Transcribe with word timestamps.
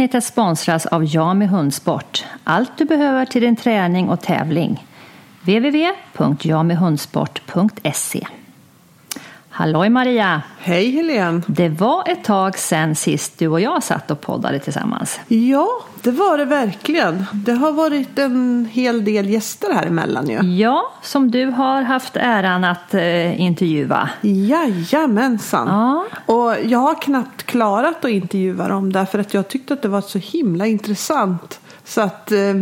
Avsnittet 0.00 0.24
sponsras 0.24 0.86
av 0.86 1.04
Jami 1.04 1.46
Hundsport. 1.46 2.24
Allt 2.44 2.78
du 2.78 2.84
behöver 2.84 3.24
till 3.24 3.42
din 3.42 3.56
träning 3.56 4.08
och 4.08 4.20
tävling. 4.20 4.86
www.jamihundsport.se 5.42 8.26
Halloj 9.60 9.88
Maria! 9.88 10.42
Hej 10.58 10.90
Helene! 10.90 11.42
Det 11.46 11.68
var 11.68 12.08
ett 12.08 12.24
tag 12.24 12.58
sedan 12.58 12.96
sist 12.96 13.38
du 13.38 13.48
och 13.48 13.60
jag 13.60 13.82
satt 13.82 14.10
och 14.10 14.20
poddade 14.20 14.58
tillsammans. 14.58 15.20
Ja, 15.28 15.68
det 16.02 16.10
var 16.10 16.38
det 16.38 16.44
verkligen. 16.44 17.26
Det 17.32 17.52
har 17.52 17.72
varit 17.72 18.18
en 18.18 18.68
hel 18.72 19.04
del 19.04 19.30
gäster 19.30 19.72
här 19.72 19.86
emellan 19.86 20.28
ju. 20.28 20.56
Ja, 20.56 20.92
som 21.02 21.30
du 21.30 21.46
har 21.46 21.82
haft 21.82 22.16
äran 22.16 22.64
att 22.64 22.94
eh, 22.94 23.40
intervjua. 23.40 24.10
Jajamensan! 24.20 25.68
Ja. 25.68 26.06
Och 26.26 26.54
jag 26.64 26.78
har 26.78 27.02
knappt 27.02 27.42
klarat 27.42 28.04
att 28.04 28.10
intervjua 28.10 28.68
dem 28.68 28.92
därför 28.92 29.18
att 29.18 29.34
jag 29.34 29.48
tyckte 29.48 29.74
att 29.74 29.82
det 29.82 29.88
var 29.88 30.00
så 30.00 30.18
himla 30.18 30.66
intressant. 30.66 31.60
Så 31.90 32.00
att 32.00 32.32
eh, 32.32 32.54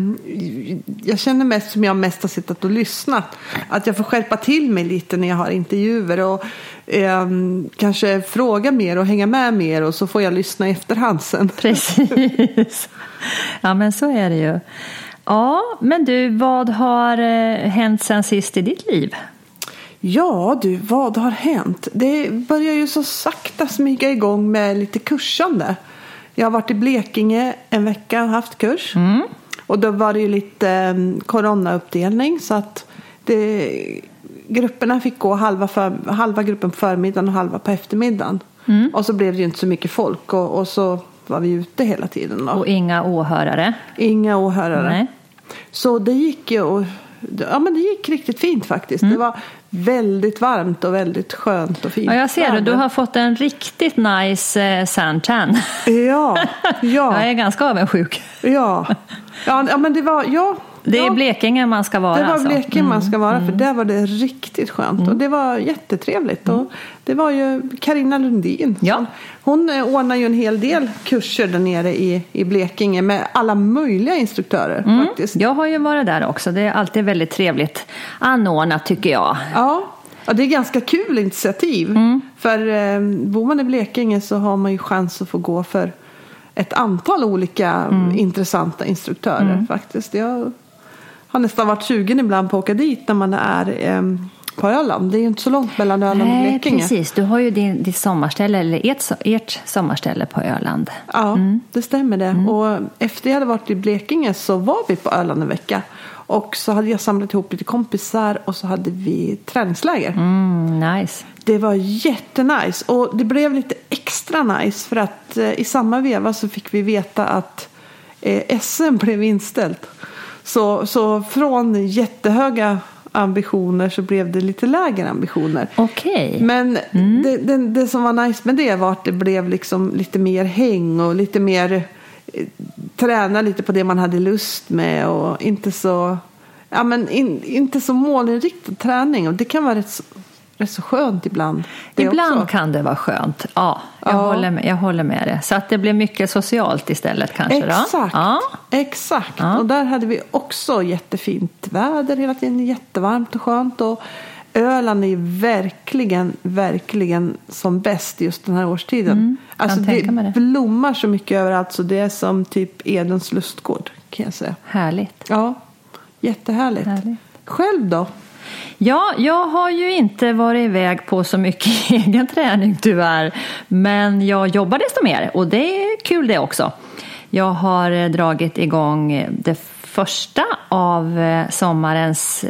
jag 1.03 1.19
känner 1.19 1.45
mest 1.45 1.71
som 1.71 1.85
jag 1.85 1.97
mest 1.97 2.23
har 2.23 2.29
suttit 2.29 2.65
och 2.65 2.71
lyssnat. 2.71 3.37
Att 3.69 3.87
jag 3.87 3.97
får 3.97 4.05
skärpa 4.05 4.37
till 4.37 4.71
mig 4.71 4.85
lite 4.85 5.17
när 5.17 5.29
jag 5.29 5.37
har 5.37 5.51
intervjuer. 5.51 6.21
Och 6.21 6.45
eh, 6.87 7.29
kanske 7.77 8.23
fråga 8.23 8.73
mer 8.73 8.99
och 8.99 9.07
hänga 9.07 9.27
med 9.27 9.55
mer. 9.55 9.83
Och 9.83 9.95
så 9.95 10.07
får 10.07 10.23
jag 10.23 10.33
lyssna 10.33 10.69
i 10.69 10.73
efterhand 10.73 11.23
sen. 11.23 11.49
Precis. 11.57 12.89
Ja, 13.61 13.75
men 13.75 13.93
så 13.93 14.11
är 14.11 14.31
det 14.31 14.37
ju. 14.37 14.61
Ja, 15.25 15.63
men 15.81 16.05
du, 16.05 16.29
vad 16.29 16.69
har 16.69 17.19
eh, 17.19 17.71
hänt 17.71 18.03
sen 18.03 18.23
sist 18.23 18.57
i 18.57 18.63
ditt 18.63 18.87
liv? 18.87 19.15
Ja 20.01 20.59
du, 20.63 20.77
vad 20.77 21.17
har 21.17 21.31
hänt? 21.31 21.89
Det 21.93 22.31
börjar 22.31 22.75
ju 22.75 22.87
så 22.87 23.03
sakta 23.03 23.67
smyga 23.67 24.11
igång 24.11 24.51
med 24.51 24.77
lite 24.77 24.99
kursande. 24.99 25.77
Jag 26.39 26.47
har 26.47 26.51
varit 26.51 26.71
i 26.71 26.75
Blekinge 26.75 27.55
en 27.71 27.85
vecka 27.85 28.23
och 28.23 28.29
haft 28.29 28.59
kurs. 28.59 28.97
Mm. 28.97 29.23
Och 29.67 29.79
då 29.79 29.91
var 29.91 30.13
det 30.13 30.21
ju 30.21 30.29
lite 30.29 30.95
um, 30.97 31.21
coronauppdelning 31.21 32.41
så 32.41 32.55
att 32.55 32.87
det, 33.25 34.01
grupperna 34.49 35.01
fick 35.01 35.19
gå 35.19 35.35
halva, 35.35 35.69
för, 35.69 35.93
halva 36.07 36.43
gruppen 36.43 36.71
på 36.71 36.77
förmiddagen 36.77 37.29
och 37.29 37.35
halva 37.35 37.59
på 37.59 37.71
eftermiddagen. 37.71 38.41
Mm. 38.67 38.91
Och 38.95 39.07
så 39.07 39.13
blev 39.13 39.33
det 39.33 39.39
ju 39.39 39.45
inte 39.45 39.59
så 39.59 39.67
mycket 39.67 39.91
folk 39.91 40.33
och, 40.33 40.59
och 40.59 40.69
så 40.69 40.99
var 41.27 41.41
vi 41.41 41.51
ute 41.51 41.85
hela 41.85 42.07
tiden. 42.07 42.47
Då. 42.47 42.53
Och 42.53 42.67
inga 42.67 43.03
åhörare? 43.03 43.73
Inga 43.97 44.37
åhörare. 44.37 44.89
Nej. 44.89 45.07
Så 45.71 45.99
det 45.99 46.13
gick 46.13 46.51
ju 46.51 46.63
och, 46.63 46.85
ja, 47.51 47.59
men 47.59 47.75
det 47.75 47.81
gick 47.81 48.09
riktigt 48.09 48.41
fint 48.41 48.67
faktiskt. 48.67 49.05
Det 49.11 49.17
var 49.17 49.37
väldigt 49.71 50.41
varmt 50.41 50.85
och 50.85 50.95
väldigt 50.95 51.33
skönt 51.33 51.85
och 51.85 51.93
fint. 51.93 52.07
Mm. 52.07 52.17
Ja, 52.17 52.21
jag 52.21 52.31
ser 52.31 52.53
det. 52.53 52.61
Du 52.61 52.73
har 52.73 52.89
fått 52.89 53.17
en 53.17 53.37
riktigt 53.37 53.97
nice 53.97 54.63
eh, 54.63 54.85
suntan. 54.87 55.59
Ja, 55.87 56.39
ja, 56.83 57.13
Jag 57.21 57.29
är 57.29 57.33
ganska 57.33 57.65
avundsjuk. 57.65 58.23
ja. 58.41 58.87
Ja, 59.47 59.67
ja, 59.71 59.77
men 59.77 59.93
det 59.95 60.03
var, 60.03 60.25
ja. 60.29 60.57
Det 60.91 60.99
är 60.99 61.05
ja. 61.07 61.11
Blekinge 61.11 61.67
man 61.67 61.85
ska 61.85 62.01
vara 62.01 62.17
Det 62.17 62.23
var 62.25 62.33
alltså. 62.33 62.49
Blekinge 62.49 62.83
man 62.89 63.03
ska 63.03 63.19
vara 63.19 63.41
för 63.47 63.53
där 63.53 63.75
var 63.75 63.85
det 63.85 64.07
riktigt 64.07 64.71
skönt 64.71 65.09
och 65.09 65.17
det 65.17 65.29
var 65.29 65.57
jättetrevligt. 65.59 66.49
Och 66.49 66.71
det 67.05 67.15
var 67.15 67.31
ju 67.31 67.63
Karina 67.81 68.19
Lundin. 68.19 68.77
Ja. 68.81 68.95
som- 68.97 69.07
Hon 69.43 69.71
eh, 69.71 69.83
ordnar 69.95 70.17
ju 70.17 70.27
en 70.27 70.35
hel 70.35 70.61
del 70.61 70.91
kurser 71.05 71.47
där 71.47 71.59
nere 71.59 71.91
i, 72.01 72.23
i 72.33 72.45
Blekinge 72.45 73.03
med 73.03 73.27
alla 73.33 73.55
möjliga 73.55 74.15
instruktörer 74.15 74.83
Mm. 74.87 75.07
faktiskt. 75.07 75.37
Jag 75.37 75.55
har 75.55 75.67
ju 75.67 75.79
varit 75.79 76.07
där 76.07 76.27
också. 76.27 76.53
Det 76.53 76.61
är 76.61 76.73
alltid 76.73 77.05
väldigt 77.05 77.31
trevligt 77.31 77.87
anordnat 78.19 78.87
tycker 78.87 79.11
jag. 79.11 79.37
Ja. 79.55 79.83
ja, 80.27 80.33
det 80.33 80.43
är 80.43 80.47
ganska 80.47 80.81
kul 80.81 81.19
initiativ. 81.19 81.91
Mm. 81.91 82.21
För 82.39 82.59
eh, 82.69 83.01
bor 83.27 83.47
man 83.47 83.61
i 83.61 83.65
Blekinge 83.65 84.21
så 84.21 84.37
har 84.37 84.57
man 84.57 84.73
ju 84.73 84.79
chans 84.79 85.23
att 85.23 85.29
få 85.29 85.39
gå 85.39 85.63
för 85.65 85.93
ett 86.55 86.73
antal 86.73 87.25
olika 87.25 87.71
Mm. 87.73 88.19
intressanta 88.19 88.87
instruktörer 88.87 89.65
faktiskt. 89.69 90.15
Jag 90.15 90.53
har 91.29 91.41
nästan 91.41 91.67
varit 91.67 91.83
sugen 91.83 92.21
ibland 92.21 92.51
på 92.51 92.59
att 92.59 92.65
åka 92.65 92.75
dit 92.75 93.09
när 93.09 93.15
man 93.15 93.35
är 93.35 93.77
eh, 93.97 94.03
på 94.57 94.69
Öland. 94.69 95.13
Det 95.13 95.19
är 95.19 95.21
ju 95.21 95.27
inte 95.27 95.43
så 95.43 95.51
långt 95.51 95.79
mellan 95.79 96.03
Öland 96.03 96.23
och 96.23 96.29
Nej, 96.29 96.51
Blekinge. 96.51 96.83
precis. 96.83 97.13
Du 97.13 97.23
har 97.23 97.39
ju 97.39 97.51
din, 97.51 97.83
ditt 97.83 97.97
sommarställe, 97.97 98.59
eller 98.59 98.81
ert, 98.91 99.05
ert 99.21 99.61
sommarställe 99.65 100.27
på 100.27 100.41
Öland. 100.41 100.91
Ja, 101.13 101.33
Mm. 101.33 101.61
det 101.73 101.83
stämmer 101.83 102.17
det. 102.17 102.31
Och 102.51 102.79
efter 102.99 103.31
jag 103.31 103.35
hade 103.35 103.47
varit 103.47 103.71
i 103.71 103.75
Blekinge 103.75 104.35
så 104.35 104.57
var 104.57 104.77
vi 104.89 104.97
på 104.97 105.11
Öland 105.11 105.43
en 105.43 105.49
vecka. 105.49 105.83
Och 106.11 106.57
så 106.57 106.73
hade 106.73 106.89
jag 106.89 107.01
samlat 107.01 107.33
ihop 107.35 107.53
lite 107.53 107.65
kompisar 107.65 108.39
och 108.45 108.57
så 108.57 108.67
hade 108.67 108.91
vi 108.91 109.37
träningsläger. 109.45 110.11
Mm, 110.11 110.81
nice. 110.81 111.25
Det 111.45 111.59
var 111.59 111.75
jättenice 111.75 112.85
och 112.87 113.17
det 113.17 113.25
blev 113.25 113.55
lite 113.55 113.75
extra 113.91 114.43
nice 114.43 114.89
för 114.89 114.97
att 114.97 115.37
eh, 115.37 115.53
i 115.61 115.65
samma 115.65 116.01
veva 116.01 116.33
så 116.33 116.49
fick 116.49 116.75
vi 116.75 116.83
veta 116.83 117.25
att 117.27 117.69
eh, 118.21 118.59
SM 118.61 118.97
blev 118.97 119.23
inställt. 119.23 119.87
Så, 120.49 120.87
så 120.87 121.23
från 121.23 121.87
jättehöga 121.87 122.79
ambitioner 123.13 123.89
så 123.89 124.03
blev 124.03 124.33
det 124.33 124.41
lite 124.41 124.67
lägre 124.67 125.09
ambitioner. 125.09 125.69
Okej. 125.77 126.39
Men 126.43 126.79
det, 127.23 127.37
det, 127.37 127.57
det 127.57 127.87
som 127.87 128.03
var 128.03 128.13
nice 128.13 128.41
med 128.45 128.57
det 128.57 128.75
var 128.75 128.93
att 128.93 129.05
det 129.05 129.13
blev 129.13 129.49
liksom 129.49 129.93
lite 129.97 130.19
mer 130.19 130.45
häng 130.45 131.01
och 131.01 131.15
lite 131.15 131.41
mer 131.41 131.83
eh, 132.33 132.47
träna 132.97 133.43
lite 133.43 133.63
på 133.63 133.73
det 133.73 133.85
man 133.85 133.99
hade 133.99 134.21
lust 134.21 134.71
med 134.71 135.09
och 135.09 135.43
inte 135.43 135.73
så, 135.73 136.19
ja, 136.71 136.85
men 136.85 137.09
in, 137.09 137.43
inte 137.45 137.81
så 137.81 137.93
målinriktad 137.95 138.75
träning. 138.75 139.29
Och 139.29 139.35
det 139.35 139.45
kan 139.45 139.65
vara 139.65 139.75
rätt, 139.75 140.03
så- 140.59 140.63
rätt 140.65 140.71
så 140.71 140.83
skönt 140.83 141.27
ibland. 141.27 141.65
Det 141.95 142.03
Ibland 142.03 142.35
också. 142.35 142.47
kan 142.47 142.73
det 142.73 142.83
vara 142.83 142.97
skönt. 142.97 143.47
Ja, 143.55 143.81
jag, 144.01 144.13
Ja. 144.15 144.17
Håller 144.19 144.51
med, 144.51 144.65
jag 144.65 144.77
håller 144.77 145.05
med 145.05 145.23
det. 145.27 145.41
Så 145.43 145.55
att 145.55 145.69
det 145.69 145.79
blir 145.79 145.93
mycket 145.93 146.31
socialt 146.31 146.91
istället 146.91 147.33
kanske? 147.35 147.59
Exakt. 147.59 148.15
Ja. 148.15 148.41
Exakt. 148.71 149.33
Ja. 149.37 149.59
Och 149.59 149.67
där 149.67 149.85
hade 149.85 150.07
vi 150.07 150.21
också 150.31 150.83
jättefint 150.83 151.67
väder 151.71 152.17
hela 152.17 152.35
tiden. 152.35 152.67
Jättevarmt 152.67 153.35
och 153.35 153.43
skönt. 153.43 153.81
Och 153.81 154.03
Öland 154.55 155.05
är 155.05 155.41
verkligen, 155.41 156.33
verkligen 156.43 157.37
som 157.49 157.81
bäst 157.81 158.21
just 158.21 158.45
den 158.47 158.55
här 158.57 158.67
årstiden. 158.67 159.13
Mm, 159.13 159.37
alltså 159.57 159.81
det 159.81 160.01
det. 160.01 160.33
blommar 160.41 160.95
så 160.95 161.09
mycket 161.09 161.37
överallt 161.41 161.73
så 161.73 161.83
det 161.83 161.99
är 161.99 162.09
som 162.09 162.45
typ 162.45 162.87
Edens 162.87 163.33
lustgård 163.33 163.91
kan 164.11 164.25
jag 164.25 164.35
säga. 164.35 164.55
Härligt. 164.65 165.25
Ja, 165.29 165.55
jättehärligt. 166.21 166.87
Härligt. 166.87 167.19
Själv 167.45 167.87
då? 167.87 168.07
Ja, 168.79 169.13
jag 169.19 169.47
har 169.47 169.71
ju 169.71 169.93
inte 169.93 170.33
varit 170.33 170.65
iväg 170.65 171.07
på 171.07 171.25
så 171.25 171.39
mycket 171.39 171.91
egen 171.91 172.27
träning 172.27 172.77
tyvärr. 172.83 173.33
Men 173.69 174.27
jag 174.27 174.49
jobbar 174.49 174.79
desto 174.79 175.05
mer 175.05 175.31
och 175.35 175.47
det 175.47 175.83
är 175.83 176.01
kul 176.05 176.27
det 176.27 176.39
också. 176.39 176.73
Jag 177.31 177.51
har 177.53 177.91
eh, 177.91 178.09
dragit 178.09 178.59
igång 178.59 179.13
eh, 179.13 179.29
det 179.31 179.61
första 179.83 180.43
av 180.69 181.19
eh, 181.19 181.49
sommarens 181.49 182.45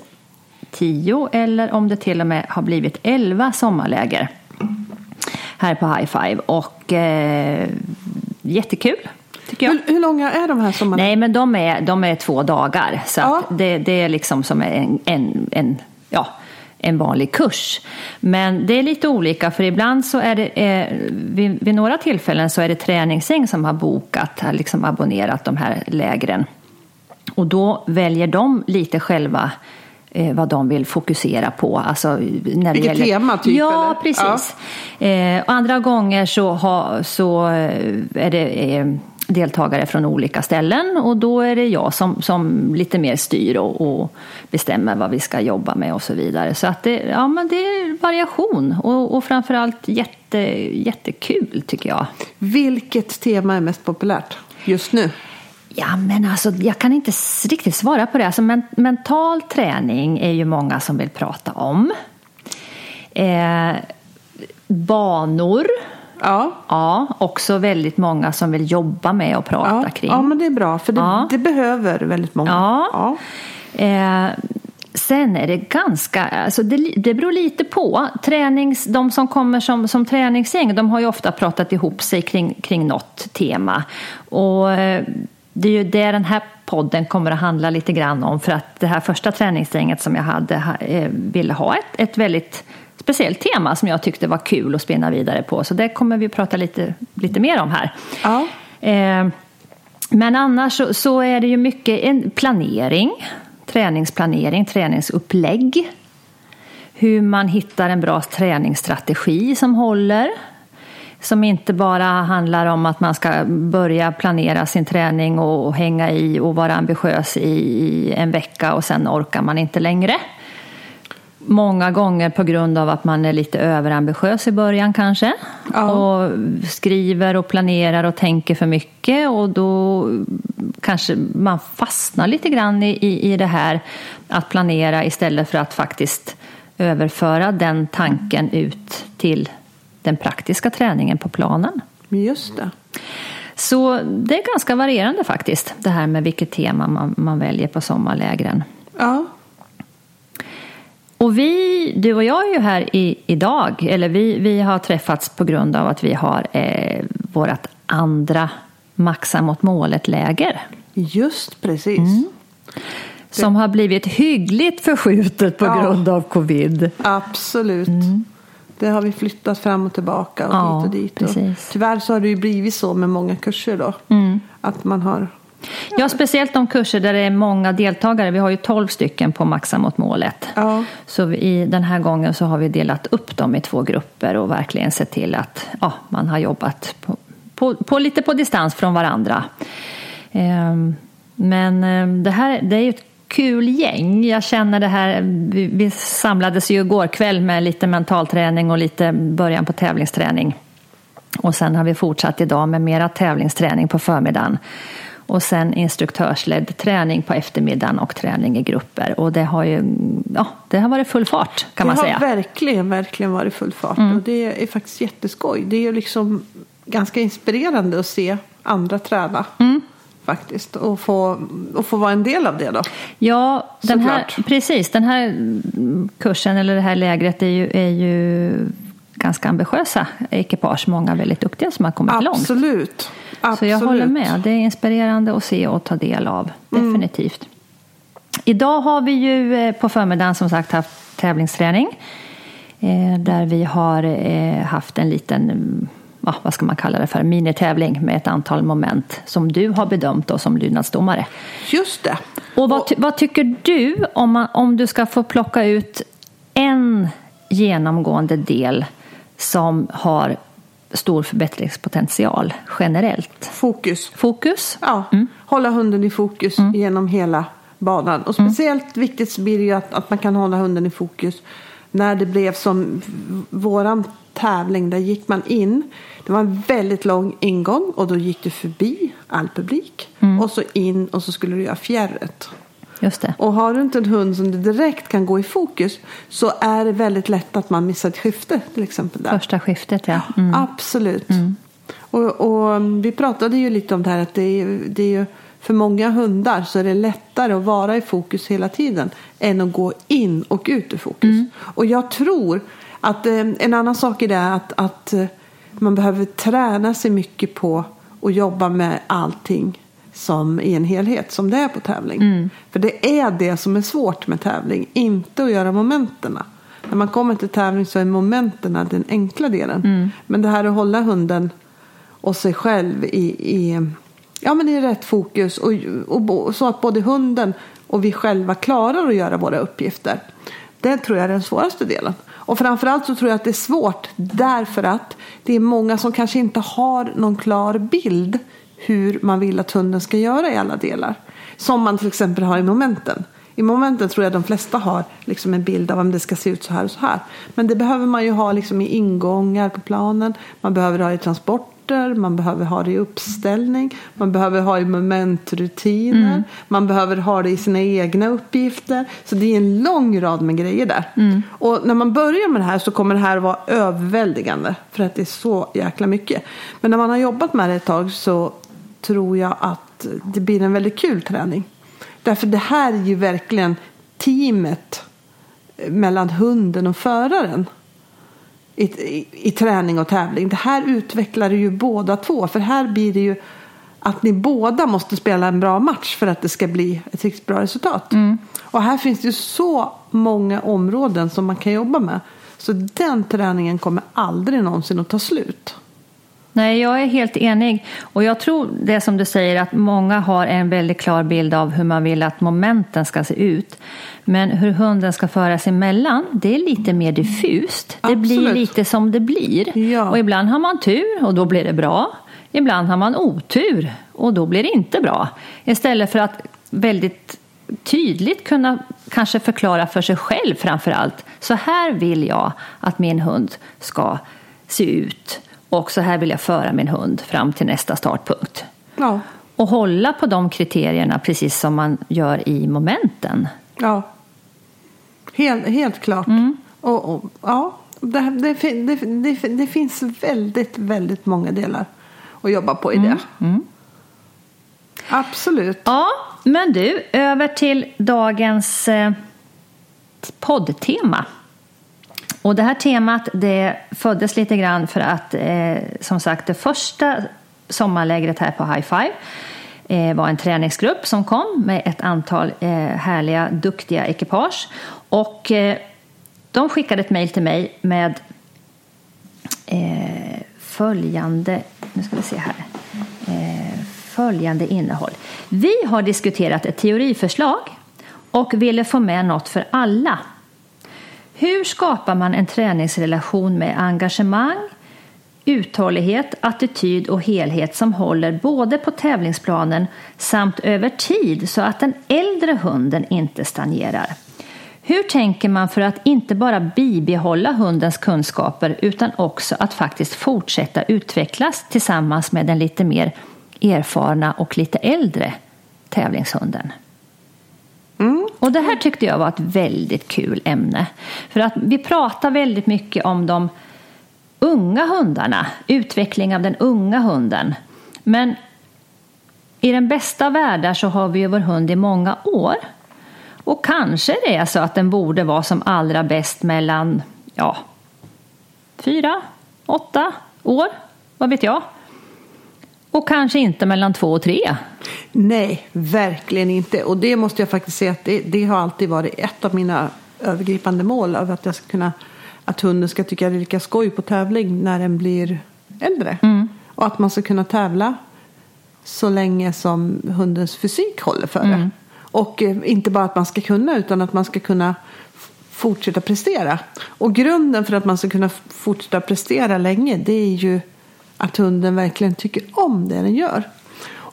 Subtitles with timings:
[0.71, 4.29] tio eller om det till och med har blivit elva sommarläger
[5.59, 6.41] här på High Five.
[6.47, 7.69] Och eh,
[8.43, 8.97] jättekul.
[9.59, 11.03] Hur, hur långa är de här sommarna?
[11.03, 13.03] Nej, men de är, de är två dagar.
[13.07, 13.43] Så Ja.
[13.51, 15.77] det, det är liksom som en, en, en,
[16.11, 16.27] ja,
[16.79, 17.81] en vanlig kurs.
[18.21, 22.51] Men det är lite olika, för ibland så är det, eh, vid, vid några tillfällen
[22.51, 26.45] så är det träningsgäng som har bokat, har liksom abonnerat de här lägren.
[27.35, 29.51] Och då väljer de lite själva
[30.11, 31.79] eh, vad de vill fokusera på.
[31.79, 33.05] Alltså, när Vilket gäller...
[33.05, 34.01] tema, typ, Ja, eller?
[34.03, 34.57] precis.
[34.99, 38.87] Eh, och andra gånger så, ha, så eh, är det eh,
[39.29, 43.81] deltagare från olika ställen och då är det jag som, som lite mer styr och,
[43.81, 44.13] och
[44.51, 46.55] bestämmer vad vi ska jobba med och så vidare.
[46.55, 50.39] Så att det, ja, men det är variation och, och framförallt jätte,
[50.79, 52.07] jättekul tycker jag.
[52.39, 55.11] Vilket tema är mest populärt just nu?
[55.69, 57.13] Ja, men alltså, jag kan inte
[57.49, 58.27] riktigt svara på det.
[58.27, 61.93] Alltså, men, mental träning är ju många som vill prata om.
[63.11, 63.73] Eh,
[64.67, 65.67] banor,
[66.21, 66.51] Ja.
[66.69, 70.11] ja, också väldigt många som vill jobba med och prata Ja, kring.
[70.11, 71.27] ja, men det är bra för det, Ja.
[71.31, 72.51] det behöver väldigt många.
[72.93, 73.17] Ja.
[73.85, 74.27] Eh,
[74.95, 78.09] Sen är det ganska, alltså det, det beror lite på.
[78.23, 82.55] Tränings, de som kommer som, som träningsgäng, de har ju ofta pratat ihop sig kring,
[82.55, 83.83] kring något tema.
[84.29, 85.05] Och eh,
[85.53, 88.41] det är ju det den här podden kommer att handla lite grann om.
[88.41, 92.65] För att det här första träningsgänget som jag hade eh, ville ha ett, ett väldigt
[93.09, 95.65] speciellt tema som jag tyckte var kul att spinna vidare på.
[95.65, 97.95] Så det kommer vi att prata lite, lite mer om här.
[98.23, 98.47] Ja.
[98.89, 99.27] Eh,
[100.11, 103.13] men annars så, så, är det ju mycket en planering,
[103.67, 105.93] träningsplanering, träningsupplägg.
[106.95, 110.31] Hur man hittar en bra träningsstrategi som håller.
[111.21, 116.41] Som inte bara handlar om att man ska börja planera sin träning och hänga i
[116.41, 120.15] och vara ambitiös i en vecka och sen orkar man inte längre.
[121.51, 125.33] Många gånger på grund av att man är lite överambitiös i början kanske.
[125.75, 125.91] Ja.
[125.91, 126.33] Och
[126.69, 130.09] skriver och planerar och tänker för mycket och då
[130.81, 133.81] kanske man fastnar lite grann i, i, i det här
[134.29, 136.37] att planera istället för att faktiskt
[136.79, 139.49] överföra den tanken ut till
[140.03, 141.81] den praktiska träningen på planen.
[142.09, 142.71] Just det.
[143.55, 147.81] Så det är ganska varierande faktiskt, det här med vilket tema man, man väljer på
[147.81, 148.65] sommarlägren.
[148.99, 149.27] Ja.
[151.19, 155.29] Och vi, du och jag är ju här i, idag, eller vi, vi har träffats
[155.29, 158.51] på grund av att vi har eh, vårt andra
[158.95, 160.61] Maxa mot målet-läger.
[160.95, 161.99] Just precis.
[161.99, 162.29] Mm.
[163.31, 165.83] Som har blivit hyggligt förskjutet på ja.
[165.83, 166.91] grund av covid.
[166.97, 167.89] Absolut.
[167.89, 168.25] Mm.
[168.79, 171.59] Det har vi flyttat fram och tillbaka och ja, dit och dit.
[171.59, 173.93] Och tyvärr så har det ju blivit så med många kurser då.
[174.09, 174.41] Mm.
[174.61, 175.29] Att man har
[175.97, 178.31] Ja, speciellt de kurser där det är många deltagare.
[178.31, 180.49] Vi har ju 12 stycken på Maxa mot målet.
[180.55, 180.85] Ja.
[181.07, 184.51] Så i den här gången så har vi delat upp dem i två grupper och
[184.51, 187.17] verkligen sett till att ja, man har jobbat på,
[187.55, 189.45] på, på lite på distans från varandra.
[190.33, 190.97] Ehm,
[191.35, 194.25] men ehm, det här det är ju ett kul gäng.
[194.25, 195.21] Jag känner det här,
[195.53, 200.57] vi, vi samlades ju igår kväll med lite mentalträning och lite början på tävlingsträning.
[201.39, 204.59] Och sen har vi fortsatt idag med mera tävlingsträning på förmiddagen.
[205.29, 209.21] Och sen instruktörsledd träning på eftermiddagen och träning i grupper.
[209.21, 209.83] Och det har ju
[210.35, 212.19] ja, det har varit full fart kan det man säga.
[212.19, 213.99] Det har verkligen, verkligen varit full fart.
[213.99, 214.17] Mm.
[214.17, 215.65] Och det är faktiskt jätteskoj.
[215.67, 216.47] Det är ju liksom
[216.85, 219.45] ganska inspirerande att se andra träna.
[219.59, 219.81] Mm.
[220.25, 220.77] Faktiskt.
[220.77, 221.39] Och få,
[221.75, 222.83] och få vara en del av det då.
[223.19, 224.91] Ja, den här, precis.
[224.91, 225.37] Den här
[226.19, 228.53] kursen eller det här lägret är ju, är ju
[229.19, 230.89] ganska ambitiösa ekipage.
[230.89, 232.63] Många väldigt duktiga som har kommit Absolut.
[232.63, 233.11] långt.
[233.41, 233.59] Absolut.
[233.59, 234.41] Så jag håller med.
[234.45, 236.51] Det är inspirerande att se och ta del av.
[236.73, 236.87] Mm.
[236.87, 237.43] Definitivt.
[237.43, 237.55] Mm.
[238.45, 241.89] Idag har vi ju eh, på förmiddagen som sagt haft tävlingsträning.
[242.81, 245.89] Eh, där vi har eh, haft en liten,
[246.21, 250.31] vad ska man kalla det för, minitävling med ett antal moment som du har bedömt
[250.31, 251.27] och som lydnadsdomare.
[251.71, 252.19] Just det.
[252.57, 256.03] Och vad, vad tycker du om, man, om du ska få plocka ut
[256.55, 257.09] en
[257.49, 258.85] genomgående del
[259.39, 260.37] som har
[260.93, 263.45] stor förbättringspotential generellt?
[263.45, 264.09] Fokus.
[264.09, 264.79] Fokus?
[264.81, 265.27] Ja, mm.
[265.47, 266.75] hålla hunden i fokus mm.
[266.75, 267.45] genom hela
[267.79, 268.23] banan.
[268.23, 268.51] Och mm.
[268.51, 269.09] speciellt mm.
[269.09, 271.43] viktigt blir det ju att, att man kan hålla hunden i fokus
[271.91, 273.03] när det blev som
[273.51, 274.05] våran
[274.35, 274.91] tävling.
[274.91, 275.83] Där gick man in.
[276.27, 280.09] Det var en väldigt lång ingång och då gick du förbi all publik.
[280.21, 280.41] Mm.
[280.41, 282.49] Och så in och så skulle du göra fjärret.
[283.01, 283.35] Just det.
[283.39, 286.93] Och har du inte en hund som direkt kan gå i fokus så är det
[286.93, 289.23] väldigt lätt att man missar ett skifte till exempel.
[289.23, 289.39] Där.
[289.39, 290.21] Första skiftet ja.
[290.37, 290.55] Mm.
[290.55, 291.31] Absolut.
[291.31, 291.57] Mm.
[291.97, 295.27] Och, och, vi pratade ju lite om det här att det är, det är ju
[295.61, 299.73] för många hundar så är det lättare att vara i fokus hela tiden än att
[299.73, 301.31] gå in och ut ur fokus.
[301.31, 301.51] Mm.
[301.59, 302.61] Och jag tror
[303.01, 305.25] att eh, en annan sak är det att, att eh,
[305.71, 307.85] man behöver träna sig mycket på
[308.23, 309.79] att jobba med allting
[310.19, 312.23] som i en helhet som det är på tävling.
[312.23, 312.51] Mm.
[312.71, 316.47] För det är det som är svårt med tävling, inte att göra momenterna.
[316.89, 319.83] När man kommer till tävling så är momenterna den enkla delen.
[319.85, 320.11] Mm.
[320.27, 321.51] Men det här att hålla hunden
[322.21, 323.87] och sig själv i, i,
[324.41, 325.73] ja, men i rätt fokus och,
[326.07, 327.55] och, och, så att både hunden
[327.87, 330.21] och vi själva klarar att göra våra uppgifter.
[330.81, 332.15] Det tror jag är den svåraste delen.
[332.31, 336.13] Och framförallt så tror jag att det är svårt därför att det är många som
[336.13, 338.39] kanske inte har någon klar bild
[338.79, 341.15] hur man vill att hunden ska göra i alla delar.
[341.57, 343.25] Som man till exempel har i momenten.
[343.59, 346.51] I momenten tror jag de flesta har liksom en bild av om det ska se
[346.51, 347.21] ut så här och så här.
[347.55, 350.35] Men det behöver man ju ha liksom i ingångar på planen.
[350.61, 354.85] Man behöver ha i transporter, man behöver ha det i uppställning, man behöver ha i
[354.85, 356.43] momentrutiner, mm.
[356.69, 359.05] man behöver ha det i sina egna uppgifter.
[359.25, 361.11] Så det är en lång rad med grejer där.
[361.17, 361.43] Mm.
[361.51, 365.15] Och när man börjar med det här så kommer det här vara överväldigande för att
[365.15, 366.43] det är så jäkla mycket.
[366.81, 368.53] Men när man har jobbat med det ett tag så
[369.01, 371.65] tror jag att det blir en väldigt kul träning.
[372.23, 373.77] Därför det här är ju verkligen
[374.17, 375.03] teamet
[375.89, 377.67] mellan hunden och föraren
[378.77, 380.49] i, i, i träning och tävling.
[380.49, 382.49] Det här utvecklar ju båda två.
[382.49, 383.37] För här blir det ju
[384.01, 387.47] att ni båda måste spela en bra match för att det ska bli ett riktigt
[387.47, 388.13] bra resultat.
[388.13, 388.39] Mm.
[388.61, 392.21] Och här finns det ju så många områden som man kan jobba med.
[392.59, 395.77] Så den träningen kommer aldrig någonsin att ta slut.
[396.59, 397.85] Nej, jag är helt enig.
[398.01, 401.71] Och jag tror det som du säger att många har en väldigt klar bild av
[401.71, 403.79] hur man vill att momenten ska se ut.
[404.25, 407.99] Men hur hunden ska föras emellan, det är lite mer diffust.
[408.01, 408.55] Det blir Absolut.
[408.55, 409.79] lite som det blir.
[409.79, 410.11] Ja.
[410.11, 412.13] Och ibland har man tur och då blir det bra.
[412.53, 415.29] Ibland har man otur och då blir det inte bra.
[415.65, 417.39] Istället för att väldigt
[417.83, 421.25] tydligt kunna kanske förklara för sig själv framför allt.
[421.41, 424.19] Så här vill jag att min hund ska
[424.67, 425.41] se ut.
[425.69, 428.65] Och så här vill jag föra min hund fram till nästa startpunkt.
[428.97, 429.21] Ja,
[429.57, 433.49] Och hålla på de kriterierna precis som man gör i momenten.
[433.79, 434.03] ja.
[435.35, 436.27] Helt, helt klart.
[436.81, 441.85] Och, och, ja, det, det, det, det, finns väldigt, väldigt många delar
[442.43, 443.19] att jobba på i det.
[445.09, 445.81] Absolut.
[445.85, 446.07] Ja,
[446.45, 449.13] men du, över till dagens eh,
[450.41, 451.25] poddtema.
[452.43, 457.17] Och det här temat det föddes lite grann för att eh, som sagt det första
[457.69, 459.13] sommarlägret här på High Five
[459.89, 464.69] eh, var en träningsgrupp som kom med ett antal eh, härliga, duktiga ekipage.
[465.09, 465.79] Och eh,
[466.51, 468.21] de skickade ett mejl till mig med
[469.67, 472.55] eh, följande, nu ska vi se här,
[473.27, 475.13] eh, följande innehåll.
[475.49, 477.59] Vi har diskuterat ett teoriförslag
[478.31, 480.19] och ville få med något för alla.
[481.41, 484.57] Hur skapar man en träningsrelation med engagemang,
[485.45, 491.93] uthållighet, attityd och helhet som håller både på tävlingsplanen samt över tid så att den
[492.09, 494.07] äldre hunden inte stagnerar?
[494.83, 500.83] Hur tänker man för att inte bara bibehålla hundens kunskaper utan också att faktiskt fortsätta
[500.83, 503.13] utvecklas tillsammans med den lite mer
[503.61, 505.35] erfarna och lite äldre
[505.89, 506.73] tävlingshunden?
[507.99, 508.29] Mm.
[508.39, 510.87] Och det här tyckte jag var ett väldigt kul ämne.
[511.29, 513.49] För att vi pratar väldigt mycket om de
[514.39, 517.55] unga hundarna, utveckling av den unga hunden.
[518.03, 518.35] Men
[519.61, 522.57] i den bästa världen så har vi ju vår hund i många år.
[523.45, 527.03] Och kanske det är så att den borde vara som allra bäst mellan,
[527.35, 527.57] ja,
[528.77, 529.23] fyra,
[529.67, 530.13] åtta
[530.43, 530.69] år,
[531.19, 531.63] vad vet jag.
[532.91, 534.57] Och kanske inte mellan två och tre.
[535.13, 536.85] Nej, verkligen inte.
[536.85, 539.91] Och det måste jag faktiskt säga att det, det har alltid varit ett av mina
[540.21, 541.17] övergripande mål.
[541.17, 541.93] Av att, jag ska kunna,
[542.45, 545.41] att hunden ska tycka det är lika skoj på tävling när den blir
[545.81, 546.19] äldre.
[546.67, 547.95] Och att man ska kunna tävla
[548.85, 551.71] så länge som hundens fysik håller för det.
[552.11, 554.75] Och eh, inte bara att man ska kunna utan att man ska kunna
[555.51, 556.59] fortsätta prestera.
[556.87, 560.61] Och grunden för att man ska kunna fortsätta prestera länge det är ju
[561.17, 563.43] att hunden verkligen tycker om det den gör.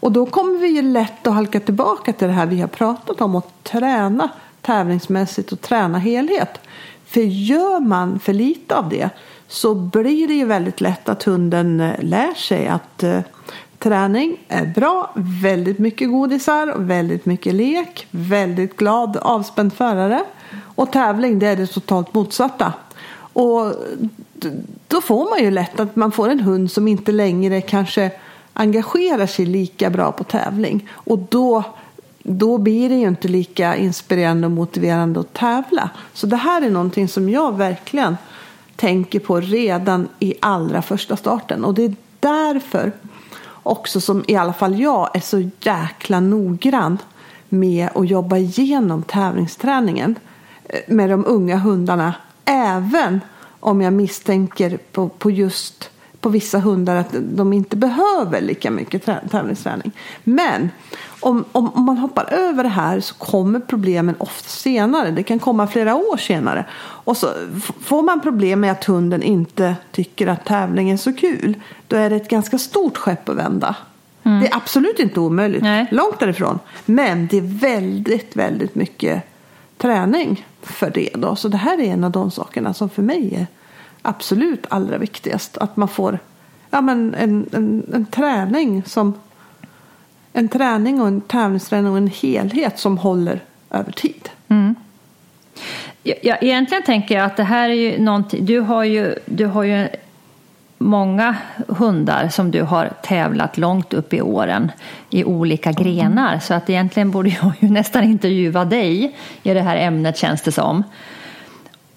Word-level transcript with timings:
Och 0.05 0.12
då 0.12 0.25
kommer 0.25 0.59
vi 0.59 0.67
ju 0.67 0.81
lätt 0.81 1.27
att 1.27 1.33
halka 1.33 1.59
tillbaka 1.59 2.13
till 2.13 2.27
det 2.27 2.33
här 2.33 2.45
vi 2.45 2.62
har 2.62 2.67
pratat 2.67 3.21
om 3.21 3.35
att 3.35 3.63
träna 3.63 4.29
tävlingsmässigt 4.62 5.51
och 5.51 5.62
träna 5.62 5.97
helhet. 5.97 6.50
För 7.05 7.21
gör 7.21 7.79
man 7.79 8.19
för 8.19 8.33
lite 8.33 8.75
av 8.75 8.89
det 8.89 9.09
så 9.47 9.75
blir 9.75 10.27
det 10.27 10.33
ju 10.33 10.45
väldigt 10.45 10.81
lätt 10.81 11.09
att 11.09 11.24
hunden 11.24 11.79
eh, 11.79 11.93
lär 12.00 12.33
sig 12.33 12.67
att 12.67 13.03
eh, 13.03 13.19
träning 13.79 14.38
är 14.47 14.65
bra, 14.65 15.12
väldigt 15.15 15.79
mycket 15.79 16.09
godisar, 16.09 16.74
väldigt 16.77 17.25
mycket 17.25 17.53
lek, 17.53 18.07
väldigt 18.12 18.77
glad 18.77 19.17
avspänd 19.17 19.74
förare. 19.74 20.24
Och 20.75 20.91
tävling 20.91 21.39
det 21.39 21.47
är 21.47 21.55
det 21.55 21.67
totalt 21.67 22.13
motsatta. 22.13 22.74
Och 23.33 23.74
då 24.88 25.01
får 25.01 25.29
man 25.29 25.39
ju 25.39 25.51
lätt 25.51 25.79
att 25.79 25.95
man 25.95 26.12
får 26.12 26.29
en 26.29 26.39
hund 26.39 26.71
som 26.71 26.88
inte 26.88 27.12
längre 27.12 27.62
kanske 27.62 28.12
engagerar 28.57 29.27
sig 29.27 29.45
lika 29.45 29.89
bra 29.89 30.12
på 30.12 30.24
tävling. 30.24 30.89
Och 30.91 31.19
då, 31.19 31.63
då 32.24 32.57
blir 32.57 32.89
det 32.89 32.95
ju 32.95 33.07
inte 33.07 33.27
lika 33.27 33.75
inspirerande 33.75 34.47
och 34.47 34.51
motiverande 34.51 35.19
att 35.19 35.33
tävla. 35.33 35.89
Så 36.13 36.27
det 36.27 36.35
här 36.35 36.62
är 36.62 36.69
någonting 36.69 37.07
som 37.07 37.29
jag 37.29 37.57
verkligen 37.57 38.17
tänker 38.75 39.19
på 39.19 39.39
redan 39.39 40.07
i 40.19 40.33
allra 40.39 40.81
första 40.81 41.17
starten. 41.17 41.65
Och 41.65 41.74
det 41.74 41.83
är 41.83 41.95
därför 42.19 42.91
också 43.47 44.01
som 44.01 44.24
i 44.27 44.35
alla 44.35 44.53
fall 44.53 44.79
jag 44.79 45.15
är 45.15 45.19
så 45.19 45.50
jäkla 45.59 46.19
noggrann 46.19 46.97
med 47.50 47.89
att 47.95 48.09
jobba 48.09 48.38
igenom 48.38 49.03
tävlingsträningen 49.03 50.15
eh, 50.63 50.79
med 50.88 51.09
de 51.09 51.25
unga 51.25 51.57
hundarna. 51.57 52.13
Även 52.45 53.21
om 53.59 53.81
jag 53.81 53.93
misstänker 53.93 54.77
på, 54.91 55.09
på 55.09 55.31
just 55.31 55.89
på 56.25 56.29
vissa 56.29 56.60
hundar 56.60 56.96
att 56.96 57.15
de 57.22 57.53
inte 57.53 57.75
behöver 57.75 58.41
lika 58.41 58.72
mycket 58.72 59.05
trä- 59.05 59.29
tävlingsträning. 59.32 59.91
Men 60.24 60.70
om, 61.20 61.46
om, 61.51 61.70
om 61.74 61.84
man 61.84 61.98
hoppar 61.98 62.34
över 62.34 62.63
det 62.63 62.70
här 62.70 63.00
så 63.00 63.15
kommer 63.15 63.60
problemen 63.60 64.15
ofta 64.17 64.50
senare. 64.50 65.12
Det 65.12 65.24
kan 65.24 65.39
komma 65.39 65.67
flera 65.67 65.96
år 65.96 66.17
senare. 66.17 66.65
Och 66.77 67.17
så 67.17 67.27
får 67.82 68.03
man 68.03 68.22
problem 68.22 68.60
med 68.60 68.72
att 68.72 68.86
hunden 68.86 69.24
inte 69.24 69.75
tycker 69.91 70.27
att 70.27 70.46
tävling 70.46 70.89
är 70.89 70.98
så 70.98 71.13
kul. 71.13 71.53
Då 71.88 71.96
är 71.96 72.10
det 72.10 72.15
ett 72.15 72.29
ganska 72.29 72.58
stort 72.58 72.98
skepp 72.98 73.29
att 73.29 73.36
vända. 73.36 73.75
Det 74.24 74.48
är 74.48 74.55
absolut 74.55 75.00
inte 75.00 75.20
omöjligt. 75.20 75.63
Nej. 75.63 75.88
Långt 75.91 76.20
därifrån. 76.20 76.60
Men 76.86 77.27
det 77.27 77.38
är 77.38 77.60
väldigt, 77.60 78.36
väldigt 78.36 78.75
mycket 78.75 79.24
träning 79.77 80.46
för 80.62 80.89
det. 80.89 81.10
Då. 81.13 81.36
Så 81.36 81.48
det 81.48 81.58
här 81.58 81.79
är 81.82 81.94
en 81.94 82.03
av 82.03 82.12
de 82.12 82.32
sakerna 82.32 82.74
som 82.74 82.89
för 82.89 83.01
mig 83.01 83.36
är 83.36 83.48
absolut 84.05 84.65
allra 84.69 84.97
viktigast. 84.97 85.57
Att 85.57 85.77
man 85.77 85.88
får 85.88 86.19
ja, 86.69 86.81
men 86.81 87.15
en, 87.15 87.50
en, 87.51 87.83
en 87.93 88.05
träning 88.05 88.83
som 88.83 89.13
en 90.33 90.50
träning 90.50 91.01
och 91.01 91.07
en 91.07 91.21
tävlingsträning 91.21 91.91
och 91.91 91.97
en 91.97 92.07
helhet 92.07 92.79
som 92.79 92.97
håller 92.97 93.39
över 93.71 93.91
tid. 93.91 94.29
Mm. 94.47 94.75
ja, 96.03 96.35
egentligen 96.41 96.83
tänker 96.83 97.15
jag 97.15 97.25
att 97.25 97.38
det 97.38 97.43
här 97.43 97.69
är 97.69 97.74
ju 97.74 98.00
någonting, 98.00 98.45
du 98.45 98.59
har 98.59 98.83
ju, 98.83 99.15
du 99.25 99.45
har 99.45 99.63
ju 99.63 99.88
många 100.77 101.35
hundar 101.67 102.29
som 102.29 102.51
du 102.51 102.62
har 102.62 102.89
tävlat 103.03 103.57
långt 103.57 103.93
upp 103.93 104.13
i 104.13 104.21
åren 104.21 104.71
i 105.09 105.24
olika 105.24 105.71
grenar. 105.71 106.39
Så 106.39 106.53
att 106.53 106.69
egentligen 106.69 107.12
borde 107.12 107.29
jag 107.29 107.53
ju 107.59 107.69
nästan 107.69 108.03
intervjua 108.03 108.65
dig 108.65 109.15
i 109.43 109.53
det 109.53 109.62
här 109.62 109.77
ämnet 109.77 110.17
känns 110.17 110.41
det 110.41 110.51
som. 110.51 110.83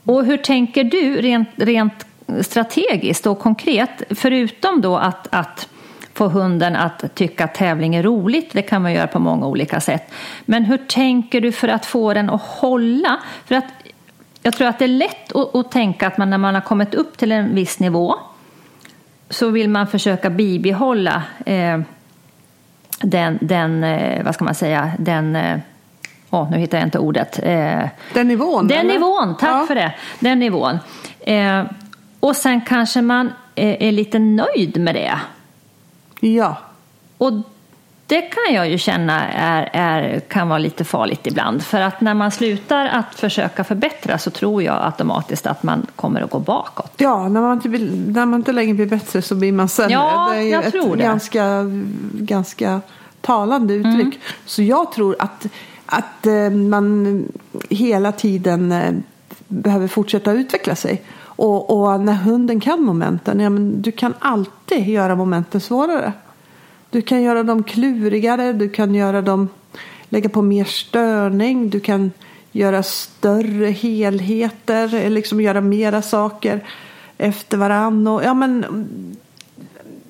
Och 0.08 0.24
hur 0.24 0.36
tänker 0.36 0.84
du 0.84 1.20
rent, 1.20 1.48
rent 1.56 2.06
strategiskt 2.40 3.26
och 3.26 3.38
konkret, 3.38 4.02
förutom 4.10 4.80
då 4.80 4.96
att, 4.96 5.28
att 5.30 5.68
få 6.14 6.28
hunden 6.28 6.76
att 6.76 7.14
tycka 7.14 7.44
att 7.44 7.54
tävling 7.54 7.94
är 7.94 8.02
roligt, 8.02 8.52
det 8.52 8.62
kan 8.62 8.82
man 8.82 8.92
göra 8.92 9.06
på 9.06 9.18
många 9.18 9.46
olika 9.46 9.80
sätt. 9.80 10.12
Men 10.44 10.64
hur 10.64 10.76
tänker 10.76 11.40
du 11.40 11.52
för 11.52 11.68
att 11.68 11.86
få 11.86 12.14
den 12.14 12.30
att 12.30 12.42
hålla? 12.42 13.18
För 13.44 13.54
att 13.54 13.64
jag 14.42 14.54
tror 14.54 14.68
att 14.68 14.78
det 14.78 14.84
är 14.84 14.88
lätt 14.88 15.36
att, 15.36 15.54
att 15.54 15.70
tänka 15.70 16.06
att 16.06 16.18
man 16.18 16.30
när 16.30 16.38
man 16.38 16.54
har 16.54 16.62
kommit 16.62 16.94
upp 16.94 17.16
till 17.16 17.32
en 17.32 17.54
viss 17.54 17.78
nivå 17.78 18.14
så 19.30 19.50
vill 19.50 19.68
man 19.68 19.86
försöka 19.86 20.30
bibehålla 20.30 21.22
eh, 21.46 21.80
den, 23.02 23.38
den 23.40 23.84
eh, 23.84 24.24
vad 24.24 24.34
ska 24.34 24.44
man 24.44 24.54
säga, 24.54 24.92
den 24.98 25.36
eh, 25.36 25.58
oh, 26.30 26.50
nu 26.50 26.58
hittar 26.58 26.78
jag 26.78 26.86
inte 26.86 26.98
ordet. 26.98 27.38
Eh, 27.42 27.88
den 28.14 28.28
nivån? 28.28 28.68
Den 28.68 28.78
eller? 28.78 28.94
nivån, 28.94 29.36
tack 29.36 29.50
ja. 29.50 29.66
för 29.66 29.74
det. 29.74 29.94
Den 30.20 30.38
nivån. 30.38 30.78
Eh, 31.20 31.64
och 32.20 32.36
sen 32.36 32.60
kanske 32.60 33.02
man 33.02 33.32
är 33.54 33.92
lite 33.92 34.18
nöjd 34.18 34.80
med 34.80 34.94
det. 34.94 35.18
Ja. 36.20 36.56
Och 37.18 37.32
det 38.08 38.20
kan 38.20 38.54
jag 38.54 38.68
ju 38.68 38.78
känna 38.78 39.28
är, 39.28 39.70
är, 39.72 40.20
kan 40.20 40.48
vara 40.48 40.58
lite 40.58 40.84
farligt 40.84 41.26
ibland. 41.26 41.62
För 41.62 41.80
att 41.80 42.00
när 42.00 42.14
man 42.14 42.30
slutar 42.30 42.86
att 42.86 43.14
försöka 43.14 43.64
förbättra 43.64 44.18
så 44.18 44.30
tror 44.30 44.62
jag 44.62 44.84
automatiskt 44.84 45.46
att 45.46 45.62
man 45.62 45.86
kommer 45.96 46.20
att 46.20 46.30
gå 46.30 46.38
bakåt. 46.38 46.92
Ja, 46.96 47.28
när 47.28 47.40
man 47.40 47.52
inte, 47.52 47.68
när 48.12 48.26
man 48.26 48.40
inte 48.40 48.52
längre 48.52 48.74
blir 48.74 48.86
bättre 48.86 49.22
så 49.22 49.34
blir 49.34 49.52
man 49.52 49.68
sämre. 49.68 49.92
Ja, 49.92 50.28
det 50.32 50.38
är 50.38 50.42
jag 50.42 50.64
ett 50.64 50.72
tror 50.72 50.96
det. 50.96 51.02
Ganska, 51.02 51.64
ganska 52.12 52.80
talande 53.20 53.74
uttryck. 53.74 54.00
Mm. 54.00 54.18
Så 54.44 54.62
jag 54.62 54.92
tror 54.92 55.16
att, 55.18 55.46
att 55.90 56.26
eh, 56.26 56.50
man 56.50 57.24
hela 57.70 58.12
tiden 58.12 58.72
eh, 58.72 58.94
behöver 59.48 59.88
fortsätta 59.88 60.32
utveckla 60.32 60.74
sig. 60.74 61.02
Och, 61.20 61.70
och, 61.70 62.00
när 62.00 62.14
hunden 62.14 62.60
kan 62.60 62.82
momenten, 62.82 63.40
ja, 63.40 63.50
men 63.50 63.82
du 63.82 63.92
kan 63.92 64.14
alltid 64.18 64.88
göra 64.88 65.14
momenten 65.14 65.60
svårare. 65.60 66.12
Du 66.90 67.02
kan 67.02 67.22
göra 67.22 67.42
dem 67.42 67.62
klurigare, 67.62 68.52
du 68.52 68.68
kan 68.68 68.94
göra 68.94 69.22
dem, 69.22 69.48
lägga 70.08 70.28
på 70.28 70.42
mer 70.42 70.64
störning, 70.64 71.70
du 71.70 71.80
kan 71.80 72.12
göra 72.52 72.82
större 72.82 73.70
helheter, 73.70 75.10
liksom 75.10 75.40
göra 75.40 75.60
mera 75.60 76.02
saker 76.02 76.64
efter 77.18 77.56
varann. 77.56 78.06
Och, 78.06 78.24
ja, 78.24 78.34
men, 78.34 78.64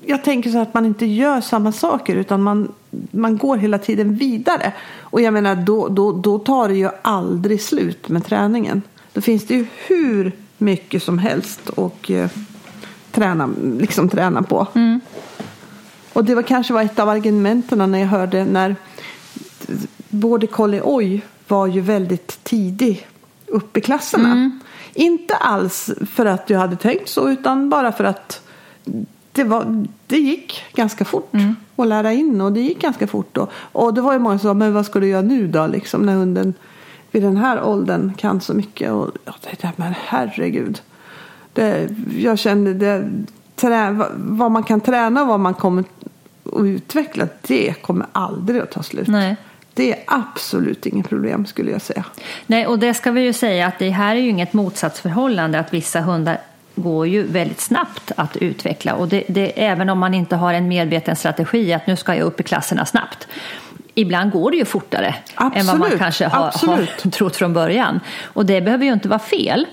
jag 0.08 0.24
tänker 0.24 0.50
så 0.50 0.58
att 0.58 0.74
man 0.74 0.86
inte 0.86 1.06
gör 1.06 1.40
samma 1.40 1.72
saker 1.72 2.16
utan 2.16 2.42
man, 2.42 2.72
man 3.10 3.38
går 3.38 3.56
hela 3.56 3.78
tiden 3.78 4.14
vidare. 4.14 4.72
Och 5.00 5.20
jag 5.20 5.34
menar 5.34 5.54
då, 5.54 5.88
då, 5.88 6.12
då 6.12 6.38
tar 6.38 6.68
det 6.68 6.74
ju 6.74 6.90
aldrig 7.02 7.62
slut 7.62 8.08
med 8.08 8.26
träningen. 8.26 8.82
Då 9.12 9.20
finns 9.20 9.46
det 9.46 9.54
ju 9.54 9.66
hur 9.86 10.32
mycket 10.58 11.02
som 11.02 11.18
helst 11.18 11.68
och 11.68 12.10
eh, 12.10 12.30
träna, 13.10 13.48
liksom 13.78 14.08
träna 14.08 14.42
på. 14.42 14.66
Mm. 14.74 15.00
Och 16.12 16.24
det 16.24 16.34
var 16.34 16.42
kanske 16.42 16.72
var 16.72 16.82
ett 16.82 16.98
av 16.98 17.08
argumenten 17.08 17.90
när 17.90 17.98
jag 17.98 18.06
hörde 18.06 18.44
när 18.44 18.76
Border 20.08 20.46
Collie 20.46 20.80
Oj 20.84 21.22
var 21.48 21.66
ju 21.66 21.80
väldigt 21.80 22.44
tidig 22.44 23.06
upp 23.46 23.76
i 23.76 23.80
klasserna. 23.80 24.32
Mm. 24.32 24.60
Inte 24.94 25.34
alls 25.34 25.90
för 26.10 26.26
att 26.26 26.50
jag 26.50 26.58
hade 26.58 26.76
tänkt 26.76 27.08
så 27.08 27.28
utan 27.28 27.70
bara 27.70 27.92
för 27.92 28.04
att 28.04 28.40
det, 29.38 29.44
var, 29.44 29.86
det 30.06 30.18
gick 30.18 30.64
ganska 30.74 31.04
fort 31.04 31.34
mm. 31.34 31.56
att 31.76 31.86
lära 31.86 32.12
in 32.12 32.40
och 32.40 32.52
det 32.52 32.60
gick 32.60 32.80
ganska 32.80 33.06
fort. 33.06 33.28
Då. 33.32 33.48
Och 33.54 33.94
det 33.94 34.00
var 34.00 34.12
ju 34.12 34.18
många 34.18 34.38
som 34.38 34.48
sa, 34.48 34.54
men 34.54 34.72
vad 34.74 34.86
ska 34.86 35.00
du 35.00 35.08
göra 35.08 35.22
nu 35.22 35.46
då? 35.46 35.66
Liksom, 35.66 36.02
när 36.02 36.14
hunden 36.14 36.54
vid 37.10 37.22
den 37.22 37.36
här 37.36 37.62
åldern 37.62 38.14
kan 38.14 38.40
så 38.40 38.54
mycket. 38.54 38.90
Och 38.90 39.10
jag 39.24 39.40
tänkte, 39.40 39.72
men 39.76 39.94
herregud. 40.04 40.82
Det, 41.52 41.88
jag 42.18 42.38
kände 42.38 42.74
det, 42.74 43.10
trä, 43.56 44.06
vad 44.16 44.50
man 44.50 44.62
kan 44.62 44.80
träna 44.80 45.22
och 45.22 45.28
vad 45.28 45.40
man 45.40 45.54
kommer 45.54 45.82
att 45.82 46.60
utveckla, 46.60 47.28
det 47.42 47.82
kommer 47.82 48.06
aldrig 48.12 48.60
att 48.60 48.70
ta 48.70 48.82
slut. 48.82 49.08
Nej. 49.08 49.36
Det 49.74 49.92
är 49.92 49.98
absolut 50.06 50.86
inget 50.86 51.08
problem 51.08 51.46
skulle 51.46 51.70
jag 51.70 51.82
säga. 51.82 52.04
Nej, 52.46 52.66
och 52.66 52.78
det 52.78 52.94
ska 52.94 53.10
vi 53.10 53.20
ju 53.20 53.32
säga 53.32 53.66
att 53.66 53.78
det 53.78 53.90
här 53.90 54.16
är 54.16 54.20
ju 54.20 54.28
inget 54.28 54.52
motsatsförhållande 54.52 55.58
att 55.58 55.74
vissa 55.74 56.00
hundar 56.00 56.38
går 56.82 57.06
ju 57.06 57.22
väldigt 57.22 57.60
snabbt 57.60 58.12
att 58.16 58.36
utveckla 58.36 58.94
och 58.94 59.08
det, 59.08 59.24
det, 59.28 59.62
även 59.64 59.88
om 59.88 59.98
man 59.98 60.14
inte 60.14 60.36
har 60.36 60.54
en 60.54 60.68
medveten 60.68 61.16
strategi 61.16 61.72
att 61.72 61.86
nu 61.86 61.96
ska 61.96 62.14
jag 62.14 62.24
upp 62.24 62.40
i 62.40 62.42
klasserna 62.42 62.86
snabbt 62.86 63.28
ibland 64.00 64.32
går 64.32 64.50
det 64.50 64.56
ju 64.56 64.64
fortare 64.64 65.14
absolut, 65.34 65.60
än 65.60 65.66
vad 65.66 65.90
man 65.90 65.98
kanske 65.98 66.26
har, 66.26 66.66
har, 66.66 67.10
trott 67.10 67.36
från 67.36 67.52
början. 67.52 68.00
Och 68.22 68.46
det 68.46 68.60
behöver 68.60 68.84
ju 68.84 68.92
inte 68.92 69.08
vara 69.08 69.18
fel. 69.18 69.66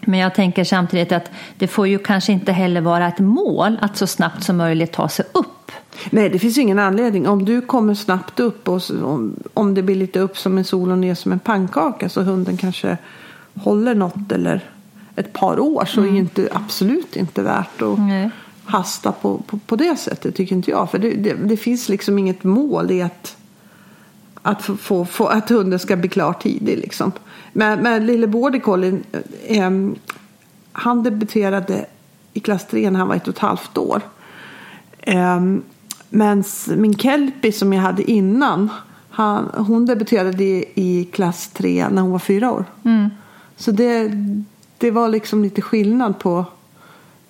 Men 0.00 0.20
jag 0.20 0.34
tänker 0.34 0.64
samtidigt 0.64 1.12
att 1.12 1.30
det 1.58 1.68
får 1.68 1.88
ju 1.88 1.98
kanske 1.98 2.32
inte 2.32 2.52
heller 2.52 2.80
vara 2.80 3.08
ett 3.08 3.18
mål 3.18 3.78
att 3.80 3.96
så 3.96 4.06
snabbt 4.06 4.44
som 4.44 4.56
möjligt 4.56 4.92
ta 4.92 5.08
sig 5.08 5.24
upp. 5.32 5.72
Nej, 6.10 6.28
det 6.28 6.38
finns 6.38 6.58
ingen 6.58 6.78
anledning. 6.78 7.28
Om 7.28 7.44
du 7.44 7.60
kommer 7.60 7.94
snabbt 7.94 8.40
upp 8.40 8.68
och 8.68 8.82
om, 9.02 9.36
om 9.54 9.74
det 9.74 9.82
blir 9.82 9.96
lite 9.96 10.20
upp 10.20 10.38
som 10.38 10.58
en 10.58 10.64
sol 10.64 10.90
och 10.90 10.98
ner 10.98 11.14
som 11.14 11.32
en 11.32 11.38
pannkaka 11.38 12.08
så 12.08 12.22
hunden 12.22 12.56
kanske 12.56 12.96
håller 13.54 13.94
något 13.94 14.32
eller 14.32 14.60
ett 15.16 15.32
par 15.32 15.60
år 15.60 15.84
så 15.84 16.00
mm. 16.00 16.10
är 16.10 16.14
det 16.14 16.18
inte, 16.18 16.48
absolut 16.52 17.16
inte 17.16 17.42
värt 17.42 17.82
att 17.82 17.98
Nej. 17.98 18.30
hasta 18.64 19.12
på, 19.12 19.38
på, 19.38 19.58
på, 19.58 19.76
det 19.76 19.96
sättet 19.96 20.36
tycker 20.36 20.56
inte 20.56 20.70
jag. 20.70 20.90
För 20.90 20.98
det, 20.98 21.10
det, 21.10 21.34
det 21.34 21.56
finns 21.56 21.88
liksom 21.88 22.18
inget 22.18 22.44
mål 22.44 22.90
i 22.90 23.02
att 23.02 23.36
att, 24.42 24.62
få, 24.62 24.76
få, 24.76 25.04
få, 25.04 25.26
att 25.26 25.48
hunden 25.48 25.78
ska 25.78 25.96
bli 25.96 26.08
klar 26.08 26.32
tidigt. 26.32 26.78
Liksom. 26.78 27.12
Men, 27.52 27.82
men 27.82 28.06
lille 28.06 28.26
Border 28.26 28.58
Collie, 28.58 28.98
eh, 29.46 29.70
han 30.72 31.02
debuterade 31.02 31.86
i 32.32 32.40
klass 32.40 32.66
3 32.66 32.90
när 32.90 32.98
han 32.98 33.08
var 33.08 33.14
ett 33.14 33.28
och 33.28 33.34
ett 33.34 33.38
halvt 33.38 33.78
år. 33.78 34.00
Eh, 34.98 35.40
men 36.08 36.44
min 36.76 36.94
Kelpie 36.98 37.52
som 37.52 37.72
jag 37.72 37.82
hade 37.82 38.10
innan, 38.10 38.70
han, 39.10 39.50
hon 39.54 39.86
debuterade 39.86 40.44
i, 40.44 40.64
i 40.74 41.04
klass 41.04 41.48
3 41.48 41.88
när 41.88 42.02
hon 42.02 42.10
var 42.10 42.18
fyra 42.18 42.52
år. 42.52 42.64
Mm. 42.84 43.10
Så 43.56 43.72
det, 43.72 44.10
det 44.78 44.90
var 44.90 45.08
liksom 45.08 45.42
lite 45.42 45.62
skillnad 45.62 46.18
på, 46.18 46.44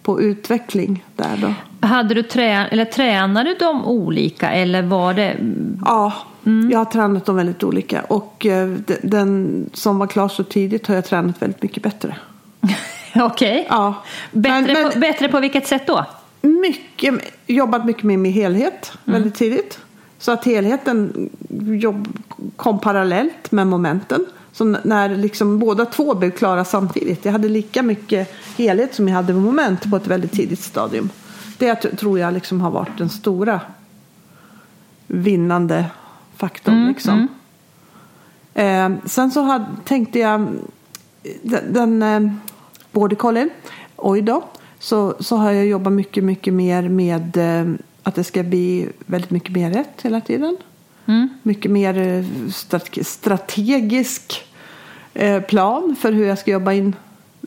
på 0.02 0.20
utveckling 0.20 1.04
där 1.16 1.36
då. 1.36 1.54
Hade 1.86 2.14
du 2.14 2.22
trä, 2.22 2.66
eller 2.66 2.84
tränade 2.84 3.50
du 3.50 3.54
dem 3.54 3.84
olika 3.84 4.50
eller 4.50 4.82
var 4.82 5.14
det? 5.14 5.36
Ja, 5.84 6.12
Mm. 6.46 6.70
Jag 6.70 6.78
har 6.78 6.84
tränat 6.84 7.26
dem 7.26 7.36
väldigt 7.36 7.62
olika 7.62 8.02
och 8.02 8.46
eh, 8.46 8.68
den 9.02 9.70
som 9.72 9.98
var 9.98 10.06
klar 10.06 10.28
så 10.28 10.44
tidigt 10.44 10.86
har 10.86 10.94
jag 10.94 11.04
tränat 11.04 11.42
väldigt 11.42 11.62
mycket 11.62 11.82
bättre. 11.82 12.16
Okej. 13.14 13.24
Okay. 13.24 13.64
Ja. 13.68 13.94
Bättre, 14.32 14.60
men, 14.60 14.82
men, 14.82 14.92
på, 14.92 14.98
bättre 14.98 15.28
på 15.28 15.40
vilket 15.40 15.66
sätt 15.66 15.86
då? 15.86 16.06
Mycket, 16.42 17.14
jobbat 17.46 17.84
mycket 17.86 18.02
mer 18.02 18.16
med 18.16 18.32
helhet 18.32 18.92
mm. 19.06 19.20
väldigt 19.20 19.34
tidigt. 19.34 19.78
Så 20.18 20.32
att 20.32 20.44
helheten 20.44 21.30
jobb, 21.80 22.08
kom 22.56 22.78
parallellt 22.78 23.52
med 23.52 23.66
momenten. 23.66 24.26
Så 24.56 24.64
när 24.64 25.16
liksom 25.16 25.58
båda 25.58 25.86
två 25.86 26.14
blev 26.14 26.30
klara 26.30 26.64
samtidigt. 26.64 27.24
Jag 27.24 27.32
hade 27.32 27.48
lika 27.48 27.82
mycket 27.82 28.34
helhet 28.56 28.94
som 28.94 29.08
jag 29.08 29.14
hade 29.14 29.32
moment 29.32 29.90
på 29.90 29.96
ett 29.96 30.06
väldigt 30.06 30.32
tidigt 30.32 30.60
stadium. 30.60 31.10
Det 31.58 31.74
tror 31.74 32.18
jag 32.18 32.34
liksom 32.34 32.60
har 32.60 32.70
varit 32.70 32.98
den 32.98 33.08
stora 33.08 33.60
vinnande 35.06 35.84
faktorn. 36.36 36.74
Mm, 36.74 36.88
liksom. 36.88 37.28
Mm. 38.54 38.92
Eh, 38.92 38.98
sen 39.06 39.30
så 39.30 39.42
hade, 39.42 39.66
tänkte 39.84 40.18
jag 40.18 40.48
den, 41.42 41.72
den 41.72 42.02
eh, 42.02 42.32
border 42.92 43.16
collie, 43.16 43.48
oj 43.96 44.22
då, 44.22 44.44
så, 44.78 45.14
så 45.20 45.36
har 45.36 45.52
jag 45.52 45.66
jobbat 45.66 45.92
mycket, 45.92 46.24
mycket 46.24 46.54
mer 46.54 46.88
med 46.88 47.36
eh, 47.36 47.74
att 48.02 48.14
det 48.14 48.24
ska 48.24 48.42
bli 48.42 48.88
väldigt 49.06 49.30
mycket 49.30 49.52
mer 49.52 49.70
rätt 49.70 50.02
hela 50.02 50.20
tiden. 50.20 50.56
Mm. 51.06 51.28
Mycket 51.42 51.70
mer 51.70 51.98
eh, 51.98 52.24
strategisk 53.02 54.42
eh, 54.42 54.45
plan 55.48 55.96
för 56.00 56.12
hur 56.12 56.26
jag 56.26 56.38
ska 56.38 56.50
jobba 56.50 56.72
in 56.72 56.96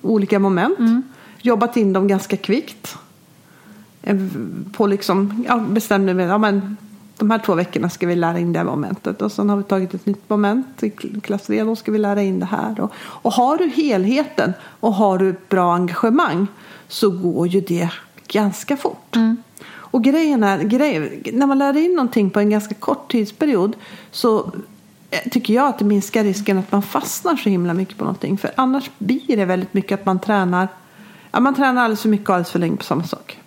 olika 0.02 0.40
moment. 0.40 0.80
Mm. 0.80 1.04
Jobbat 1.42 1.78
in 1.78 1.94
dem 1.94 2.08
ganska 2.08 2.38
kvickt. 2.38 2.98
Eh, 4.02 4.18
på 4.72 4.88
liksom, 4.88 5.46
ja, 5.48 5.58
bestämde 5.58 6.14
mig, 6.14 6.26
ja 6.26 6.38
men 6.38 6.78
de 7.18 7.32
här 7.32 7.40
två 7.40 7.56
veckorna 7.56 7.90
ska 7.90 8.08
vi 8.08 8.16
lära 8.16 8.40
in 8.40 8.54
det 8.54 8.60
här 8.60 8.66
momentet. 8.66 9.22
Och 9.22 9.32
sen 9.32 9.50
har 9.50 9.58
vi 9.58 9.64
tagit 9.64 9.94
ett 9.94 10.06
nytt 10.06 10.30
moment 10.30 10.84
i 10.84 10.90
klass 11.22 11.44
3. 11.44 11.64
Då 11.64 11.76
ska 11.76 11.92
vi 11.92 11.98
lära 11.98 12.22
in 12.22 12.40
det 12.40 12.46
här. 12.46 12.82
Och, 12.82 12.92
och 12.98 13.34
har 13.34 13.58
du 13.58 13.68
helheten 13.68 14.54
och 14.80 14.94
har 14.94 15.18
du 15.18 15.30
ett 15.30 15.50
bra 15.50 15.74
engagemang 15.74 16.48
så 16.88 17.10
går 17.10 17.48
ju 17.48 17.62
det 17.62 17.90
ganska 18.28 18.78
fort. 18.78 19.16
Mm. 19.16 19.38
Och 19.92 20.04
grejen 20.04 20.44
är, 20.44 20.60
grej, 20.60 21.22
när 21.34 21.48
man 21.48 21.58
lär 21.58 21.78
in 21.78 21.92
någonting 21.92 22.30
på 22.30 22.40
en 22.40 22.50
ganska 22.50 22.76
kort 22.76 23.12
tidsperiod 23.12 23.76
så 24.12 24.40
eh, 24.40 24.52
Eh, 25.12 25.30
tycker 25.32 25.54
jag 25.54 25.68
att 25.68 25.80
det 25.80 25.86
minskar 25.86 26.24
risken 26.24 26.58
att 26.58 26.72
man 26.72 26.82
fastnar 26.82 27.36
så 27.36 27.50
himla 27.50 27.74
mycket 27.74 27.98
på 27.98 28.04
någonting. 28.04 28.38
För 28.38 28.52
annars 28.56 28.90
blir 28.98 29.38
det 29.38 29.46
väldigt 29.46 29.74
mycket 29.74 30.00
att 30.00 30.06
man 30.06 30.20
tränar, 30.20 30.68
ja, 31.32 31.40
man 31.40 31.56
tränar 31.56 31.84
alldeles 31.84 32.02
för 32.02 32.10
mycket 32.10 32.30
och 32.30 32.36
alldeles 32.36 32.52
för 32.52 32.60
länge 32.60 32.78
på 32.78 32.84
samma 32.84 33.04
sak. 33.04 33.38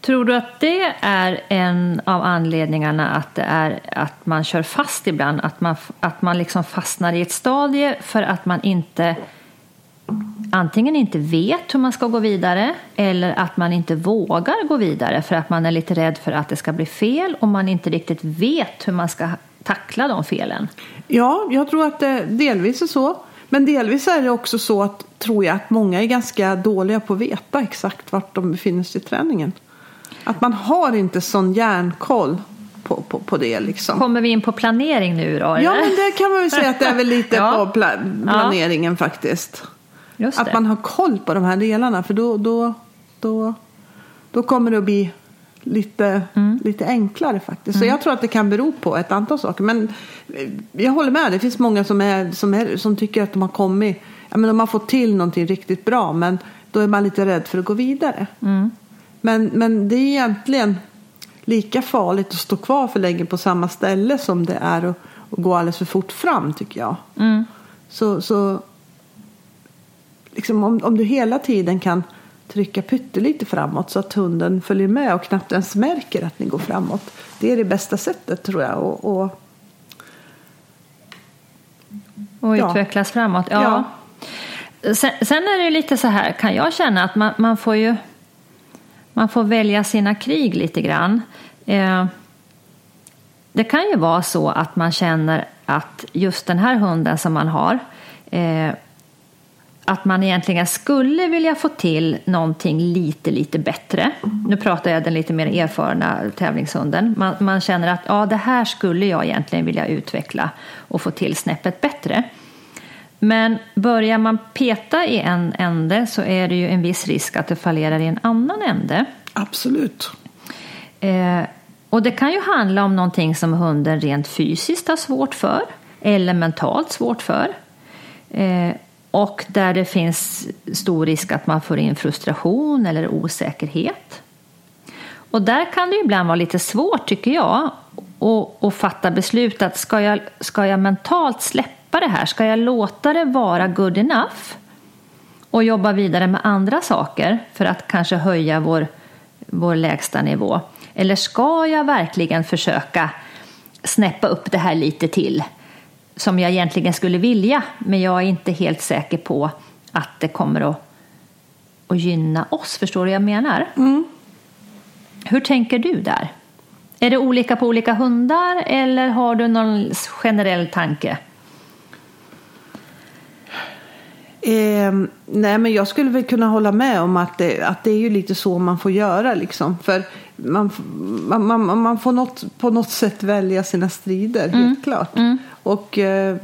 Tror 0.00 0.24
du 0.24 0.36
att 0.36 0.60
det 0.60 0.94
är 1.00 1.40
en 1.48 2.00
av 2.04 2.22
anledningarna 2.22 3.10
att, 3.10 3.34
det 3.34 3.42
är, 3.42 3.80
att 3.92 4.26
man 4.26 4.44
kör 4.44 4.62
fast 4.62 5.06
ibland? 5.06 5.40
Att 5.40 5.60
man, 5.60 5.76
att 6.00 6.22
man 6.22 6.38
liksom 6.38 6.64
fastnar 6.64 7.12
i 7.12 7.20
ett 7.20 7.32
stadie 7.32 7.96
för 8.00 8.22
att 8.22 8.46
man 8.46 8.60
inte 8.62 9.16
antingen 10.52 10.96
inte 10.96 11.18
vet 11.18 11.74
hur 11.74 11.78
man 11.78 11.92
ska 11.92 12.06
gå 12.06 12.18
vidare 12.18 12.74
eller 12.96 13.32
att 13.32 13.56
man 13.56 13.72
inte 13.72 13.94
vågar 13.94 14.68
gå 14.68 14.76
vidare 14.76 15.22
för 15.22 15.36
att 15.36 15.50
man 15.50 15.66
är 15.66 15.70
lite 15.70 15.94
rädd 15.94 16.18
för 16.18 16.32
att 16.32 16.48
det 16.48 16.56
ska 16.56 16.72
bli 16.72 16.86
fel 16.86 17.36
och 17.40 17.48
man 17.48 17.68
inte 17.68 17.90
riktigt 17.90 18.24
vet 18.24 18.88
hur 18.88 18.92
man 18.92 19.08
ska 19.08 19.28
tackla 19.62 20.08
de 20.08 20.24
felen. 20.24 20.68
Ja, 21.08 21.48
jag 21.50 21.70
tror 21.70 21.86
att 21.86 22.00
det 22.00 22.24
delvis 22.24 22.82
är 22.82 22.86
så. 22.86 23.16
Men 23.48 23.64
delvis 23.64 24.08
är 24.08 24.22
det 24.22 24.30
också 24.30 24.58
så 24.58 24.82
att 24.82 25.18
tror 25.18 25.44
jag 25.44 25.56
att 25.56 25.70
många 25.70 26.02
är 26.02 26.06
ganska 26.06 26.56
dåliga 26.56 27.00
på 27.00 27.14
att 27.14 27.18
veta 27.18 27.60
exakt 27.60 28.12
vart 28.12 28.34
de 28.34 28.52
befinner 28.52 28.82
sig 28.82 29.00
i 29.00 29.04
träningen. 29.04 29.52
Att 30.24 30.40
man 30.40 30.52
har 30.52 30.96
inte 30.96 31.20
sån 31.20 31.52
järnkoll 31.52 32.36
på, 32.82 33.02
på, 33.08 33.18
på 33.18 33.36
det 33.36 33.60
liksom. 33.60 33.98
Kommer 33.98 34.20
vi 34.20 34.28
in 34.28 34.40
på 34.40 34.52
planering 34.52 35.16
nu 35.16 35.38
då? 35.38 35.54
Eller? 35.54 35.64
Ja, 35.64 35.74
men 35.74 35.90
det 35.90 36.18
kan 36.18 36.30
man 36.30 36.40
väl 36.40 36.50
säga 36.50 36.70
att 36.70 36.78
det 36.78 36.86
är 36.86 36.94
väl 36.94 37.06
lite 37.06 37.36
ja. 37.36 37.52
på 37.52 37.72
pla 37.72 37.90
planeringen 38.22 38.92
ja. 38.92 38.96
faktiskt. 38.96 39.62
Att 40.36 40.52
man 40.52 40.66
har 40.66 40.76
koll 40.76 41.18
på 41.18 41.34
de 41.34 41.44
här 41.44 41.56
delarna 41.56 42.02
för 42.02 42.14
då, 42.14 42.36
då, 42.36 42.74
då, 43.20 43.54
då 44.30 44.42
kommer 44.42 44.70
det 44.70 44.78
att 44.78 44.84
bli 44.84 45.10
lite, 45.62 46.22
mm. 46.34 46.60
lite 46.64 46.86
enklare 46.86 47.40
faktiskt. 47.40 47.78
Så 47.78 47.84
mm. 47.84 47.92
jag 47.94 48.00
tror 48.00 48.12
att 48.12 48.20
det 48.20 48.28
kan 48.28 48.50
bero 48.50 48.72
på 48.80 48.96
ett 48.96 49.12
antal 49.12 49.38
saker. 49.38 49.64
Men 49.64 49.88
jag 50.72 50.92
håller 50.92 51.10
med, 51.10 51.32
det 51.32 51.38
finns 51.38 51.58
många 51.58 51.84
som, 51.84 52.00
är, 52.00 52.32
som, 52.32 52.54
är, 52.54 52.76
som 52.76 52.96
tycker 52.96 53.22
att 53.22 53.32
de 53.32 53.42
har 53.42 53.48
kommit, 53.48 54.00
ja, 54.28 54.36
men 54.36 54.48
de 54.48 54.60
har 54.60 54.66
fått 54.66 54.88
till 54.88 55.16
någonting 55.16 55.46
riktigt 55.46 55.84
bra 55.84 56.12
men 56.12 56.38
då 56.70 56.80
är 56.80 56.86
man 56.86 57.04
lite 57.04 57.26
rädd 57.26 57.48
för 57.48 57.58
att 57.58 57.64
gå 57.64 57.74
vidare. 57.74 58.26
Mm. 58.40 58.70
Men, 59.20 59.44
men 59.44 59.88
det 59.88 59.96
är 59.96 60.08
egentligen 60.08 60.76
lika 61.44 61.82
farligt 61.82 62.28
att 62.28 62.34
stå 62.34 62.56
kvar 62.56 62.88
för 62.88 63.00
länge 63.00 63.24
på 63.24 63.38
samma 63.38 63.68
ställe 63.68 64.18
som 64.18 64.46
det 64.46 64.58
är 64.60 64.82
att, 64.82 64.96
att 65.30 65.38
gå 65.38 65.54
alldeles 65.54 65.78
för 65.78 65.84
fort 65.84 66.12
fram 66.12 66.52
tycker 66.52 66.80
jag. 66.80 66.96
Mm. 67.16 67.44
Så, 67.88 68.20
så 68.20 68.60
liksom 70.34 70.64
om, 70.64 70.80
om 70.82 70.98
du 70.98 71.04
hela 71.04 71.38
tiden 71.38 71.80
kan 71.80 72.02
trycka 72.52 72.82
pyttelite 72.82 73.46
framåt 73.46 73.90
så 73.90 73.98
att 73.98 74.12
hunden 74.12 74.62
följer 74.62 74.88
med 74.88 75.14
och 75.14 75.22
knappt 75.22 75.52
ens 75.52 75.74
märker 75.74 76.26
att 76.26 76.38
ni 76.38 76.46
går 76.46 76.58
framåt. 76.58 77.10
Det 77.40 77.52
är 77.52 77.56
det 77.56 77.64
bästa 77.64 77.96
sättet 77.96 78.42
tror 78.42 78.62
jag. 78.62 78.78
Och, 78.78 79.04
och, 79.04 79.40
och 82.40 82.52
utvecklas 82.52 83.08
ja. 83.08 83.12
framåt. 83.12 83.46
Ja. 83.50 83.84
ja. 84.82 84.94
Sen, 84.94 85.10
sen, 85.22 85.42
är 85.42 85.64
det 85.64 85.70
lite 85.70 85.96
så 85.96 86.08
här, 86.08 86.32
kan 86.32 86.54
jag 86.54 86.72
känna 86.72 87.04
att 87.04 87.14
man, 87.14 87.32
man 87.36 87.56
får 87.56 87.76
ju 87.76 87.96
man 89.12 89.28
får 89.28 89.44
välja 89.44 89.84
sina 89.84 90.14
krig 90.14 90.54
lite 90.54 90.82
grann. 90.82 91.22
Eh, 91.66 92.06
det 93.52 93.64
kan 93.64 93.82
ju 93.82 93.96
vara 93.96 94.22
så 94.22 94.48
att 94.48 94.76
man 94.76 94.92
känner 94.92 95.48
att 95.66 96.04
just 96.12 96.46
den 96.46 96.58
här 96.58 96.74
hunden 96.74 97.18
som 97.18 97.32
man 97.32 97.48
har 97.48 97.78
eh, 98.30 98.70
att 99.84 100.04
man 100.04 100.22
egentligen 100.22 100.66
skulle 100.66 101.26
vilja 101.26 101.54
få 101.54 101.68
till 101.68 102.18
någonting 102.24 102.80
lite, 102.80 103.30
lite 103.30 103.58
bättre. 103.58 104.10
Nu 104.48 104.56
pratar 104.56 104.90
jag 104.90 105.04
den 105.04 105.14
lite 105.14 105.32
mer 105.32 105.46
erfarna 105.46 106.30
tävlingshunden. 106.36 107.14
Man, 107.16 107.34
man, 107.40 107.60
känner 107.60 107.88
att 107.88 108.00
ja, 108.06 108.26
det 108.26 108.36
här 108.36 108.64
skulle 108.64 109.06
jag 109.06 109.24
egentligen 109.24 109.66
vilja 109.66 109.86
utveckla 109.86 110.50
och 110.74 111.02
få 111.02 111.10
till 111.10 111.36
snäppet 111.36 111.80
bättre. 111.80 112.22
Men 113.18 113.58
börjar 113.74 114.18
man 114.18 114.38
peta 114.54 115.06
i 115.06 115.18
en 115.18 115.52
ände 115.58 116.06
så 116.06 116.22
är 116.22 116.48
det 116.48 116.54
ju 116.54 116.68
en 116.68 116.82
viss 116.82 117.06
risk 117.06 117.36
att 117.36 117.46
det 117.46 117.56
fallerar 117.56 117.98
i 117.98 118.06
en 118.06 118.18
annan 118.22 118.62
ände. 118.62 119.04
Absolut. 119.32 120.10
Eh, 121.00 121.42
och 121.90 122.02
det 122.02 122.10
kan 122.10 122.32
ju 122.32 122.40
handla 122.40 122.84
om 122.84 122.96
någonting 122.96 123.34
som 123.34 123.52
hunden 123.52 124.00
rent 124.00 124.28
fysiskt 124.28 124.88
har 124.88 124.96
svårt 124.96 125.34
för 125.34 125.60
eller 126.00 126.34
mentalt 126.34 126.92
svårt 126.92 127.22
för. 127.22 127.48
Eh, 128.30 128.70
och 129.12 129.44
där 129.48 129.74
det 129.74 129.84
finns 129.84 130.48
stor 130.72 131.06
risk 131.06 131.32
att 131.32 131.46
man 131.46 131.60
får 131.60 131.78
in 131.78 131.96
frustration 131.96 132.86
eller 132.86 133.08
osäkerhet. 133.08 134.22
Och 135.30 135.42
där 135.42 135.72
kan 135.72 135.90
det 135.90 136.00
ibland 136.04 136.26
vara 136.28 136.36
lite 136.36 136.58
svårt 136.58 137.06
tycker 137.08 137.30
jag 137.30 137.70
att 138.60 138.74
fatta 138.74 139.10
beslut 139.10 139.62
att 139.62 139.76
ska 139.76 140.00
jag, 140.00 140.20
ska 140.40 140.66
jag 140.66 140.80
mentalt 140.80 141.42
släppa 141.42 142.00
det 142.00 142.06
här? 142.08 142.26
Ska 142.26 142.44
jag 142.44 142.58
låta 142.58 143.12
det 143.12 143.24
vara 143.24 143.68
good 143.68 143.98
enough? 143.98 144.54
Och 145.50 145.64
jobba 145.64 145.92
vidare 145.92 146.26
med 146.26 146.40
andra 146.44 146.80
saker 146.80 147.38
för 147.52 147.64
att 147.64 147.86
kanske 147.86 148.16
höja 148.16 148.60
vår, 148.60 148.86
vår 149.46 149.74
lägsta 149.74 150.22
nivå? 150.22 150.60
Eller 150.94 151.16
ska 151.16 151.66
jag 151.66 151.84
verkligen 151.84 152.44
försöka 152.44 153.10
snäppa 153.84 154.26
upp 154.26 154.50
det 154.50 154.58
här 154.58 154.74
lite 154.74 155.08
till? 155.08 155.42
Som 156.16 156.38
jag 156.38 156.50
egentligen 156.50 156.92
skulle 156.92 157.18
vilja 157.18 157.62
men 157.78 158.00
jag 158.00 158.22
är 158.22 158.26
inte 158.26 158.52
helt 158.52 158.80
säker 158.80 159.18
på 159.18 159.50
att 159.92 160.08
det 160.18 160.28
kommer 160.28 160.60
att, 160.60 160.82
att 161.86 161.98
gynna 161.98 162.46
oss. 162.50 162.78
Förstår 162.78 163.04
du 163.04 163.10
vad 163.10 163.14
jag 163.14 163.22
menar? 163.22 163.68
Mm. 163.76 164.04
Hur 165.24 165.40
tänker 165.40 165.78
du 165.78 166.00
där? 166.00 166.28
Är 167.00 167.10
det 167.10 167.16
olika 167.16 167.56
på 167.56 167.66
olika 167.66 167.94
hundar 167.94 168.62
eller 168.66 169.08
har 169.08 169.34
du 169.34 169.48
någon 169.48 169.90
generell 170.08 170.66
tanke? 170.66 171.18
Eh, 174.40 174.92
nej 175.26 175.58
men 175.58 175.72
jag 175.72 175.88
skulle 175.88 176.10
väl 176.10 176.22
kunna 176.22 176.46
hålla 176.46 176.72
med 176.72 177.00
om 177.00 177.16
att 177.16 177.38
det, 177.38 177.62
att 177.62 177.84
det 177.84 177.90
är 177.90 177.98
ju 177.98 178.10
lite 178.10 178.34
så 178.34 178.58
man 178.58 178.78
får 178.78 178.90
göra 178.90 179.34
liksom. 179.34 179.78
För 179.82 180.02
man, 180.36 180.70
man, 181.28 181.66
man, 181.66 181.78
man 181.78 181.98
får 181.98 182.12
något, 182.12 182.44
på 182.58 182.70
något 182.70 182.90
sätt 182.90 183.22
välja 183.22 183.64
sina 183.64 183.88
strider, 183.88 184.48
mm. 184.48 184.68
helt 184.68 184.84
klart. 184.84 185.16
Mm. 185.16 185.38
Och 185.62 185.98
eh, 185.98 186.36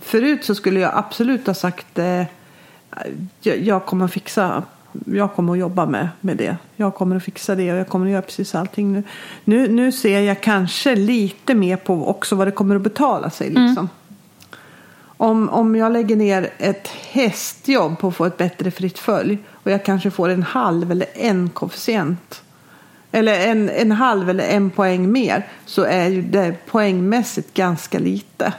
förut 0.00 0.44
så 0.44 0.54
skulle 0.54 0.80
jag 0.80 0.92
absolut 0.94 1.46
ha 1.46 1.54
sagt 1.54 1.98
eh, 1.98 2.22
jag, 3.42 3.86
kommer 3.86 4.04
att 4.04 4.12
fixa 4.12 4.62
jag 5.04 5.34
kommer 5.34 5.52
att 5.52 5.58
jobba 5.58 5.86
med, 5.86 6.08
med 6.20 6.36
det. 6.36 6.56
Jag 6.76 6.94
kommer 6.94 7.16
att 7.16 7.24
fixa 7.24 7.54
det 7.54 7.72
och 7.72 7.78
jag 7.78 7.88
kommer 7.88 8.06
att 8.06 8.12
göra 8.12 8.22
precis 8.22 8.54
allting 8.54 8.92
nu. 8.92 9.02
Nu, 9.44 9.68
nu 9.68 9.92
ser 9.92 10.20
jag 10.20 10.40
kanske 10.40 10.96
lite 10.96 11.54
mer 11.54 11.76
på 11.76 12.08
också 12.08 12.36
vad 12.36 12.46
det 12.46 12.50
kommer 12.50 12.76
att 12.76 12.82
betala 12.82 13.30
sig. 13.30 13.48
Mm. 13.48 13.66
Liksom. 13.66 13.88
Mm. 13.88 13.88
Om, 15.16 15.48
om 15.48 15.76
jag 15.76 15.92
lägger 15.92 16.16
ner 16.16 16.50
ett 16.58 16.88
hästjobb 16.88 17.98
på 17.98 18.08
att 18.08 18.16
få 18.16 18.24
ett 18.24 18.36
bättre 18.36 18.70
fritt 18.70 18.98
följ 18.98 19.38
och 19.48 19.70
jag 19.70 19.84
kanske 19.84 20.10
får 20.10 20.28
en 20.28 20.42
halv 20.42 20.90
eller 20.90 21.06
en 21.14 21.48
koefficient 21.48 22.42
eller 23.12 23.48
en, 23.48 23.68
en 23.68 23.92
halv 23.92 24.30
eller 24.30 24.48
en 24.48 24.70
poäng 24.70 25.12
mer 25.12 25.46
så 25.66 25.84
är 25.84 26.08
ju 26.08 26.22
det 26.22 26.66
poängmässigt 26.66 27.54
ganska 27.54 27.98
lite. 27.98 28.52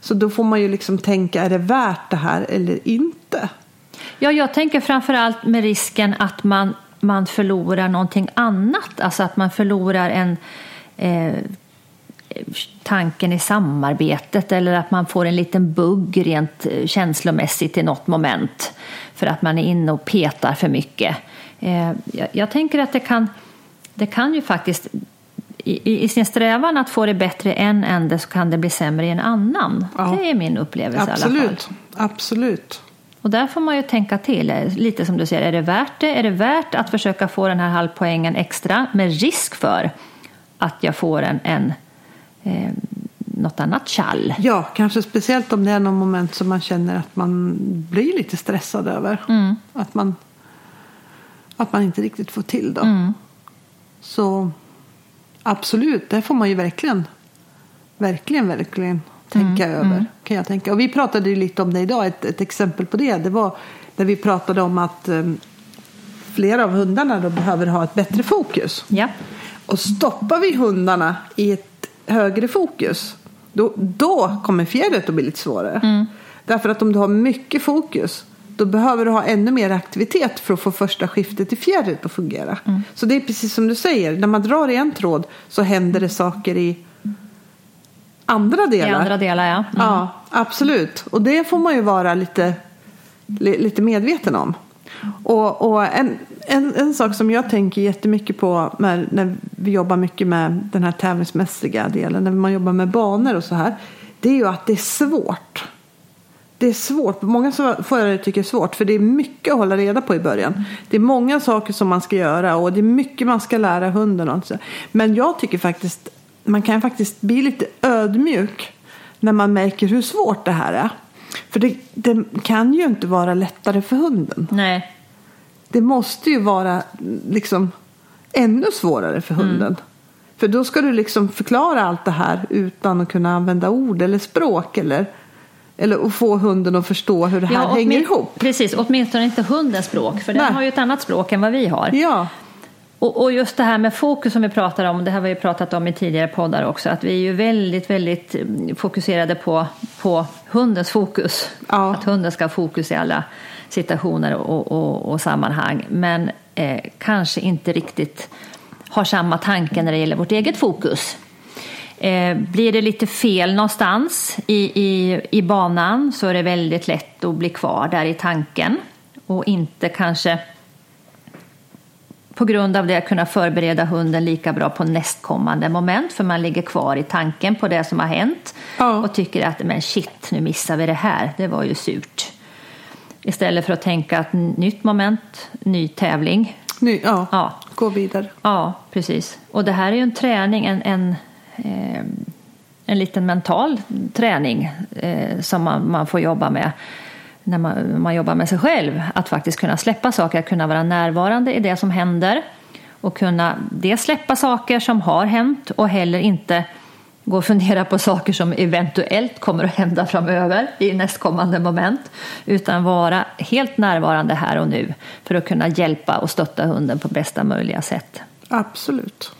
Så 0.00 0.14
då 0.14 0.30
får 0.30 0.44
man 0.44 0.60
ju 0.60 0.68
liksom 0.68 0.98
tänka, 0.98 1.42
är 1.42 1.50
det 1.50 1.58
värt 1.58 2.10
det 2.10 2.16
här 2.16 2.46
eller 2.48 2.88
inte? 2.88 3.48
Ja, 4.18 4.32
jag 4.32 4.54
tänker 4.54 4.80
framförallt 4.80 5.44
med 5.44 5.62
risken 5.62 6.14
att 6.18 6.44
man, 6.44 6.74
man 7.00 7.26
förlorar 7.26 7.88
någonting 7.88 8.28
annat. 8.34 9.00
Alltså 9.00 9.22
att 9.22 9.36
man 9.36 9.50
förlorar 9.50 10.10
en 10.10 10.36
eh, 10.96 11.34
tanken 12.82 13.32
i 13.32 13.38
samarbetet 13.38 14.52
eller 14.52 14.72
att 14.74 14.90
man 14.90 15.06
får 15.06 15.24
en 15.24 15.36
liten 15.36 15.72
bugg 15.72 16.26
rent 16.26 16.66
eh, 16.66 16.86
känslomässigt 16.86 17.78
i 17.78 17.82
något 17.82 18.06
moment 18.06 18.72
för 19.14 19.26
att 19.26 19.42
man 19.42 19.58
är 19.58 19.62
inne 19.62 19.92
och 19.92 20.04
petar 20.04 20.54
för 20.54 20.68
mycket. 20.68 21.16
Eh, 21.60 21.92
jag, 22.04 22.28
jag 22.32 22.50
tänker 22.50 22.78
att 22.78 22.92
det 22.92 23.00
kan 23.00 23.28
det 23.96 24.06
kan 24.06 24.34
ju 24.34 24.42
faktiskt 24.42 24.88
i, 25.58 26.04
i, 26.04 26.08
sin 26.08 26.26
strävan 26.26 26.76
att 26.76 26.90
få 26.90 27.06
det 27.06 27.14
bättre 27.14 27.50
i 27.50 27.56
en 27.56 27.84
ände 27.84 28.18
så 28.18 28.28
kan 28.28 28.50
det 28.50 28.58
bli 28.58 28.70
sämre 28.70 29.06
i 29.06 29.10
en 29.10 29.20
annan. 29.20 29.86
Ja. 29.98 30.16
Det 30.20 30.30
är 30.30 30.34
min 30.34 30.58
upplevelse 30.58 31.12
Absolut. 31.12 31.42
i 31.42 31.46
alla 31.46 31.56
fall. 31.56 31.74
Absolut. 31.96 32.82
Och 33.22 33.30
där 33.30 33.46
får 33.46 33.60
man 33.60 33.76
ju 33.76 33.82
tänka 33.82 34.18
till, 34.18 34.72
lite 34.76 35.06
som 35.06 35.16
du 35.16 35.26
säger, 35.26 35.42
är 35.42 35.52
det 35.52 35.60
värt 35.60 36.00
det? 36.00 36.18
Är 36.18 36.22
det 36.22 36.30
värt 36.30 36.74
att 36.74 36.90
försöka 36.90 37.28
få 37.28 37.48
den 37.48 37.60
här 37.60 37.68
halvpoängen 37.68 38.36
extra 38.36 38.86
med 38.92 39.20
risk 39.20 39.54
för 39.54 39.90
att 40.58 40.74
jag 40.80 40.96
får 40.96 41.22
en, 41.22 41.40
en 41.44 41.72
eh, 42.42 42.70
något 43.18 43.60
annat 43.60 43.88
kall? 43.88 44.34
Ja, 44.38 44.62
kanske 44.62 45.02
speciellt 45.02 45.52
om 45.52 45.64
det 45.64 45.70
är 45.70 45.80
någon 45.80 45.94
moment 45.94 46.34
som 46.34 46.48
man 46.48 46.60
känner 46.60 46.98
att 46.98 47.16
man 47.16 47.56
blir 47.90 48.16
lite 48.16 48.36
stressad 48.36 48.88
över. 48.88 49.22
Mm. 49.28 49.56
Att, 49.72 49.94
man, 49.94 50.14
att 51.56 51.72
man 51.72 51.82
inte 51.82 52.02
riktigt 52.02 52.30
får 52.30 52.42
till 52.42 52.74
det. 52.74 52.80
Mm. 52.80 53.14
Så 54.06 54.50
absolut, 55.42 56.10
det 56.10 56.22
får 56.22 56.34
man 56.34 56.48
ju 56.48 56.54
verkligen, 56.54 57.04
verkligen, 57.98 58.48
verkligen 58.48 59.00
tänka 59.28 59.64
mm, 59.64 59.76
över. 59.76 59.96
Mm. 59.96 60.04
Kan 60.24 60.36
jag 60.36 60.46
tänka. 60.46 60.72
Och 60.72 60.80
vi 60.80 60.88
pratade 60.88 61.30
ju 61.30 61.36
lite 61.36 61.62
om 61.62 61.74
det 61.74 61.80
idag, 61.80 62.06
ett, 62.06 62.24
ett 62.24 62.40
exempel 62.40 62.86
på 62.86 62.96
det. 62.96 63.16
Det 63.16 63.30
var 63.30 63.56
där 63.96 64.04
vi 64.04 64.16
pratade 64.16 64.62
om 64.62 64.78
att 64.78 65.08
um, 65.08 65.38
flera 66.32 66.64
av 66.64 66.70
hundarna 66.70 67.20
då 67.20 67.30
behöver 67.30 67.66
ha 67.66 67.84
ett 67.84 67.94
bättre 67.94 68.22
fokus. 68.22 68.84
Ja. 68.88 69.08
Och 69.66 69.78
stoppar 69.78 70.40
vi 70.40 70.56
hundarna 70.56 71.16
i 71.36 71.52
ett 71.52 71.86
högre 72.06 72.48
fokus, 72.48 73.16
då, 73.52 73.72
då 73.76 74.40
kommer 74.44 74.64
fjärret 74.64 75.08
att 75.08 75.14
bli 75.14 75.24
lite 75.24 75.38
svårare. 75.38 75.80
Mm. 75.82 76.06
Därför 76.44 76.68
att 76.68 76.82
om 76.82 76.92
du 76.92 76.98
har 76.98 77.08
mycket 77.08 77.62
fokus, 77.62 78.24
då 78.56 78.64
behöver 78.64 79.04
du 79.04 79.10
ha 79.10 79.22
ännu 79.24 79.50
mer 79.50 79.70
aktivitet 79.70 80.40
för 80.40 80.54
att 80.54 80.60
få 80.60 80.70
första 80.70 81.08
skiftet 81.08 81.52
i 81.52 81.56
fjärret 81.56 82.06
att 82.06 82.12
fungera. 82.12 82.58
Mm. 82.64 82.82
Så 82.94 83.06
det 83.06 83.16
är 83.16 83.20
precis 83.20 83.54
som 83.54 83.68
du 83.68 83.74
säger, 83.74 84.16
när 84.16 84.26
man 84.26 84.42
drar 84.42 84.68
i 84.68 84.76
en 84.76 84.92
tråd 84.92 85.26
så 85.48 85.62
händer 85.62 86.00
det 86.00 86.08
saker 86.08 86.56
i 86.56 86.76
andra 88.26 88.62
I 88.62 88.66
delar. 88.66 89.00
andra 89.00 89.16
delar, 89.16 89.46
ja. 89.46 89.56
Mm. 89.56 89.66
Ja, 89.76 90.08
absolut. 90.30 91.04
Och 91.10 91.22
det 91.22 91.48
får 91.48 91.58
man 91.58 91.74
ju 91.74 91.80
vara 91.80 92.14
lite, 92.14 92.54
li, 93.26 93.58
lite 93.58 93.82
medveten 93.82 94.34
om. 94.34 94.54
Och, 95.24 95.70
och 95.70 95.84
en, 95.84 96.18
en, 96.40 96.74
en 96.74 96.94
sak 96.94 97.14
som 97.14 97.30
jag 97.30 97.50
tänker 97.50 97.82
jättemycket 97.82 98.38
på 98.38 98.76
när, 98.78 99.08
när 99.12 99.36
vi 99.50 99.70
jobbar 99.70 99.96
mycket 99.96 100.26
med 100.26 100.68
den 100.72 100.82
här 100.82 100.92
tävlingsmässiga 100.92 101.88
delen, 101.88 102.24
när 102.24 102.30
man 102.30 102.52
jobbar 102.52 102.72
med 102.72 102.88
banor 102.88 103.34
och 103.34 103.44
så 103.44 103.54
här, 103.54 103.76
det 104.20 104.28
är 104.28 104.34
ju 104.34 104.48
att 104.48 104.66
det 104.66 104.72
är 104.72 104.76
svårt. 104.76 105.65
Det 106.58 106.66
är 106.66 106.72
svårt. 106.72 107.22
Många 107.22 107.52
förare 107.82 108.18
tycker 108.18 108.40
det 108.40 108.46
är 108.46 108.48
svårt 108.48 108.74
för 108.74 108.84
det 108.84 108.92
är 108.92 108.98
mycket 108.98 109.52
att 109.52 109.58
hålla 109.58 109.76
reda 109.76 110.00
på 110.00 110.14
i 110.14 110.18
början. 110.18 110.64
Det 110.88 110.96
är 110.96 111.00
många 111.00 111.40
saker 111.40 111.72
som 111.72 111.88
man 111.88 112.00
ska 112.00 112.16
göra 112.16 112.56
och 112.56 112.72
det 112.72 112.80
är 112.80 112.82
mycket 112.82 113.26
man 113.26 113.40
ska 113.40 113.58
lära 113.58 113.90
hunden. 113.90 114.28
Och 114.28 114.46
så. 114.46 114.58
Men 114.92 115.14
jag 115.14 115.38
tycker 115.38 115.58
faktiskt 115.58 116.08
man 116.44 116.62
kan 116.62 116.80
faktiskt 116.80 117.20
bli 117.20 117.42
lite 117.42 117.66
ödmjuk 117.82 118.72
när 119.20 119.32
man 119.32 119.52
märker 119.52 119.86
hur 119.86 120.02
svårt 120.02 120.44
det 120.44 120.50
här 120.50 120.72
är. 120.72 120.90
För 121.50 121.60
det, 121.60 121.76
det 121.94 122.24
kan 122.42 122.74
ju 122.74 122.84
inte 122.84 123.06
vara 123.06 123.34
lättare 123.34 123.82
för 123.82 123.96
hunden. 123.96 124.48
Nej, 124.50 124.92
Det 125.68 125.80
måste 125.80 126.30
ju 126.30 126.40
vara 126.40 126.82
liksom 127.30 127.72
ännu 128.32 128.66
svårare 128.72 129.20
för 129.20 129.34
hunden. 129.34 129.76
För 130.36 130.48
då 130.48 130.64
ska 130.64 130.80
du 130.80 130.92
liksom 130.92 131.28
förklara 131.28 131.82
allt 131.82 132.04
det 132.04 132.10
här 132.10 132.46
utan 132.50 133.00
att 133.00 133.08
kunna 133.08 133.36
använda 133.36 133.70
ord 133.70 134.02
eller 134.02 134.18
språk 134.18 134.78
eller, 134.78 135.06
eller 135.78 136.06
att 136.06 136.14
få 136.14 136.36
hunden 136.36 136.76
att 136.76 136.86
förstå 136.86 137.26
hur 137.26 137.40
det 137.40 137.46
här 137.46 137.66
hänger 137.66 137.98
åtmin- 137.98 138.02
ihop. 138.02 138.38
Precis, 138.38 138.74
åtminstone 138.74 139.24
inte 139.24 139.42
hundens 139.42 139.86
språk, 139.86 140.20
för 140.20 140.32
den 140.32 140.42
Nej. 140.42 140.52
har 140.52 140.62
ju 140.62 140.68
ett 140.68 140.78
annat 140.78 141.02
språk 141.02 141.32
än 141.32 141.40
vad 141.40 141.52
vi 141.52 141.66
har. 141.66 141.90
Ja, 141.92 142.28
Och, 142.98 143.22
och 143.22 143.32
just 143.32 143.56
det 143.56 143.64
här 143.64 143.78
med 143.78 143.94
fokus 143.94 144.32
som 144.32 144.42
vi 144.42 144.48
pratar 144.48 144.84
om, 144.84 145.04
det 145.04 145.10
har 145.10 145.20
vi 145.20 145.34
pratat 145.34 145.72
om 145.74 145.86
i 145.86 145.92
tidigare 145.92 146.28
poddar 146.28 146.62
också, 146.64 146.88
att 146.88 147.04
vi 147.04 147.10
är 147.10 147.18
ju 147.18 147.32
väldigt, 147.32 147.90
väldigt 147.90 148.34
mm, 148.34 148.76
fokuserade 148.76 149.34
på, 149.34 149.66
på 150.02 150.26
hundens 150.50 150.90
fokus. 150.90 151.50
Ja. 151.68 151.90
Att 151.90 152.04
hunden 152.04 152.32
ska 152.32 152.44
ha 152.44 152.48
fokus 152.48 152.90
i 152.90 152.94
alla 152.94 153.24
situationer 153.68 154.34
och, 154.34 154.72
och, 154.72 155.12
och 155.12 155.20
sammanhang. 155.20 155.86
Men 155.88 156.30
eh, 156.54 156.80
kanske 156.98 157.40
inte 157.40 157.72
riktigt 157.72 158.28
har 158.88 159.04
samma 159.04 159.38
tanke 159.38 159.82
när 159.82 159.92
det 159.92 159.98
gäller 159.98 160.16
vårt 160.16 160.32
eget 160.32 160.56
fokus. 160.56 161.16
Eh, 161.98 162.36
blir 162.36 162.72
det 162.72 162.80
lite 162.82 163.06
fel 163.06 163.54
någonstans 163.54 164.38
i, 164.46 164.82
i, 164.82 165.20
i 165.30 165.42
banan 165.42 166.12
så 166.12 166.26
är 166.26 166.34
det 166.34 166.42
väldigt 166.42 166.88
lätt 166.88 167.24
att 167.24 167.34
bli 167.34 167.48
kvar 167.48 167.88
där 167.88 168.04
i 168.04 168.14
tanken 168.14 168.78
och 169.26 169.44
inte 169.46 169.88
kanske 169.88 170.38
på 172.34 172.44
grund 172.44 172.76
av 172.76 172.86
det 172.86 173.00
kunna 173.00 173.26
förbereda 173.26 173.84
hunden 173.84 174.24
lika 174.24 174.52
bra 174.52 174.70
på 174.70 174.84
nästkommande 174.84 175.68
moment 175.68 176.12
för 176.12 176.24
man 176.24 176.42
ligger 176.42 176.62
kvar 176.62 176.96
i 176.96 177.02
tanken 177.02 177.54
på 177.54 177.68
det 177.68 177.84
som 177.84 178.00
har 178.00 178.06
hänt 178.06 178.54
Ja. 178.78 178.94
och 178.96 179.14
tycker 179.14 179.46
att 179.46 179.62
men 179.62 179.82
shit, 179.82 180.28
nu 180.30 180.40
missar 180.40 180.76
vi 180.76 180.86
det 180.86 180.92
här, 180.92 181.32
det 181.36 181.46
var 181.46 181.62
ju 181.62 181.74
surt. 181.74 182.32
Istället 183.22 183.66
för 183.66 183.72
att 183.72 183.82
tänka 183.82 184.18
att 184.18 184.32
nytt 184.32 184.84
moment, 184.84 185.50
ny 185.60 185.88
tävling. 185.88 186.56
nu, 186.80 187.00
ja. 187.04 187.26
Ja, 187.32 187.60
gå 187.74 187.88
vidare. 187.88 188.26
ja 188.42 188.72
precis. 188.92 189.38
Och 189.50 189.64
det 189.64 189.72
här 189.72 189.92
är 189.92 189.96
ju 189.96 190.02
en 190.02 190.14
träning, 190.14 190.66
en, 190.66 190.82
en, 190.82 191.14
Eh, 191.56 192.00
en 192.86 192.98
liten 192.98 193.26
mental 193.26 193.80
träning 194.12 194.70
eh, 194.96 195.40
som 195.40 195.62
man, 195.62 195.90
man 195.90 196.06
får 196.06 196.20
jobba 196.20 196.50
med 196.50 196.72
när 197.44 197.58
man, 197.58 198.02
man 198.02 198.14
jobbar 198.14 198.34
med 198.34 198.48
sig 198.48 198.58
själv. 198.58 199.02
Att 199.14 199.28
faktiskt 199.28 199.60
kunna 199.60 199.76
släppa 199.76 200.12
saker, 200.12 200.38
att 200.38 200.46
kunna 200.48 200.66
vara 200.66 200.82
närvarande 200.82 201.54
i 201.54 201.60
det 201.60 201.76
som 201.76 201.90
händer 201.90 202.42
och 203.00 203.16
kunna 203.16 203.56
dels 203.70 204.02
släppa 204.02 204.36
saker 204.36 204.80
som 204.80 205.00
har 205.00 205.26
hänt 205.26 205.70
och 205.70 205.88
heller 205.88 206.18
inte 206.18 206.64
gå 207.24 207.36
och 207.36 207.44
fundera 207.44 207.84
på 207.84 207.98
saker 207.98 208.32
som 208.32 208.52
eventuellt 208.52 209.40
kommer 209.40 209.64
att 209.64 209.74
hända 209.74 210.06
framöver 210.06 210.70
i 210.78 210.92
nästkommande 210.92 211.58
moment 211.58 212.10
utan 212.46 212.84
vara 212.84 213.24
helt 213.38 213.78
närvarande 213.78 214.34
här 214.34 214.56
och 214.56 214.68
nu 214.68 214.94
för 215.24 215.34
att 215.34 215.44
kunna 215.44 215.68
hjälpa 215.68 216.18
och 216.18 216.30
stötta 216.30 216.66
hunden 216.66 216.98
på 216.98 217.08
bästa 217.08 217.44
möjliga 217.44 217.82
sätt. 217.82 218.20
Absolut. 218.48 219.35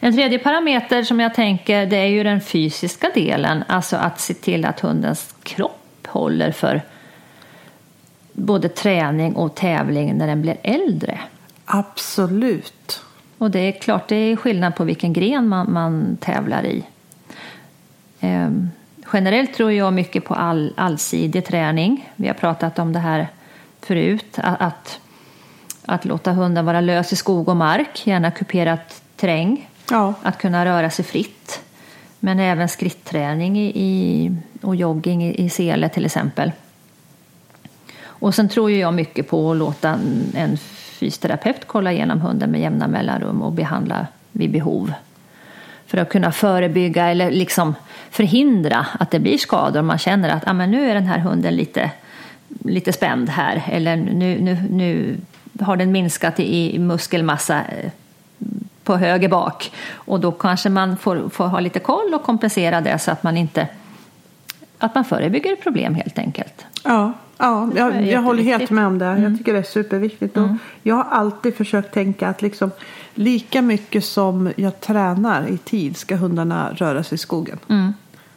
En 0.00 0.12
tredje 0.12 0.38
parameter 0.38 1.02
som 1.02 1.20
jag 1.20 1.34
tänker 1.34 1.86
det 1.86 1.96
är 1.96 2.06
ju 2.06 2.22
den 2.22 2.40
fysiska 2.40 3.10
delen, 3.14 3.64
alltså 3.68 3.96
att 3.96 4.20
se 4.20 4.34
till 4.34 4.64
att 4.64 4.80
hundens 4.80 5.34
kropp 5.42 6.06
håller 6.06 6.52
för 6.52 6.82
både 8.32 8.68
träning 8.68 9.36
och 9.36 9.54
tävling 9.54 10.18
när 10.18 10.26
den 10.26 10.42
blir 10.42 10.56
äldre. 10.62 11.18
Absolut. 11.64 13.00
Och 13.38 13.50
det 13.50 13.58
är 13.58 13.72
klart, 13.72 14.08
det 14.08 14.16
är 14.16 14.36
skillnad 14.36 14.76
på 14.76 14.84
vilken 14.84 15.12
gren 15.12 15.48
man, 15.48 15.72
man 15.72 16.16
tävlar 16.20 16.66
i. 16.66 16.84
Ehm, 18.20 18.70
generellt 19.12 19.54
tror 19.54 19.72
jag 19.72 19.92
mycket 19.92 20.24
på 20.24 20.34
all, 20.34 20.72
allsidig 20.76 21.44
träning. 21.46 22.10
Vi 22.16 22.26
har 22.26 22.34
pratat 22.34 22.78
om 22.78 22.92
det 22.92 22.98
här 22.98 23.28
förut. 23.80 24.38
Att, 24.38 24.60
att, 24.60 25.00
att 25.86 26.04
låta 26.04 26.32
hunden 26.32 26.64
vara 26.64 26.80
lös 26.80 27.12
i 27.12 27.16
skog 27.16 27.48
och 27.48 27.56
mark, 27.56 28.06
gärna 28.06 28.30
kuperat 28.30 29.02
terräng. 29.16 29.67
Ja. 29.90 30.14
Att 30.22 30.38
kunna 30.38 30.64
röra 30.64 30.90
sig 30.90 31.04
fritt. 31.04 31.60
Men 32.20 32.40
även 32.40 32.68
skrittträning 32.68 33.58
i, 33.58 33.72
i, 33.74 34.32
och 34.62 34.76
jogging 34.76 35.24
i, 35.24 35.44
i 35.44 35.50
sele 35.50 35.88
till 35.88 36.06
exempel. 36.06 36.52
Och 38.00 38.34
sen 38.34 38.48
tror 38.48 38.70
ju 38.70 38.78
jag 38.78 38.94
mycket 38.94 39.28
på 39.28 39.50
att 39.50 39.56
låta 39.56 39.88
en, 40.34 40.56
fysterapeut 40.56 40.78
fysioterapeut 40.98 41.66
kolla 41.66 41.92
igenom 41.92 42.20
hunden 42.20 42.50
med 42.50 42.60
jämna 42.60 42.88
mellanrum 42.88 43.42
och 43.42 43.52
behandla 43.52 44.06
vid 44.32 44.50
behov. 44.50 44.92
För 45.86 45.98
att 45.98 46.08
kunna 46.08 46.32
förebygga 46.32 47.06
eller 47.06 47.30
liksom 47.30 47.74
förhindra 48.10 48.86
att 49.00 49.10
det 49.10 49.18
blir 49.18 49.38
skador. 49.38 49.82
Man 49.82 49.98
känner 49.98 50.28
att 50.28 50.48
ah, 50.48 50.52
men 50.52 50.70
nu 50.70 50.90
är 50.90 50.94
den 50.94 51.06
här 51.06 51.18
hunden 51.18 51.56
lite, 51.56 51.90
lite 52.64 52.92
spänd 52.92 53.28
här. 53.28 53.62
Eller 53.66 53.96
nu, 53.96 54.40
nu, 54.40 54.56
nu 54.70 55.16
har 55.60 55.76
den 55.76 55.92
minskat 55.92 56.40
i, 56.40 56.74
i 56.74 56.78
muskelmassa 56.78 57.58
eh, 57.58 57.90
på 58.88 58.96
höger 58.96 59.28
bak. 59.28 59.72
Och 59.92 60.20
då 60.20 60.32
kanske 60.32 60.68
man 60.68 60.96
får, 60.96 61.28
får 61.28 61.46
ha 61.46 61.60
lite 61.60 61.78
koll 61.78 62.14
och 62.14 62.22
kompensera 62.22 62.80
det 62.80 62.98
så 62.98 63.10
att 63.10 63.22
man 63.22 63.36
inte 63.36 63.68
att 64.78 64.94
man 64.94 65.04
förebygger 65.04 65.56
problem 65.56 65.94
helt 65.94 66.18
enkelt. 66.18 66.66
Ja, 66.84 67.12
ja 67.38 67.70
jag 67.76 68.02
jag, 68.02 68.22
håller 68.22 68.42
helt 68.42 68.70
med 68.70 68.86
om 68.86 68.98
det. 68.98 69.04
Jag 69.04 69.38
tycker 69.38 69.52
det 69.52 69.58
är 69.58 69.62
superviktigt. 69.62 70.36
Och 70.36 70.48
jag 70.82 70.94
har 70.94 71.04
alltid 71.04 71.54
försökt 71.56 71.94
tänka 71.94 72.28
att 72.28 72.42
liksom, 72.42 72.70
lika 73.14 73.62
mycket 73.62 74.04
som 74.04 74.52
jag 74.56 74.80
tränar 74.80 75.48
i 75.48 75.58
tid 75.58 75.96
ska 75.96 76.16
hundarna 76.16 76.72
röra 76.72 77.02
sig 77.02 77.14
i 77.14 77.18
skogen. 77.18 77.58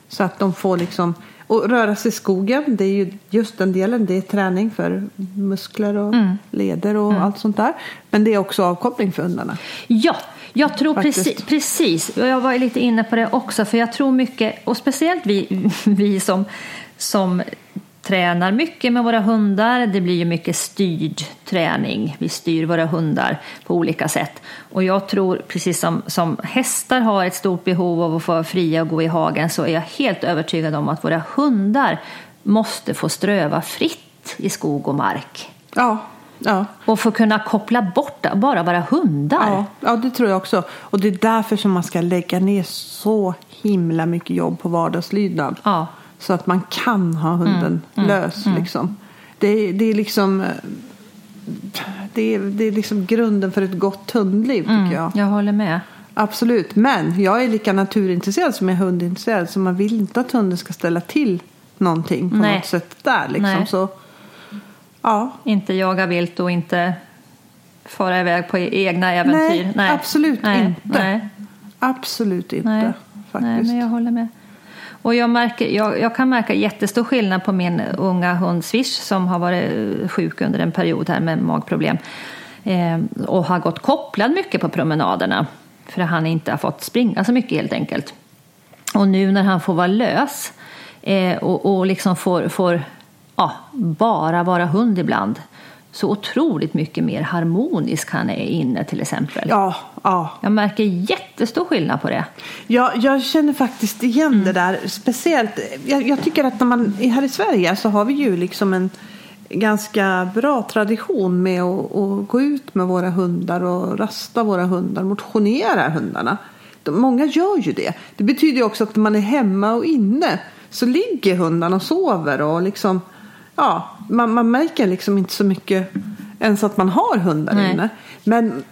Så 0.08 0.24
att 0.24 0.40
de 0.40 0.54
får 0.54 0.78
liksom, 0.78 1.14
och 1.48 1.70
röra 1.70 1.96
sig 1.96 2.10
i 2.10 2.12
skogen, 2.12 2.64
det 2.68 2.84
är 2.84 2.94
ju 2.94 3.14
just 3.30 3.58
den 3.58 3.74
delen, 3.74 4.06
det 4.06 4.18
är 4.18 4.22
träning 4.22 4.72
för 4.72 5.04
muskler 5.36 5.98
och 5.98 6.14
leder 6.52 6.96
och 6.96 7.14
allt 7.14 7.40
sånt 7.40 7.58
där. 7.58 7.74
Men 8.10 8.24
det 8.24 8.34
är 8.34 8.38
också 8.38 8.64
avkoppling 8.64 9.12
för 9.12 9.24
hundarna. 9.24 9.58
Ja, 9.88 10.16
jag 10.54 10.78
tror 10.78 10.94
Faktiskt. 10.94 11.26
precis, 11.26 11.46
precis. 11.46 12.18
Och 12.18 12.28
jag 12.28 12.42
var 12.42 12.58
lite 12.58 12.80
inne 12.80 13.04
på 13.04 13.16
det 13.16 13.28
också. 13.32 13.66
För 13.66 13.78
jag 13.78 13.94
tror 13.94 14.12
mycket, 14.12 14.56
och 14.64 14.78
speciellt 14.78 15.26
vi, 15.26 15.70
vi 15.86 16.20
som, 16.20 16.46
som 16.98 17.44
tränar 18.02 18.52
mycket 18.52 18.94
med 18.94 19.04
våra 19.04 19.20
hundar. 19.20 19.88
Det 19.88 20.02
blir 20.02 20.14
ju 20.14 20.26
mycket 20.26 20.56
styrd 20.56 21.22
träning. 21.46 22.16
Vi 22.20 22.30
styr 22.30 22.66
våra 22.66 22.86
hundar 22.86 23.42
på 23.66 23.76
olika 23.76 24.08
sätt. 24.08 24.42
Och 24.72 24.84
jag 24.84 25.08
tror, 25.08 25.42
precis 25.48 25.80
som, 25.80 26.02
som 26.08 26.38
hästar 26.44 27.00
har 27.02 27.26
ett 27.26 27.36
stort 27.36 27.64
behov 27.64 28.02
av 28.02 28.16
att 28.16 28.24
få 28.24 28.32
vara 28.32 28.44
fria 28.44 28.82
och 28.82 28.88
gå 28.88 29.02
i 29.02 29.08
hagen, 29.08 29.50
så 29.50 29.64
är 29.64 29.74
jag 29.74 29.82
helt 29.82 30.24
övertygad 30.24 30.76
om 30.76 30.90
att 30.90 31.04
våra 31.04 31.24
hundar 31.36 32.02
måste 32.44 32.94
få 32.94 33.10
ströva 33.10 33.62
fritt 33.62 34.36
i 34.38 34.50
skog 34.50 34.88
och 34.88 34.96
mark. 34.96 35.50
Ja, 35.76 35.98
ja. 36.45 36.65
Och 36.86 36.99
få 36.99 37.12
kunna 37.12 37.39
koppla 37.39 37.82
bort, 37.95 38.25
bara 38.36 38.63
vara 38.63 38.84
hundar. 38.89 39.47
Ja, 39.49 39.65
ja, 39.80 39.95
det 39.95 40.10
tror 40.10 40.30
jag 40.30 40.38
också. 40.38 40.63
Och 40.71 40.99
det 40.99 41.08
är 41.08 41.17
därför 41.21 41.56
som 41.58 41.71
man 41.71 41.84
ska 41.84 42.01
lägga 42.01 42.39
ner 42.39 42.63
så 42.67 43.34
himla 43.62 44.06
mycket 44.06 44.36
jobb 44.36 44.60
på 44.62 44.69
vardagslydnad. 44.69 45.56
Ja. 45.63 45.88
Så 46.19 46.34
att 46.34 46.47
man 46.47 46.62
kan 46.69 47.15
ha 47.15 47.32
hunden 47.36 47.82
lös. 47.93 48.45
Liksom. 48.58 48.97
Det, 49.38 49.47
är- 49.47 49.73
det 49.73 49.86
är 49.86 49.93
liksom... 49.93 50.45
Det 52.13 52.36
är, 52.36 52.39
det 52.39 52.63
är 52.63 52.71
liksom 52.71 53.06
grunden 53.06 53.51
för 53.51 53.62
ett 53.62 53.80
gott 53.80 54.12
hundliv 54.12 54.62
tycker 54.62 54.91
jag. 54.93 55.12
Jag 55.15 55.25
håller 55.25 55.51
med. 55.51 55.80
Absolut. 56.13 56.75
Men 56.75 57.21
jag 57.21 57.43
är 57.43 57.47
lika 57.47 57.73
naturintresserad 57.73 58.56
som 58.56 58.69
jag 58.69 58.77
är 58.77 58.84
hundintresserad. 58.84 59.49
Så 59.49 59.60
man 59.60 59.75
vill 59.75 59.93
inte 59.99 60.19
att 60.19 60.32
hunden 60.32 60.58
ska 60.58 60.73
ställa 60.73 61.01
till 61.01 61.41
någonting 61.77 62.30
på 62.30 62.36
Nej. 62.36 62.56
något 62.56 62.65
sätt 62.65 62.95
där. 63.04 63.27
Liksom. 63.27 63.43
Nej. 63.43 63.67
Så, 63.67 63.88
ja. 65.02 65.32
Inte 65.44 65.74
jaga 65.74 66.06
vilt 66.06 66.40
och 66.40 66.52
inte 66.52 66.94
fara 67.86 68.20
iväg 68.20 68.48
på 68.48 68.58
egna 68.58 69.14
äventyr. 69.14 69.72
Nej, 69.76 69.92
absolut 69.92 70.44
Nej, 70.44 70.66
inte. 70.66 71.00
Nej, 71.00 71.30
Absolut 71.84 72.54
inte. 72.54 72.70
nej, 72.70 72.92
faktiskt. 73.32 73.42
nej, 73.42 73.64
men 73.64 73.78
jag 73.78 73.88
håller 73.88 74.12
med. 74.12 74.28
Och 75.02 75.16
jag, 75.16 75.30
märker, 75.30 75.68
jag, 75.70 76.00
jag, 76.00 76.16
kan 76.16 76.30
märka 76.30 76.54
jättestor 76.54 77.04
skillnad 77.04 77.44
på 77.44 77.52
min 77.52 77.82
unga 77.82 78.34
hund 78.34 78.66
Swish 78.66 79.00
som 79.00 79.28
har 79.28 79.40
varit 79.40 80.12
sjuk 80.12 80.42
under 80.42 80.60
en 80.60 80.72
period 80.72 81.10
här 81.10 81.20
med 81.20 81.38
magproblem 81.38 81.98
eh, 82.64 83.00
och 83.28 83.46
har 83.46 83.60
gått 83.60 83.80
kopplad 83.80 84.32
mycket 84.32 84.62
på 84.62 84.70
promenaderna 84.70 85.48
för 85.86 86.02
att 86.02 86.10
han 86.10 86.28
inte 86.28 86.52
har 86.52 86.58
fått 86.58 86.84
springa 86.84 87.24
så 87.24 87.32
mycket 87.32 87.58
helt 87.58 87.74
enkelt. 87.74 88.14
Och 88.94 89.08
nu 89.08 89.32
när 89.32 89.44
han 89.44 89.62
får 89.62 89.74
vara 89.74 89.88
lös 89.88 90.54
eh, 91.02 91.38
och, 91.38 91.66
och 91.66 91.86
liksom 91.86 92.16
får, 92.16 92.48
får 92.48 92.82
ja, 93.41 93.51
bara 93.71 94.43
vara 94.43 94.65
hund 94.65 94.99
ibland 94.99 95.39
så 95.91 96.10
otroligt 96.10 96.73
mycket 96.73 97.04
mer 97.04 97.21
harmonisk 97.21 98.12
han 98.12 98.30
är 98.30 98.45
inne 98.45 98.84
till 98.84 99.01
exempel. 99.01 99.49
Ja, 99.49 99.75
ja. 100.04 100.30
Jag 100.41 100.51
märker 100.51 100.84
jättestor 100.84 101.65
skillnad 101.65 102.01
på 102.01 102.10
det. 102.10 102.25
Ja, 102.67 102.91
jag 102.95 103.23
känner 103.23 103.54
faktiskt 103.54 104.04
igen 104.04 104.34
mm. 104.34 104.45
det 104.45 104.54
där. 104.54 104.80
Speciellt, 104.86 105.60
jag, 105.86 106.08
jag, 106.08 106.23
tycker 106.23 106.43
att 106.43 106.60
när 106.60 106.67
man 106.67 106.97
är 106.99 107.10
här 107.10 107.23
i 107.23 107.30
Sverige 107.30 107.75
så 107.75 107.89
har 107.89 108.06
vi 108.06 108.13
ju 108.13 108.38
liksom 108.38 108.73
en 108.73 108.89
ganska 109.49 110.30
bra 110.36 110.67
tradition 110.71 111.43
med 111.43 111.63
att, 111.63 111.95
att 111.95 112.27
gå 112.27 112.41
ut 112.41 112.75
med 112.75 112.88
våra 112.88 113.10
hundar 113.10 113.63
och 113.63 113.99
rasta 113.99 114.43
våra 114.43 114.63
hundar, 114.63 115.04
motionera 115.04 115.89
hundarna. 115.89 116.38
Många 116.89 117.25
gör 117.25 117.58
ju 117.58 117.71
det. 117.71 117.93
Det 118.15 118.23
betyder 118.23 118.63
också 118.63 118.84
att 118.84 118.95
när 118.95 119.01
man 119.04 119.15
är 119.15 119.19
hemma 119.19 119.73
och 119.73 119.86
inne 119.86 120.39
så 120.69 120.86
ligger 120.86 121.36
hundarna 121.36 121.75
och 121.75 121.82
sover 121.82 122.41
och 122.41 122.62
liksom 122.62 123.01
ja, 123.56 123.90
man, 124.10 124.34
man 124.34 124.52
märker 124.52 124.88
liksom 124.88 125.18
inte 125.18 125.34
så 125.34 125.44
mycket 125.44 125.94
ens 126.40 126.64
att 126.64 126.78
man 126.78 126.90
har 126.90 127.18
hundar 127.18 127.54
Nej. 127.54 127.72
inne. 127.72 127.90
Men 128.24 128.64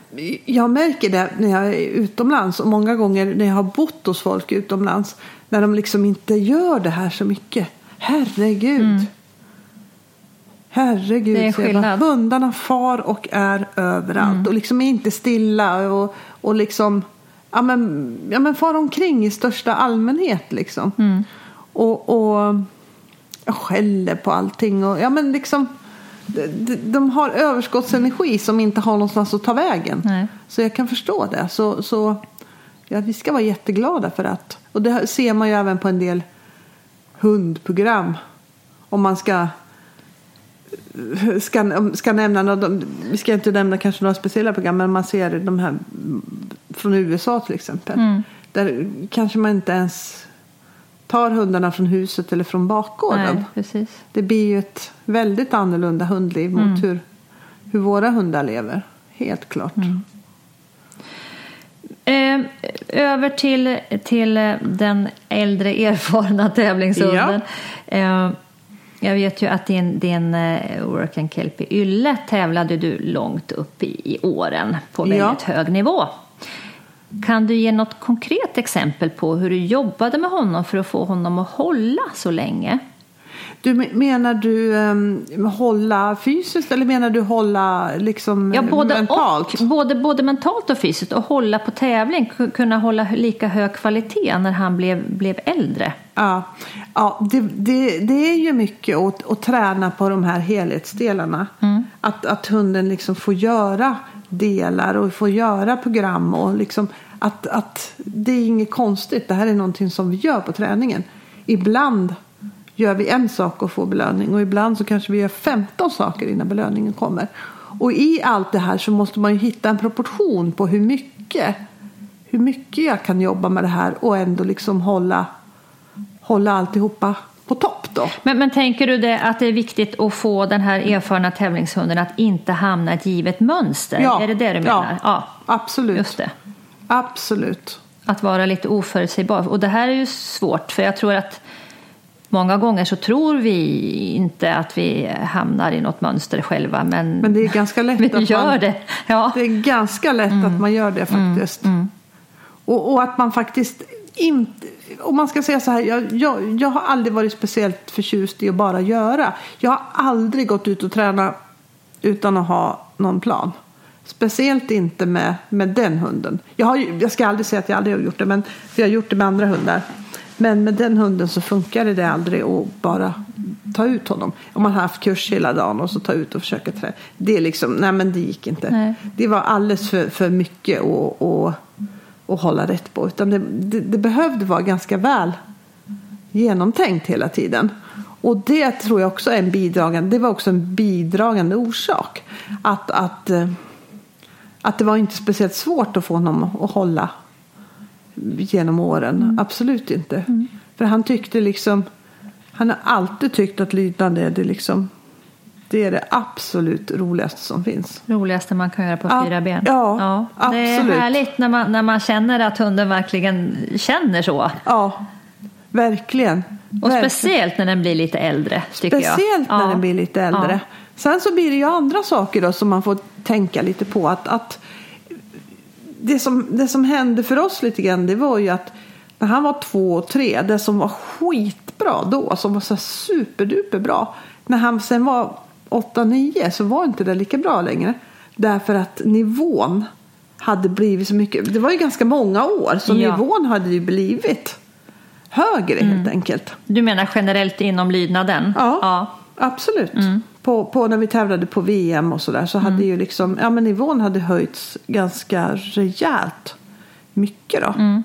jag 0.46 0.70
märker 0.70 1.10
det 1.10 1.30
när 1.38 1.50
jag 1.50 1.68
är 1.68 1.88
utomlands 1.88 2.60
och 2.60 2.68
många 2.68 2.96
gånger 2.96 3.36
när 3.36 3.46
jag 3.46 3.54
har 3.54 3.63
bott 3.63 4.06
hos 4.06 4.22
folk 4.22 4.52
utomlands 4.52 5.15
när 5.50 5.62
de 5.62 5.76
liksom 5.76 6.06
inte 6.06 6.36
gör 6.36 6.80
det 6.80 6.89
här 6.89 7.10
så 7.10 7.26
mycket. 7.26 7.68
Herregud. 7.98 8.82
Mm. 8.82 9.06
Herregud, 10.70 11.38
det 11.38 11.48
är 11.48 11.52
skillnad. 11.52 12.00
hundarna 12.00 12.52
far 12.52 13.02
och 13.02 13.28
är 13.32 13.68
överallt 13.76 14.34
mm. 14.36 14.48
och 14.48 14.54
liksom 14.54 14.82
är 14.82 14.89
inte 14.89 15.12
stilla 15.12 15.92
och, 15.92 16.15
och 16.42 16.56
liksom 16.56 17.02
ja 17.52 17.62
men, 17.62 18.18
ja 18.30 18.39
men 18.39 18.56
far 18.56 18.74
omkring 18.74 19.26
i 19.26 19.32
största 19.32 19.74
allmänhet 19.74 20.52
liksom. 20.52 20.92
Mm. 20.98 21.24
Och, 21.74 22.10
och 22.10 22.56
skäller 23.45 24.15
på 24.15 24.32
allting. 24.32 24.86
Och, 24.86 24.99
ja, 24.99 25.10
men 25.10 25.32
liksom, 25.32 25.67
de, 26.25 26.75
de 26.75 27.10
har 27.10 27.30
överskottsenergi 27.30 28.38
som 28.38 28.60
inte 28.60 28.82
har 28.82 28.93
någonstans 28.93 29.34
att 29.34 29.43
ta 29.43 29.54
vägen. 29.54 30.02
Nej. 30.06 30.28
Så 30.47 30.62
jag 30.62 30.75
kan 30.75 30.88
förstå 30.88 31.25
det. 31.25 31.49
Så, 31.49 31.84
så 31.84 32.15
ja, 32.88 32.99
vi 32.99 33.13
ska 33.13 33.32
vara 33.32 33.41
jätteglada 33.41 34.12
för 34.12 34.23
att. 34.23 34.58
Och 34.71 34.82
det 34.82 35.08
ser 35.08 35.34
man 35.34 35.47
ju 35.47 35.54
även 35.54 35.78
på 35.78 35.88
en 35.88 35.99
del 35.99 36.23
hundprogram. 37.19 38.17
Om 38.89 39.02
man 39.02 39.17
ska 39.17 39.47
ska, 41.41 41.91
ska 41.93 42.13
nämna 42.13 42.43
något, 42.43 42.84
vi 43.12 43.17
ska 43.17 43.34
inte 43.34 43.52
nämna 43.52 43.78
kanske 43.78 44.04
några 44.04 44.15
speciella 44.15 44.54
program 44.54 44.78
men 44.78 44.91
man 44.91 45.04
ser 45.04 45.39
de 45.39 45.60
här 45.60 45.80
från 46.69 46.93
USA 46.93 47.39
till 47.39 47.56
exempel. 47.56 47.99
Mm. 47.99 48.23
Där 48.52 48.91
kanske 49.10 49.38
man 49.38 49.52
inte 49.52 49.71
ens 49.71 50.25
tar 51.10 51.32
hundarna 51.32 51.72
från 51.72 51.86
huset 51.86 52.34
eller 52.34 52.43
från 52.43 52.67
bakgården. 52.67 53.36
Nej, 53.36 53.43
precis. 53.54 53.89
Det 54.12 54.22
blir 54.22 54.48
ju 54.48 54.60
ett 54.60 54.91
väldigt 55.06 55.54
annorlunda 55.54 56.06
hundliv 56.06 56.52
mm. 56.52 56.69
mot 56.69 56.84
hur, 56.84 57.00
hur 57.72 57.80
våra 57.80 58.10
hundar 58.10 58.43
lever. 58.43 58.82
Helt 59.12 59.50
klart. 59.50 59.74
Mm. 59.78 60.04
Eh, 62.06 62.45
över 62.88 63.30
till, 63.30 63.78
till 64.04 64.34
den 64.62 65.08
äldre 65.30 65.69
erfarna 65.69 66.50
tävlingshunden. 66.50 67.41
Ja. 67.86 67.98
Eh, 67.98 68.32
jag 69.00 69.13
vet 69.13 69.41
ju 69.41 69.48
att 69.48 69.65
din, 69.65 70.00
din 70.00 70.36
uh, 70.36 70.84
Work 70.84 71.17
and 71.17 71.34
Kelpie 71.34 71.67
Ylle 71.69 72.17
tävlade 72.30 72.78
du 72.78 73.00
långt 73.00 73.52
upp 73.52 73.84
i, 73.84 74.13
i 74.13 74.19
åren 74.22 74.78
på 74.93 75.04
väldigt 75.04 75.19
ja. 75.19 75.54
hög 75.54 75.72
nivå. 75.72 76.08
Kan 77.26 77.48
du 77.48 77.56
ge 77.56 77.72
något 77.72 78.00
konkret 78.00 78.58
exempel 78.58 79.10
på 79.10 79.36
hur 79.36 79.50
du 79.50 79.65
jobbade 79.65 80.17
med 80.17 80.30
honom 80.30 80.63
för 80.63 80.78
att 80.78 80.88
få 80.88 81.04
honom 81.04 81.39
att 81.39 81.50
hålla 81.50 82.02
så 82.13 82.32
länge? 82.32 82.80
Du 83.62 83.74
menar 83.93 84.34
du 84.34 84.74
um, 84.74 85.26
hålla 85.58 86.15
fysiskt 86.15 86.72
eller 86.72 86.86
menar 86.86 87.10
du 87.10 87.22
hålla 87.22 87.91
liksom 87.98 88.54
ja, 88.54 88.62
både 88.62 88.93
mentalt? 88.93 89.62
Och, 89.62 89.67
både, 89.67 89.95
både 89.95 90.24
mentalt 90.24 90.69
och 90.69 90.78
fysiskt 90.78 91.13
och 91.13 91.24
hålla 91.24 91.60
på 91.60 91.72
tävling, 91.72 92.32
kunna 92.54 92.78
hålla 92.78 93.08
lika 93.15 93.48
hög 93.48 93.74
kvalitet 93.74 94.38
när 94.38 94.52
han 94.52 94.78
blev, 94.78 95.12
blev 95.17 95.39
äldre. 95.45 95.93
Ja, 96.13 96.43
ja 96.93 97.28
det, 97.32 97.41
det, 97.41 98.00
det 98.00 98.32
är 98.32 98.36
ju 98.36 98.54
mycket 98.54 98.98
att, 98.98 99.32
att 99.32 99.41
träna 99.41 99.91
på 99.91 100.10
de 100.10 100.24
här 100.24 100.39
helhetsdelarna. 100.39 101.48
Mm. 101.60 101.84
Att, 102.02 102.26
att 102.26 102.48
hunden 102.48 102.89
liksom 102.89 103.15
får 103.15 103.34
göra 103.34 103.95
delar 104.30 104.96
och 104.96 105.13
får 105.13 105.30
göra 105.30 105.78
program 105.78 106.34
och 106.34 106.56
liksom 106.56 106.88
att, 107.20 107.48
att 107.48 107.94
det 107.98 108.32
är 108.32 108.46
inget 108.46 108.72
konstigt. 108.72 109.28
Det 109.28 109.34
här 109.34 109.48
är 109.48 109.54
någonting 109.54 109.89
som 109.89 110.10
vi 110.10 110.18
gör 110.18 110.42
på 110.42 110.52
träningen. 110.52 111.04
Ibland 111.46 112.15
gör 112.76 112.94
vi 112.94 113.10
en 113.10 113.30
sak 113.30 113.63
och 113.63 113.72
får 113.72 113.86
belöning 113.86 114.34
och 114.34 114.42
ibland 114.42 114.78
så 114.78 114.84
kanske 114.84 115.12
vi 115.12 115.20
gör 115.20 115.28
15 115.28 115.92
saker 115.92 116.28
innan 116.28 116.50
belöningen 116.50 116.94
kommer. 116.94 117.28
Och 117.80 117.92
i 117.92 118.22
allt 118.24 118.52
det 118.52 118.60
här 118.60 118.78
så 118.78 118.92
måste 118.92 119.20
man 119.20 119.34
ju 119.34 119.39
hitta 119.39 119.70
en 119.70 119.78
proportion 119.78 120.52
på 120.52 120.68
hur 120.68 120.80
mycket 120.80 121.56
hur 122.32 122.39
mycket 122.39 122.84
jag 122.84 123.04
kan 123.04 123.22
jobba 123.22 123.50
med 123.50 123.63
det 123.63 123.68
här 123.68 124.06
och 124.06 124.18
ändå 124.18 124.44
liksom 124.44 124.82
hålla, 124.82 125.26
hålla 126.22 126.52
alltihopa 126.52 127.15
på 127.49 127.55
topp 127.55 127.88
då. 127.93 128.09
Men, 128.23 128.38
men 128.38 128.49
tänker 128.49 128.88
du 128.88 128.97
det 128.97 129.19
att 129.19 129.39
det 129.39 129.45
är 129.45 129.53
viktigt 129.53 129.99
att 129.99 130.13
få 130.13 130.45
den 130.45 130.62
här 130.62 130.79
erfarna 130.79 131.31
tävlingshunden 131.31 131.97
att 131.97 132.13
inte 132.15 132.51
hamna 132.51 132.91
i 132.91 132.95
ett 132.95 133.05
givet 133.05 133.39
mönster? 133.39 133.99
Ja, 133.99 134.21
är 134.21 134.27
det 134.27 134.33
det 134.33 134.53
du 134.53 134.59
menar? 134.59 134.88
Ja, 134.91 134.97
ja. 135.03 135.27
absolut. 135.45 135.97
Just 135.97 136.17
det. 136.17 136.29
Absolut. 136.88 137.79
Att 138.05 138.23
vara 138.23 138.45
lite 138.45 138.67
oförutsägbar. 138.67 139.47
Och 139.47 139.59
det 139.59 139.67
här 139.67 139.88
är 139.88 139.93
ju 139.93 140.05
svårt 140.05 140.71
för 140.71 140.83
jag 140.83 140.97
tror 140.97 141.13
att 141.13 141.41
Många 142.31 142.57
gånger 142.57 142.85
så 142.85 142.95
tror 142.95 143.38
vi 143.38 143.55
inte 144.15 144.53
att 144.53 144.77
vi 144.77 145.09
hamnar 145.23 145.71
i 145.71 145.81
något 145.81 146.01
mönster 146.01 146.41
själva 146.41 146.83
men, 146.83 147.12
men 147.12 147.33
det 147.33 147.39
är 147.39 147.47
ganska 147.47 147.81
lätt 147.83 147.99
vi 147.99 148.13
att 148.13 148.29
gör 148.29 148.45
man, 148.45 148.59
det. 148.59 148.73
Ja. 149.07 149.31
Det 149.35 149.41
är 149.41 149.62
ganska 149.62 150.12
lätt 150.12 150.31
mm. 150.31 150.45
att 150.45 150.62
man 150.62 150.73
gör 150.73 150.91
det 150.91 151.05
faktiskt. 151.05 151.63
Mm. 151.63 151.75
Mm. 151.75 151.89
Och, 152.65 152.93
och, 152.93 153.03
att 153.03 153.17
man 153.17 153.31
faktiskt 153.31 153.81
inte, 154.19 154.67
om 154.99 155.15
man 155.15 155.27
ska 155.27 155.43
säga 155.43 155.60
så 155.60 155.71
här, 155.71 155.82
jag, 155.82 156.12
jag, 156.12 156.62
jag 156.62 156.69
har 156.69 156.82
aldrig 156.82 157.13
varit 157.13 157.34
speciellt 157.34 157.91
förtjust 157.91 158.43
i 158.43 158.49
att 158.49 158.55
bara 158.55 158.82
göra. 158.82 159.34
Jag 159.58 159.71
har 159.71 159.82
aldrig 159.93 160.47
gått 160.47 160.67
ut 160.67 160.84
och 160.84 160.91
tränat 160.91 161.36
utan 162.01 162.38
att 162.38 162.47
ha 162.47 162.88
någon 162.97 163.19
plan. 163.19 163.51
Speciellt 164.05 164.71
inte 164.71 165.05
med, 165.05 165.36
med 165.49 165.69
den 165.69 165.97
hunden. 165.97 166.39
Jag, 166.55 166.65
har, 166.65 166.77
jag 167.01 167.12
ska 167.12 167.27
aldrig 167.27 167.45
säga 167.45 167.60
att 167.60 167.69
jag 167.69 167.77
aldrig 167.77 167.95
har 167.95 168.01
gjort 168.01 168.19
det, 168.19 168.25
men, 168.25 168.43
för 168.43 168.82
jag 168.82 168.88
har 168.88 168.93
gjort 168.93 169.10
det 169.10 169.15
med 169.15 169.27
andra 169.27 169.45
hundar. 169.45 169.82
Men 170.38 170.63
med 170.63 170.73
den 170.73 170.97
hunden 170.97 171.27
så 171.27 171.41
funkade 171.41 171.93
det 171.93 172.10
aldrig 172.10 172.41
att 172.41 172.82
bara 172.82 173.13
ta 173.75 173.86
ut 173.86 174.08
honom. 174.08 174.32
Om 174.53 174.63
man 174.63 174.71
har 174.71 174.82
haft 174.82 175.03
kurs 175.03 175.32
hela 175.32 175.53
dagen 175.53 175.82
och 175.82 175.89
så 175.89 175.99
ta 175.99 176.13
ut 176.13 176.36
och 176.36 176.41
försöka 176.41 176.71
träna. 176.71 176.93
Det 177.17 177.38
är 177.38 177.41
liksom, 177.41 177.73
nej 177.73 177.91
men 177.91 178.12
det 178.12 178.19
gick 178.19 178.47
inte. 178.47 178.69
Nej. 178.69 178.93
Det 179.15 179.27
var 179.27 179.41
alldeles 179.41 179.89
för, 179.89 180.10
för 180.10 180.29
mycket 180.29 180.82
att, 180.82 181.21
att, 181.21 181.55
att 182.30 182.42
hålla 182.42 182.68
rätt 182.68 182.94
på. 182.94 183.08
Utan 183.08 183.30
det, 183.30 183.42
det, 183.50 183.80
det 183.80 183.98
behövde 183.98 184.46
vara 184.46 184.62
ganska 184.62 184.98
väl 184.98 185.32
genomtänkt 186.32 187.08
hela 187.08 187.30
tiden. 187.30 187.70
Och 188.22 188.38
det 188.38 188.72
tror 188.72 189.02
jag 189.02 189.08
också 189.08 189.32
är 189.32 189.39
en 189.39 189.52
bidragande, 189.52 190.10
det 190.18 190.20
var 190.20 190.30
också 190.30 190.50
en 190.50 190.76
bidragande 190.76 191.56
orsak. 191.56 192.24
Att, 192.62 192.92
att, 192.92 193.30
eh, 193.30 193.50
att 194.62 194.78
det 194.78 194.84
var 194.84 194.98
inte 194.98 195.15
speciellt 195.15 195.56
svårt 195.56 195.98
att 195.98 196.06
få 196.06 196.13
honom 196.13 196.44
att 196.62 196.71
hålla 196.71 197.10
genom 198.38 198.80
åren. 198.80 199.15
Mm. 199.15 199.40
Absolut 199.40 199.92
inte. 199.92 200.23
Mm. 200.27 200.48
För 200.75 200.86
han 200.86 201.04
tyckte 201.04 201.42
liksom, 201.42 201.84
han 202.52 202.69
har 202.69 202.77
alltid 202.84 203.34
tyckt 203.34 203.60
att 203.60 203.73
lydnad 203.73 204.17
är 204.17 204.30
det 204.30 204.44
liksom 204.44 204.90
det 205.70 205.84
är 205.84 205.92
det 205.92 206.04
absolut 206.10 206.92
roligaste 206.92 207.42
som 207.42 207.63
finns. 207.63 208.02
Roligaste 208.06 208.56
man 208.56 208.70
kan 208.70 208.86
göra 208.86 208.98
på 208.98 209.08
ja, 209.08 209.26
fyra 209.26 209.42
ben. 209.42 209.63
Ja, 209.65 209.98
ja, 210.00 210.26
absolut. 210.36 210.88
Det 210.88 210.94
är 210.94 211.00
härligt 211.00 211.38
när 211.38 211.50
man, 211.50 211.72
när 211.72 211.82
man 211.82 212.00
känner 212.00 212.40
att 212.40 212.58
hunden 212.58 212.90
verkligen 212.90 213.58
känner 213.76 214.22
så. 214.22 214.52
Ja, 214.63 215.06
verkligen. 215.70 216.44
Och 216.70 216.90
verkligen. 216.90 217.10
speciellt 217.10 217.58
när 217.58 217.65
den 217.65 217.82
blir 217.82 217.96
lite 217.96 218.20
äldre. 218.20 218.63
Speciellt 218.72 219.20
jag. 219.50 219.58
när 219.58 219.63
ja. 219.63 219.67
den 219.67 219.82
blir 219.82 219.94
lite 219.94 220.22
äldre. 220.22 220.52
Ja. 220.52 220.76
Sen 220.96 221.22
så 221.22 221.34
blir 221.34 221.50
det 221.50 221.56
ju 221.56 221.63
andra 221.63 222.04
saker 222.04 222.42
då 222.42 222.52
som 222.52 222.70
man 222.70 222.82
får 222.82 222.98
tänka 223.24 223.62
lite 223.62 223.86
på. 223.86 224.10
Att, 224.10 224.28
att 224.28 224.60
det, 226.02 226.20
som, 226.20 226.48
det 226.50 226.67
som 226.67 226.84
hände 226.84 227.24
för 227.24 227.40
oss 227.40 227.63
lite 227.63 227.82
grann 227.82 228.06
det 228.06 228.15
var 228.15 228.38
ju 228.38 228.50
att 228.50 228.72
när 229.20 229.28
han 229.28 229.44
var 229.44 229.62
två 229.62 229.96
och 229.96 230.08
tre, 230.08 230.42
det 230.42 230.60
som 230.60 230.78
var 230.78 230.88
skitbra 230.88 232.04
då, 232.04 232.36
som 232.36 232.54
var 232.54 232.62
så 232.62 232.78
superduper 232.78 233.80
bra. 233.80 234.15
När 234.46 234.58
han 234.58 234.80
sen 234.80 235.06
var 235.06 235.40
åtta, 235.70 236.04
nio 236.04 236.52
så 236.52 236.63
var 236.63 236.84
inte 236.84 237.04
det 237.04 237.15
lika 237.15 237.38
bra 237.38 237.62
längre. 237.62 237.94
Därför 238.36 238.76
att 238.76 239.02
nivån 239.06 239.86
hade 240.38 240.70
blivit 240.70 241.08
så 241.08 241.15
mycket. 241.15 241.54
Det 241.54 241.60
var 241.60 241.72
ju 241.72 241.78
ganska 241.78 242.06
många 242.06 242.46
år 242.46 242.80
så 242.80 242.96
ja. 242.96 243.12
nivån 243.12 243.46
hade 243.46 243.70
ju 243.70 243.80
blivit 243.80 244.60
högre 245.30 245.80
helt 245.86 246.08
enkelt. 246.08 246.54
Du 246.65 246.82
menar 246.82 247.10
generellt 247.15 247.62
inom 247.62 247.92
lydnaden? 247.92 248.54
Ja, 248.58 249.17
absolut. 249.36 249.92
På, 250.42 250.65
på 250.65 250.88
när 250.88 250.98
vi 250.98 251.08
tävlade 251.08 251.46
på 251.46 251.62
VM 251.62 252.13
och 252.13 252.22
sådär 252.22 252.46
så 252.46 252.60
hade 252.60 252.84
ju 252.84 252.98
liksom, 252.98 253.38
ja 253.42 253.50
men 253.50 253.63
nivån 253.63 254.02
hade 254.02 254.20
höjts 254.20 254.78
ganska 254.88 255.56
rejält 255.56 256.56
mycket 257.13 257.62
då. 257.62 258.02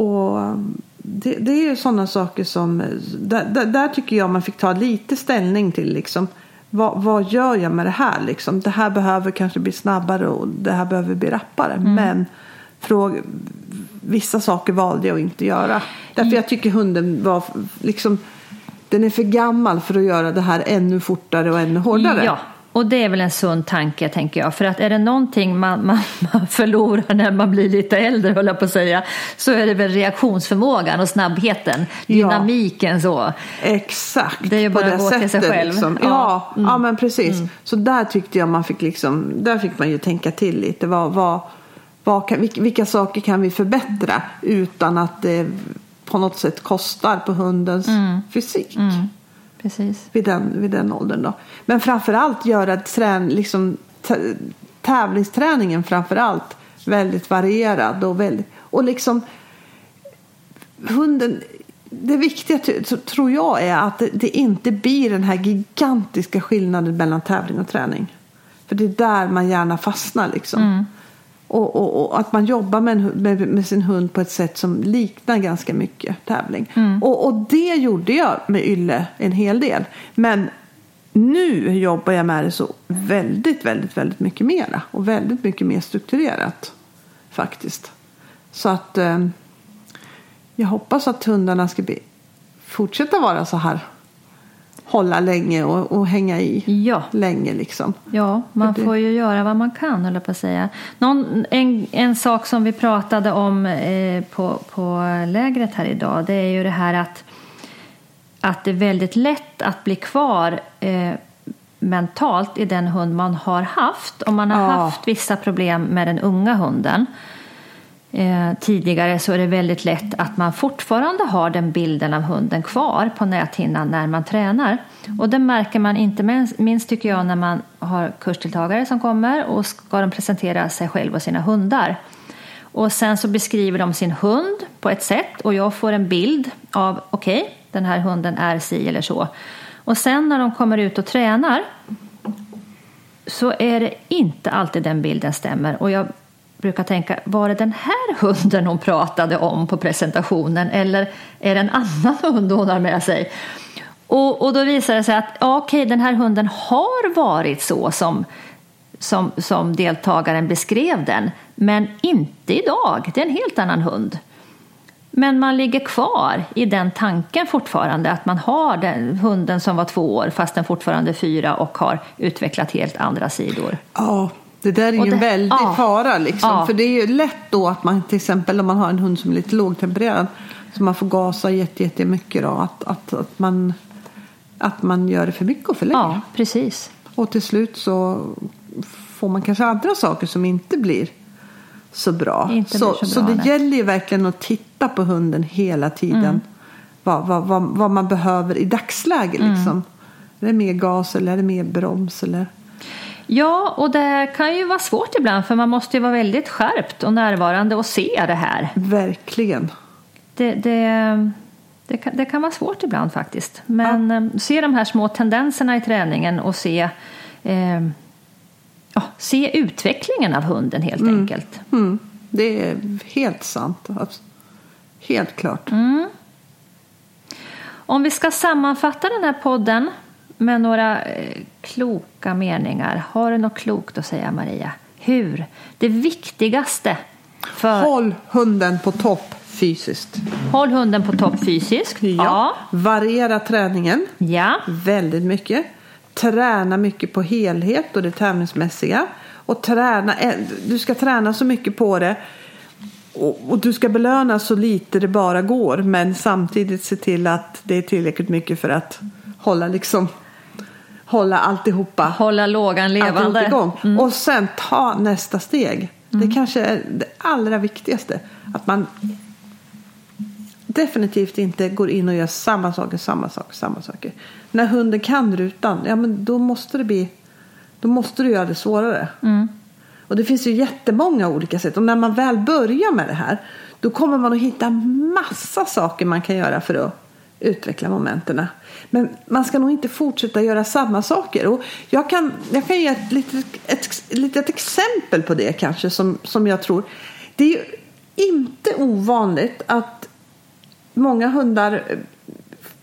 Och 0.00 0.56
det, 0.96 1.36
det 1.40 1.52
är 1.52 1.70
ju 1.70 1.76
sådana 1.76 2.06
saker 2.06 2.44
som, 2.44 2.82
där, 3.18 3.44
där, 3.44 3.66
där 3.66 3.88
tycker 3.88 4.16
jag 4.16 4.30
man 4.30 4.42
fick 4.42 4.56
ta 4.56 4.72
lite 4.72 5.16
ställning 5.16 5.72
till 5.72 5.92
liksom. 5.92 6.28
Vad, 6.74 7.02
vad 7.02 7.32
gör 7.32 7.56
jag 7.56 7.72
med 7.72 7.86
det 7.86 7.90
här 7.90 8.20
liksom? 8.20 8.60
Det 8.60 8.70
här 8.70 8.90
behöver 8.90 9.30
kanske 9.30 9.60
bli 9.60 9.72
snabbare 9.72 10.28
och 10.28 10.48
det 10.48 10.72
här 10.72 10.84
behöver 10.84 11.14
bli 11.14 11.30
rappare. 11.30 11.78
Men 11.80 12.26
fråga, 12.80 13.20
vissa 14.00 14.40
saker 14.40 14.72
valde 14.72 15.08
jag 15.08 15.14
att 15.14 15.20
inte 15.20 15.44
göra. 15.44 15.82
Därför 16.14 16.36
jag 16.36 16.48
tycker 16.48 16.70
hunden 16.70 17.24
var 17.24 17.44
liksom, 17.80 18.18
den 18.88 19.04
är 19.04 19.10
för 19.10 19.22
gammal 19.22 19.80
för 19.80 19.98
att 19.98 20.04
göra 20.04 20.32
det 20.32 20.40
här 20.40 20.62
ännu 20.66 21.00
fortare 21.00 21.50
och 21.50 21.60
ännu 21.60 21.80
hårdare. 21.80 22.24
Ja, 22.24 22.38
och 22.72 22.86
det 22.86 23.04
är 23.04 23.08
väl 23.08 23.20
en 23.20 23.30
sund 23.30 23.66
tanke 23.66 24.08
tänker 24.08 24.40
jag. 24.40 24.54
För 24.54 24.64
att 24.64 24.80
är 24.80 24.90
det 24.90 24.98
någonting 24.98 25.58
man, 25.58 25.86
man, 25.86 25.98
man 26.32 26.46
förlorar 26.46 27.14
när 27.14 27.30
man 27.30 27.50
blir 27.50 27.68
lite 27.68 27.98
äldre, 27.98 28.32
höll 28.32 28.46
jag 28.46 28.58
på 28.58 28.64
att 28.64 28.70
säga, 28.70 29.02
så 29.36 29.52
är 29.52 29.66
det 29.66 29.74
väl 29.74 29.90
reaktionsförmågan 29.90 31.00
och 31.00 31.08
snabbheten, 31.08 31.86
dynamiken 32.06 33.00
så. 33.02 33.32
Exakt. 33.62 34.38
Det 34.50 34.56
är 34.56 34.60
ju 34.60 34.68
bara 34.68 34.86
att 34.94 34.98
gå 34.98 35.10
till 35.10 35.30
sig 35.30 35.40
själv. 35.42 35.72
Liksom. 35.72 35.98
Ja. 36.02 36.08
Ja, 36.08 36.52
Mm. 36.56 36.68
ja, 36.70 36.78
men 36.78 36.96
precis. 36.96 37.36
Så 37.64 37.76
där 37.76 38.04
tyckte 38.04 38.38
jag 38.38 38.48
man 38.48 38.64
fick 38.64 38.82
liksom, 38.82 39.32
där 39.36 39.58
fick 39.58 39.78
man 39.78 39.90
ju 39.90 39.98
tänka 39.98 40.30
till 40.30 40.60
lite. 40.60 40.86
Vad, 40.86 41.12
vad, 41.12 41.40
vad 42.04 42.28
kan, 42.28 42.40
vilka, 42.40 42.62
vilka 42.62 42.86
saker 42.86 43.20
kan 43.20 43.40
vi 43.40 43.50
förbättra 43.50 44.22
utan 44.42 44.98
att 44.98 45.22
det 45.22 45.46
på 46.04 46.18
något 46.18 46.38
sätt 46.38 46.62
kostar 46.62 47.16
på 47.16 47.32
hundens 47.32 47.86
fysik. 48.34 48.76
Precis. 49.62 50.08
Vid 50.12 50.24
den, 50.24 50.60
vid 50.60 50.70
den 50.70 50.92
åldern 50.92 51.22
då. 51.22 51.32
Men 51.66 51.80
framförallt 51.80 52.46
göra 52.46 52.76
trän, 52.76 53.28
liksom, 53.28 53.76
tävlingsträningen 54.80 55.82
framförallt 55.82 56.56
väldigt 56.86 57.30
varierad 57.30 58.04
och 58.04 58.20
väldigt, 58.20 58.46
och 58.56 58.84
liksom 58.84 59.20
hunden 60.88 61.40
det 61.90 62.16
viktiga 62.16 62.58
tror 63.04 63.30
jag 63.30 63.62
är 63.62 63.76
att 63.76 64.02
det, 64.12 64.28
inte 64.28 64.72
blir 64.72 65.10
den 65.10 65.22
här 65.22 65.34
gigantiska 65.34 66.40
skillnaden 66.40 66.96
mellan 66.96 67.20
tävling 67.20 67.58
och 67.58 67.68
träning. 67.68 68.16
För 68.66 68.74
det 68.74 68.84
är 68.84 68.88
där 68.88 69.28
man 69.28 69.48
gärna 69.48 69.78
fastnar 69.78 70.28
liksom. 70.28 70.86
Och, 71.52 71.76
och, 71.76 72.10
och 72.10 72.20
att 72.20 72.32
man 72.32 72.44
jobbar 72.44 72.80
med, 72.80 72.96
en, 72.96 73.06
med, 73.06 73.48
med 73.48 73.66
sin 73.66 73.82
hund 73.82 74.12
på 74.12 74.20
ett 74.20 74.30
sätt 74.30 74.58
som 74.58 74.82
liknar 74.82 75.38
ganska 75.38 75.74
mycket 75.74 76.16
tävling. 76.24 76.72
Och, 77.02 77.26
och 77.26 77.34
det 77.34 77.74
gjorde 77.74 78.12
jag 78.12 78.40
med 78.46 78.66
Ylle 78.66 79.06
en 79.16 79.32
hel 79.32 79.60
del. 79.60 79.84
Men 80.14 80.50
nu 81.12 81.78
jobbar 81.78 82.12
jag 82.12 82.26
med 82.26 82.44
det 82.44 82.50
så 82.50 82.74
väldigt, 82.86 83.64
väldigt, 83.64 83.96
väldigt 83.96 84.20
mycket 84.20 84.46
mera. 84.46 84.82
Och 84.90 85.08
väldigt 85.08 85.44
mycket 85.44 85.66
mer 85.66 85.80
strukturerat 85.80 86.72
faktiskt. 87.30 87.92
Så 88.52 88.68
att 88.68 88.98
eh, 88.98 89.26
jag 90.56 90.66
hoppas 90.66 91.08
att 91.08 91.24
hundarna 91.24 91.68
ska 91.68 91.82
bli, 91.82 91.98
fortsätta 92.64 93.20
vara 93.20 93.44
så 93.44 93.56
här. 93.56 93.80
Hålla 94.84 95.20
länge 95.20 95.64
och, 95.64 95.92
och 95.92 96.06
hänga 96.06 96.40
i 96.40 96.64
Ja. 96.86 97.02
länge 97.10 97.52
liksom. 97.54 97.92
Ja, 98.10 98.42
man 98.52 98.72
det- 98.72 98.84
får 98.84 98.96
ju 98.96 99.12
göra 99.12 99.44
vad 99.44 99.56
man 99.56 99.70
kan, 99.70 100.04
höll 100.04 100.14
jag 100.14 100.24
på 100.24 100.30
att 100.30 100.36
säga. 100.36 100.68
Någon, 100.98 101.46
en, 101.50 101.86
en 101.92 102.16
sak 102.16 102.46
som 102.46 102.64
vi 102.64 102.72
pratade 102.72 103.32
om 103.32 103.66
eh, 103.66 104.24
på, 104.24 104.58
på 104.74 105.02
lägret 105.28 105.74
här 105.74 105.84
idag, 105.84 106.24
det 106.26 106.32
är 106.34 106.50
ju 106.50 106.62
det 106.62 106.70
här 106.70 106.94
att, 106.94 107.24
att 108.40 108.64
det 108.64 108.70
är 108.70 108.74
väldigt 108.74 109.16
lätt 109.16 109.62
att 109.62 109.84
bli 109.84 109.96
kvar 109.96 110.60
eh, 110.80 111.10
mentalt 111.78 112.58
i 112.58 112.64
den 112.64 112.86
hund 112.86 113.14
man 113.16 113.34
har 113.34 113.62
haft. 113.62 114.22
Om 114.22 114.34
man 114.36 114.50
har 114.50 114.60
Ja. 114.62 114.66
haft 114.70 115.08
vissa 115.08 115.36
problem 115.36 115.82
med 115.84 116.08
den 116.08 116.18
unga 116.18 116.54
hunden 116.54 117.06
eh, 118.12 118.52
tidigare 118.60 119.18
så 119.18 119.32
är 119.32 119.38
det 119.38 119.46
väldigt 119.46 119.84
lätt 119.84 120.14
att 120.18 120.36
man 120.36 120.52
fortfarande 120.52 121.24
har 121.24 121.50
den 121.50 121.72
bilden 121.72 122.14
av 122.14 122.22
hunden 122.22 122.62
kvar 122.62 123.10
på 123.18 123.24
näthinnan 123.24 123.88
när 123.88 124.06
man 124.06 124.24
tränar. 124.24 124.78
Och 125.18 125.28
det 125.28 125.38
märker 125.38 125.78
man 125.78 125.96
inte 125.96 126.22
minst, 126.58 126.88
tycker 126.88 127.08
jag 127.08 127.26
när 127.26 127.36
man 127.36 127.62
har 127.78 128.12
kursdeltagare 128.20 128.86
som 128.86 129.00
kommer 129.00 129.44
och 129.44 129.66
ska 129.66 130.00
de 130.00 130.10
presentera 130.10 130.68
sig 130.68 130.88
själv 130.88 131.14
och 131.14 131.22
sina 131.22 131.40
hundar. 131.40 131.96
Och 132.60 132.92
sen 132.92 133.16
så 133.16 133.28
beskriver 133.28 133.78
de 133.78 133.94
sin 133.94 134.10
hund 134.10 134.56
på 134.80 134.90
ett 134.90 135.02
sätt 135.02 135.40
och 135.44 135.54
jag 135.54 135.74
får 135.74 135.92
en 135.92 136.08
bild 136.08 136.50
av 136.70 137.00
okej, 137.10 137.54
den 137.70 137.84
här 137.84 137.98
hunden 137.98 138.38
är 138.38 138.58
si 138.58 138.88
eller 138.88 139.00
så. 139.00 139.28
Och 139.84 139.98
sen 139.98 140.28
när 140.28 140.38
de 140.38 140.54
kommer 140.54 140.78
ut 140.78 140.98
och 140.98 141.06
tränar 141.06 141.62
så 143.26 143.52
är 143.58 143.80
det 143.80 143.94
inte 144.08 144.50
alltid 144.50 144.82
den 144.82 145.02
bilden 145.02 145.32
stämmer. 145.32 145.82
Och 145.82 145.90
jag 145.90 146.08
brukar 146.62 146.82
tänka, 146.84 147.20
var 147.24 147.48
det 147.48 147.54
den 147.54 147.72
här 147.72 148.14
hunden 148.20 148.66
hon 148.66 148.78
pratade 148.78 149.36
om 149.38 149.66
på 149.66 149.76
presentationen 149.76 150.70
eller 150.70 151.08
är 151.40 151.54
det 151.54 151.60
en 151.60 151.70
annan 151.70 152.16
hund 152.22 152.52
hon 152.52 152.68
har 152.68 152.78
med 152.78 153.02
sig? 153.02 153.30
Och, 154.06 154.42
och 154.42 154.52
då 154.52 154.64
visar 154.64 154.94
det 154.94 155.04
sig 155.04 155.16
att 155.16 155.36
ja, 155.40 155.56
okej, 155.56 155.86
den 155.86 156.00
här 156.00 156.12
hunden 156.12 156.46
har 156.46 157.14
varit 157.14 157.62
så 157.62 157.90
som, 157.90 158.24
som, 158.98 159.32
som 159.36 159.76
deltagaren 159.76 160.48
beskrev 160.48 161.04
den, 161.04 161.30
men 161.54 161.88
inte 162.00 162.58
idag. 162.58 163.10
Det 163.14 163.20
är 163.20 163.26
en 163.26 163.36
helt 163.36 163.58
annan 163.58 163.82
hund. 163.82 164.18
Men 165.10 165.38
man 165.38 165.56
ligger 165.56 165.80
kvar 165.80 166.44
i 166.54 166.64
den 166.66 166.90
tanken 166.90 167.46
fortfarande 167.46 168.10
att 168.10 168.26
man 168.26 168.38
har 168.38 168.76
den 168.76 169.16
hunden 169.16 169.60
som 169.60 169.76
var 169.76 169.84
två 169.84 170.16
år 170.16 170.30
fast 170.30 170.54
den 170.54 170.64
fortfarande 170.64 171.10
är 171.10 171.14
fyra 171.14 171.54
och 171.54 171.78
har 171.78 171.98
utvecklat 172.16 172.70
helt 172.70 172.96
andra 172.96 173.30
sidor. 173.30 173.76
Ja, 173.94 174.30
det 174.62 174.72
där 174.72 174.92
är 174.92 175.06
ju 175.06 175.12
en 175.12 175.20
väldig 175.20 175.52
ja. 175.60 175.74
fara. 175.76 176.18
Liksom. 176.18 176.50
Ja. 176.50 176.66
För 176.66 176.74
det 176.74 176.82
är 176.82 177.00
ju 177.00 177.06
lätt 177.06 177.50
då 177.50 177.68
att 177.68 177.84
man 177.84 178.02
till 178.02 178.16
exempel 178.16 178.60
om 178.60 178.66
man 178.66 178.76
har 178.76 178.90
en 178.90 178.98
hund 178.98 179.18
som 179.18 179.30
är 179.30 179.34
lite 179.34 179.56
lågtempererad 179.56 180.26
så 180.76 180.82
man 180.82 180.94
får 180.94 181.06
gasa 181.06 181.50
jätte- 181.50 181.82
jättemycket 181.82 182.42
då. 182.42 182.48
Att, 182.48 182.84
att, 182.84 183.12
att, 183.12 183.38
man, 183.38 183.74
att 184.58 184.82
man 184.82 185.08
gör 185.08 185.26
det 185.26 185.32
för 185.32 185.44
mycket 185.44 185.68
och 185.68 185.76
för 185.76 185.86
länge. 185.86 186.00
Ja, 186.00 186.20
precis. 186.34 186.90
Och 187.14 187.30
till 187.30 187.42
slut 187.42 187.76
så 187.76 188.26
får 189.16 189.28
man 189.28 189.42
kanske 189.42 189.64
andra 189.64 189.94
saker 189.94 190.26
som 190.26 190.44
inte 190.44 190.76
blir 190.76 191.08
så 191.92 192.12
bra. 192.12 192.50
Inte 192.52 192.78
så, 192.78 192.94
så 192.94 193.06
så 193.06 193.20
bra, 193.22 193.28
det 193.28 193.34
nej. 193.36 193.48
gäller 193.48 193.76
ju 193.76 193.82
verkligen 193.82 194.26
att 194.26 194.40
titta 194.40 194.88
på 194.88 195.02
hunden 195.02 195.42
hela 195.42 195.90
tiden. 195.90 196.24
Mm. 196.24 196.40
Vad, 197.02 197.26
vad, 197.26 197.42
vad, 197.44 197.62
vad 197.62 197.90
man 197.90 198.08
behöver 198.08 198.58
i 198.58 198.64
dagsläget. 198.64 199.40
Mm. 199.40 199.54
Liksom. 199.54 199.82
Är 200.40 200.46
det 200.46 200.52
mer 200.52 200.72
gas 200.72 201.16
eller 201.16 201.32
är 201.32 201.36
det 201.36 201.42
mer 201.42 201.64
broms? 201.64 202.22
Eller? 202.22 202.46
Ja, 203.34 203.74
och 203.76 203.90
det 203.90 204.32
kan 204.36 204.56
ju 204.56 204.64
vara 204.64 204.78
svårt 204.78 205.14
ibland 205.18 205.44
för 205.44 205.54
man 205.54 205.68
måste 205.68 205.96
ju 205.96 206.00
vara 206.00 206.12
väldigt 206.12 206.48
skärpt 206.48 207.02
och 207.02 207.12
närvarande 207.12 207.74
och 207.74 207.86
se 207.86 208.24
det 208.26 208.34
här. 208.34 208.68
Verkligen. 208.74 209.70
Det, 210.34 210.54
det, 210.54 211.30
det, 211.86 211.96
kan, 211.96 212.16
det 212.16 212.24
kan 212.24 212.42
vara 212.42 212.52
svårt 212.52 212.82
ibland 212.82 213.12
faktiskt. 213.12 213.62
Men 213.66 214.10
eh, 214.10 214.38
se 214.38 214.60
de 214.60 214.74
här 214.74 214.84
små 214.84 215.08
tendenserna 215.08 215.76
i 215.76 215.80
träningen 215.80 216.40
och 216.40 216.56
se, 216.56 216.88
eh, 217.42 217.80
ja, 218.92 219.02
se 219.18 219.58
utvecklingen 219.58 220.34
av 220.34 220.42
hunden 220.42 220.82
helt 220.82 221.02
enkelt. 221.02 221.60
Mm, 221.72 221.98
det 222.30 222.68
är 222.68 222.76
helt 223.04 223.44
sant. 223.44 223.88
Helt 225.00 225.36
klart. 225.36 225.70
Mm. 225.70 226.08
Om 227.72 228.02
vi 228.02 228.10
ska 228.10 228.30
sammanfatta 228.30 229.08
den 229.08 229.24
här 229.24 229.34
podden 229.42 229.90
med 230.42 230.60
några 230.60 231.02
eh, 231.02 231.36
kloka 231.60 232.34
meningar. 232.34 233.02
Har 233.10 233.30
du 233.30 233.38
något 233.38 233.54
klokt 233.54 233.98
att 233.98 234.06
säga 234.06 234.32
Maria? 234.32 234.72
Hur? 234.98 235.44
Det 235.78 235.88
viktigaste 235.88 236.96
för... 237.56 237.80
Håll 237.82 238.14
hunden 238.30 238.78
på 238.84 238.92
topp 238.92 239.34
fysiskt. 239.44 240.16
Håll 240.52 240.68
hunden 240.70 241.02
på 241.02 241.12
topp 241.12 241.44
fysiskt. 241.44 242.02
Ja. 242.02 242.56
Variera 242.70 243.38
träningen 243.40 244.06
Ja. 244.18 244.54
väldigt 244.68 245.22
mycket. 245.22 245.66
Träna 246.14 246.76
mycket 246.76 247.12
på 247.12 247.22
helhet 247.22 247.96
och 247.96 248.02
det 248.02 248.10
tävlingsmässiga. 248.10 249.06
Och 249.46 249.62
träna, 249.62 250.14
eh, 250.14 250.34
du 250.66 250.78
ska 250.78 250.94
träna 250.94 251.34
så 251.34 251.44
mycket 251.44 251.76
på 251.76 251.98
det. 251.98 252.16
Och 253.48 253.58
du 253.58 253.72
ska 253.72 253.88
belöna 253.88 254.38
så 254.38 254.54
lite 254.54 255.00
det 255.00 255.08
bara 255.08 255.42
går. 255.42 255.78
Men 255.78 256.14
samtidigt 256.14 256.84
se 256.84 256.96
till 256.96 257.26
att 257.26 257.60
det 257.62 257.74
är 257.74 257.82
tillräckligt 257.82 258.28
mycket 258.28 258.60
för 258.60 258.68
att 258.68 259.00
hålla 259.38 259.68
liksom 259.68 260.08
hålla 261.12 261.38
alltihopa 261.38 262.04
Hålla 262.18 262.46
lågan 262.46 262.92
levande. 262.92 263.46
igång. 263.46 263.98
Och 264.00 264.12
sen 264.12 264.48
ta 264.58 264.94
nästa 264.98 265.38
steg. 265.38 265.88
Det 266.10 266.30
kanske 266.34 266.60
är 266.60 266.82
det 266.90 267.04
allra 267.18 267.58
viktigaste. 267.58 268.20
Att 268.54 268.66
man 268.66 268.86
definitivt 270.66 271.38
inte 271.38 271.68
går 271.68 271.90
in 271.90 272.08
och 272.08 272.14
gör 272.14 272.26
samma 272.26 272.72
saker, 272.72 272.98
samma 272.98 273.28
saker, 273.28 273.54
samma 273.54 273.82
saker. 273.82 274.12
När 274.50 274.66
hunden 274.66 275.00
kan 275.00 275.36
rutan, 275.36 275.78
ja 275.86 275.96
men 275.96 276.24
då 276.24 276.38
måste 276.38 276.78
det 276.78 276.84
bli, 276.84 277.08
då 277.80 277.88
måste 277.88 278.22
du 278.22 278.30
göra 278.30 278.44
det 278.44 278.54
svårare. 278.54 279.08
Och 280.08 280.16
det 280.16 280.24
finns 280.24 280.46
ju 280.46 280.52
jättemånga 280.52 281.28
olika 281.28 281.58
sätt. 281.58 281.76
Och 281.76 281.82
när 281.82 281.96
man 281.96 282.14
väl 282.14 282.38
börjar 282.38 282.92
med 282.94 283.08
det 283.08 283.14
här, 283.14 283.38
Då 283.82 283.90
kommer 283.90 284.18
man 284.18 284.32
att 284.32 284.38
hitta 284.38 284.70
massa 284.70 285.64
saker 285.64 286.06
man 286.06 286.22
kan 286.22 286.36
göra 286.36 286.60
för 286.60 286.74
att 286.74 287.01
utveckla 287.42 287.88
momenten. 287.88 288.46
Men 288.90 289.08
man 289.26 289.44
ska 289.44 289.58
nog 289.58 289.70
inte 289.70 289.88
fortsätta 289.88 290.42
göra 290.42 290.64
samma 290.64 291.02
saker. 291.02 291.46
Och 291.46 291.62
jag, 291.90 292.10
kan, 292.10 292.32
jag 292.52 292.66
kan 292.66 292.80
ge 292.80 292.86
ett 292.86 293.12
litet, 293.12 293.46
ett, 293.66 293.84
ett 293.86 294.18
litet 294.18 294.48
exempel 294.48 295.22
på 295.22 295.34
det 295.34 295.52
kanske 295.52 295.90
som, 295.90 296.18
som 296.22 296.46
jag 296.46 296.62
tror. 296.62 296.82
Det 297.36 297.44
är 297.44 297.48
ju 297.48 297.64
inte 298.16 298.74
ovanligt 298.74 299.62
att 299.66 300.08
många 300.94 301.28
hundar 301.28 301.82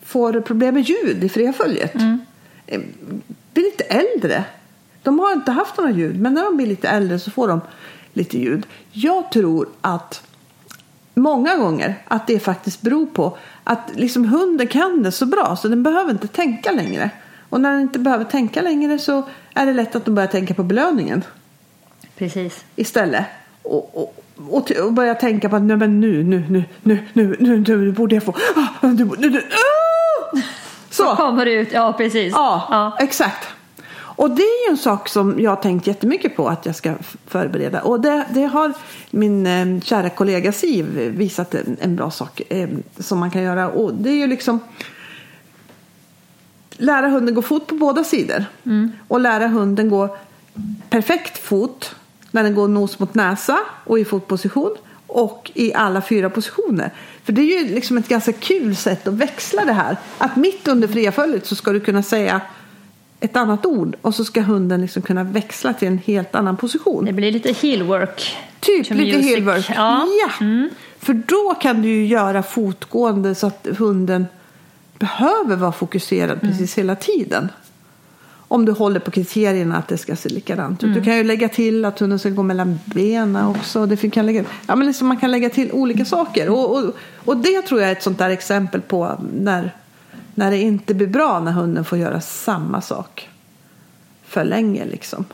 får 0.02 0.42
problem 0.42 0.74
med 0.74 0.84
ljud 0.84 1.24
i 1.24 1.30
freföljet. 1.30 1.96
Mm. 1.96 2.20
Blir 3.54 3.64
lite 3.64 3.84
äldre. 3.84 4.44
De 5.04 5.20
har 5.20 5.34
inte 5.34 5.52
haft 5.52 5.78
några 5.78 5.92
ljud 5.92 6.20
men 6.20 6.34
när 6.34 6.44
de 6.44 6.58
blir 6.58 6.68
lite 6.68 6.90
äldre 6.90 7.20
så 7.20 7.32
får 7.32 7.48
de 7.48 7.62
lite 8.14 8.38
ljud. 8.38 8.66
Jag 8.92 9.32
tror 9.32 9.70
att 9.82 10.29
många 11.20 11.58
gånger 11.58 11.96
att 12.08 12.28
det 12.28 12.40
faktiskt 12.40 12.82
beror 12.82 13.06
på 13.06 13.38
att 13.64 13.92
liksom 13.96 14.26
hunden 14.26 14.68
kan 14.68 15.04
det 15.04 15.12
så 15.12 15.26
bra 15.26 15.56
så 15.56 15.68
den 15.68 15.84
behöver 15.84 16.12
inte 16.12 16.28
tänka 16.28 16.72
längre. 16.72 17.10
Och 17.50 17.62
när 17.62 17.72
den 17.72 17.82
inte 17.82 18.00
behöver 18.00 18.26
tänka 18.26 18.62
längre 18.62 19.00
så 19.00 19.24
är 19.54 19.66
det 19.66 19.74
lätt 19.74 19.96
att 19.96 20.06
de 20.06 20.16
börjar 20.16 20.28
tänka 20.28 20.54
på 20.54 20.64
belöningen. 20.64 21.24
Precis. 22.18 22.66
Istället. 22.76 23.26
Och, 23.64 23.98
och, 24.02 24.16
och, 24.50 24.72
och 24.72 24.94
börja 24.94 25.16
tänka 25.16 25.50
på 25.50 25.56
att 25.56 25.62
nu, 25.62 25.78
men 25.78 26.00
nu, 26.00 26.24
nu, 26.24 26.44
nu, 26.50 26.64
nu, 26.84 27.08
nu, 27.14 27.36
nu, 27.40 27.60
nu 27.60 27.92
borde 27.92 28.16
jag 28.16 28.24
få... 28.24 28.36
Ah, 28.56 28.88
nu, 28.88 29.10
nu, 29.18 29.30
nu, 29.30 29.40
ah! 29.40 30.38
Så. 30.90 31.04
så 31.04 31.16
kommer 31.16 31.46
det 31.46 31.52
ut, 31.52 31.72
ja 31.72 31.94
precis. 31.94 32.34
Ja, 32.34 32.68
ja, 32.70 32.98
exakt. 33.00 33.48
Och 34.20 34.32
det 34.32 34.42
är 34.42 34.68
ju 34.68 34.72
en 34.72 34.78
sak 34.78 35.10
som 35.10 35.40
jag 35.40 35.52
har 35.52 35.56
tänkt 35.56 35.88
jättemycket 35.88 36.36
på 36.36 36.48
att 36.48 36.66
jag 36.66 36.76
ska 36.76 36.94
förbereda. 37.28 37.82
Och 37.82 38.02
det, 38.02 38.26
det 38.34 38.44
har 38.44 38.74
min 39.12 39.48
eh, 39.48 39.82
kära 39.82 40.10
kollega 40.10 40.52
Siv 40.52 40.86
visat 41.18 41.56
en, 41.56 41.78
en 41.80 41.96
bra 41.96 42.12
sak 42.12 42.42
eh, 42.50 42.70
som 42.98 43.20
man 43.20 43.32
kan 43.32 43.42
göra. 43.42 43.70
Och 43.70 43.94
det 43.94 44.10
är 44.10 44.16
ju 44.16 44.28
liksom 44.28 44.60
lära 46.72 47.08
hunden 47.08 47.36
gå 47.36 47.42
fot 47.42 47.68
på 47.68 47.76
båda 47.76 48.04
sidor. 48.04 48.46
Mm. 48.66 48.92
Och 49.08 49.20
lära 49.20 49.48
hunden 49.48 49.90
gå 49.90 50.18
perfekt 50.90 51.38
fot 51.38 51.96
när 52.32 52.44
den 52.44 52.56
går 52.56 52.68
nos 52.68 53.00
mot 53.00 53.16
näsa 53.16 53.60
och 53.86 54.00
i 54.00 54.06
fotposition 54.06 54.76
och 55.08 55.52
i 55.54 55.74
alla 55.74 56.02
fyra 56.02 56.30
positioner. 56.30 56.94
För 57.24 57.34
det 57.34 57.42
är 57.42 57.64
ju 57.64 57.76
liksom 57.76 57.98
ett 57.98 58.08
ganska 58.08 58.34
kul 58.34 58.76
sätt 58.76 59.08
att 59.08 59.14
växla 59.14 59.66
det 59.66 59.74
här. 59.74 59.98
Att 60.18 60.36
mitt 60.36 60.68
under 60.68 60.88
fria 60.88 61.12
följet 61.12 61.46
så 61.46 61.56
ska 61.56 61.72
du 61.72 61.80
kunna 61.80 62.04
säga 62.04 62.42
ett 63.20 63.36
annat 63.36 63.66
ord 63.66 63.96
och 64.02 64.16
så 64.16 64.26
ska 64.26 64.42
hunden 64.42 64.82
liksom 64.82 65.02
kunna 65.02 65.24
växla 65.24 65.74
till 65.74 65.88
en 65.88 65.98
helt 65.98 66.36
annan 66.36 66.58
position. 66.58 67.06
Det 67.06 67.14
blir 67.14 67.32
lite 67.32 67.52
heelwork. 67.52 68.38
Typ 68.60 68.90
lite 68.90 69.18
heelwork. 69.18 69.70
Ja. 69.76 70.08
ja. 70.22 70.46
Mm. 70.46 70.70
För 71.00 71.14
då 71.14 71.56
kan 71.62 71.82
du 71.82 71.88
ju 71.88 72.06
göra 72.06 72.44
fotgående 72.44 73.36
så 73.36 73.48
att 73.48 73.68
hunden 73.78 74.26
behöver 75.00 75.56
vara 75.56 75.72
fokuserad 75.72 76.40
mm. 76.42 76.52
precis 76.52 76.78
hela 76.78 76.96
tiden. 76.96 77.50
Om 78.52 78.66
du 78.66 78.72
håller 78.72 79.00
på 79.00 79.12
kriterierna 79.12 79.78
att 79.78 79.88
det 79.88 79.98
ska 79.98 80.16
se 80.16 80.30
likadant 80.30 80.84
ut. 80.84 80.84
Mm. 80.84 81.00
Du 81.00 81.04
kan 81.04 81.18
ju 81.18 81.24
lägga 81.24 81.50
till 81.50 81.86
att 81.86 82.00
hunden 82.00 82.20
ska 82.20 82.30
gå 82.30 82.44
mellan 82.44 82.80
benen 82.86 83.46
också. 83.46 83.86
Det 83.86 84.10
kan 84.10 84.26
lägga, 84.26 84.44
ja, 84.68 84.76
men 84.76 84.88
liksom 84.88 85.08
man 85.08 85.18
kan 85.18 85.32
lägga 85.32 85.50
till 85.50 85.72
olika 85.72 86.06
saker. 86.06 86.50
Och, 86.50 86.76
och, 86.76 86.96
och 87.26 87.38
det 87.38 87.62
tror 87.62 87.82
jag 87.82 87.90
är 87.90 87.94
ett 87.94 88.04
sånt 88.04 88.18
där 88.18 88.30
exempel 88.30 88.82
på 88.82 89.22
när 89.34 89.76
när 90.40 90.52
det 90.52 90.58
inte 90.58 90.94
blir 90.94 91.08
bra 91.08 91.40
när 91.40 91.52
hunden 91.52 91.86
får 91.86 91.98
göra 91.98 92.22
samma 92.22 92.82
sak 92.82 93.30
för 94.24 94.44
länge 94.44 94.86
liksom. 94.86 95.26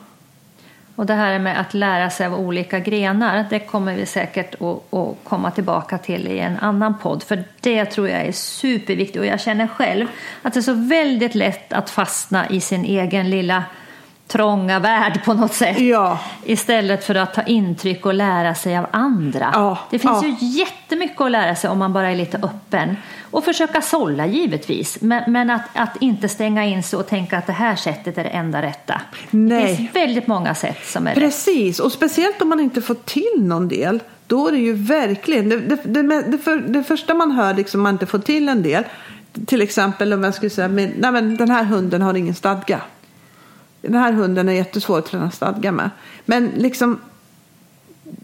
Och 0.95 1.05
det 1.05 1.13
här 1.13 1.39
med 1.39 1.59
att 1.59 1.73
lära 1.73 2.09
sig 2.09 2.25
av 2.25 2.33
olika 2.33 2.79
grenar, 2.79 3.45
det 3.49 3.59
kommer 3.59 3.95
vi 3.95 4.05
säkert 4.05 4.55
att, 4.61 5.17
komma 5.23 5.51
tillbaka 5.51 5.97
till 5.97 6.27
i 6.27 6.39
en 6.39 6.57
annan 6.57 6.97
podd. 6.97 7.23
För 7.23 7.43
det 7.61 7.85
tror 7.85 8.09
jag 8.09 8.21
är 8.21 8.31
superviktigt 8.31 9.19
och 9.19 9.25
jag 9.25 9.39
känner 9.39 9.67
själv 9.67 10.07
att 10.41 10.53
det 10.53 10.59
är 10.59 10.61
så 10.61 10.73
väldigt 10.73 11.35
lätt 11.35 11.73
att 11.73 11.89
fastna 11.89 12.49
i 12.49 12.61
sin 12.61 12.85
egen 12.85 13.29
lilla 13.29 13.63
trånga 14.28 14.80
värld 14.80 15.26
på 15.26 15.34
något 15.34 15.53
sätt. 15.53 15.80
Ja. 15.80 16.19
Istället 16.43 17.03
för 17.03 17.15
att 17.15 17.34
ta 17.34 17.41
intryck 17.41 18.05
och 18.05 18.13
lära 18.13 18.55
sig 18.55 18.78
av 18.78 18.86
andra. 18.91 19.49
Ja. 19.53 19.78
Det 19.89 19.99
finns 19.99 20.23
ja. 20.23 20.38
ju 20.39 20.47
jättemycket 20.47 21.21
att 21.21 21.32
lära 21.32 21.55
sig 21.55 21.69
om 21.69 21.80
man 21.80 21.93
bara 21.93 22.11
är 22.11 22.15
lite 22.15 22.38
öppen. 22.38 22.97
Och 23.32 23.45
försöka 23.45 23.82
sålla 23.82 24.26
givetvis. 24.26 25.01
Men, 25.01 25.32
men 25.32 25.49
att, 25.49 25.61
att, 25.73 26.01
inte 26.01 26.30
stänga 26.30 26.65
in 26.65 26.84
sig 26.84 26.99
och 26.99 27.07
tänka 27.07 27.38
att 27.38 27.47
det 27.47 27.53
här 27.53 27.76
sättet 27.76 28.17
är 28.17 28.23
det 28.23 28.30
enda 28.30 28.61
rätta. 28.61 29.01
Nej. 29.30 29.61
Det 29.61 29.76
finns 29.76 29.95
väldigt 29.95 30.28
många 30.28 30.55
sätt 30.55 30.86
som 30.86 31.07
är 31.07 31.13
Precis, 31.15 31.80
rätt. 31.80 31.86
och 31.86 31.91
speciellt 31.91 32.41
om 32.41 32.49
man 32.49 32.59
inte 32.59 32.82
får 32.82 32.95
till 32.95 33.36
någon 33.38 33.67
del. 33.67 33.99
Då 34.28 34.47
är 34.47 34.51
det 34.51 34.57
ju 34.57 34.73
verkligen, 34.73 35.49
det, 35.49 35.59
det, 35.59 35.76
det, 35.84 36.21
det, 36.21 36.38
för, 36.38 36.84
första 36.84 37.13
man 37.13 37.32
hör 37.32 37.53
liksom 37.53 37.82
man 37.82 37.95
inte 37.95 38.05
får 38.05 38.19
till 38.19 38.49
en 38.49 38.63
del. 38.63 38.84
Till 39.45 39.61
exempel 39.61 40.13
om 40.13 40.23
jag 40.23 40.34
skulle 40.34 40.49
säga, 40.49 40.67
nej 40.67 41.11
men 41.11 41.38
den 41.38 41.49
här 41.49 41.63
hunden 41.63 42.01
har 42.01 42.13
ingen 42.13 42.36
stadga. 42.36 42.82
Den 43.88 44.01
här 44.01 44.11
hunden 44.11 44.49
är 44.49 44.53
jättesvår 44.53 44.99
att 44.99 45.05
träna 45.05 45.31
stadga 45.31 45.71
med. 45.71 45.89
Men 46.25 46.51
liksom 46.55 46.99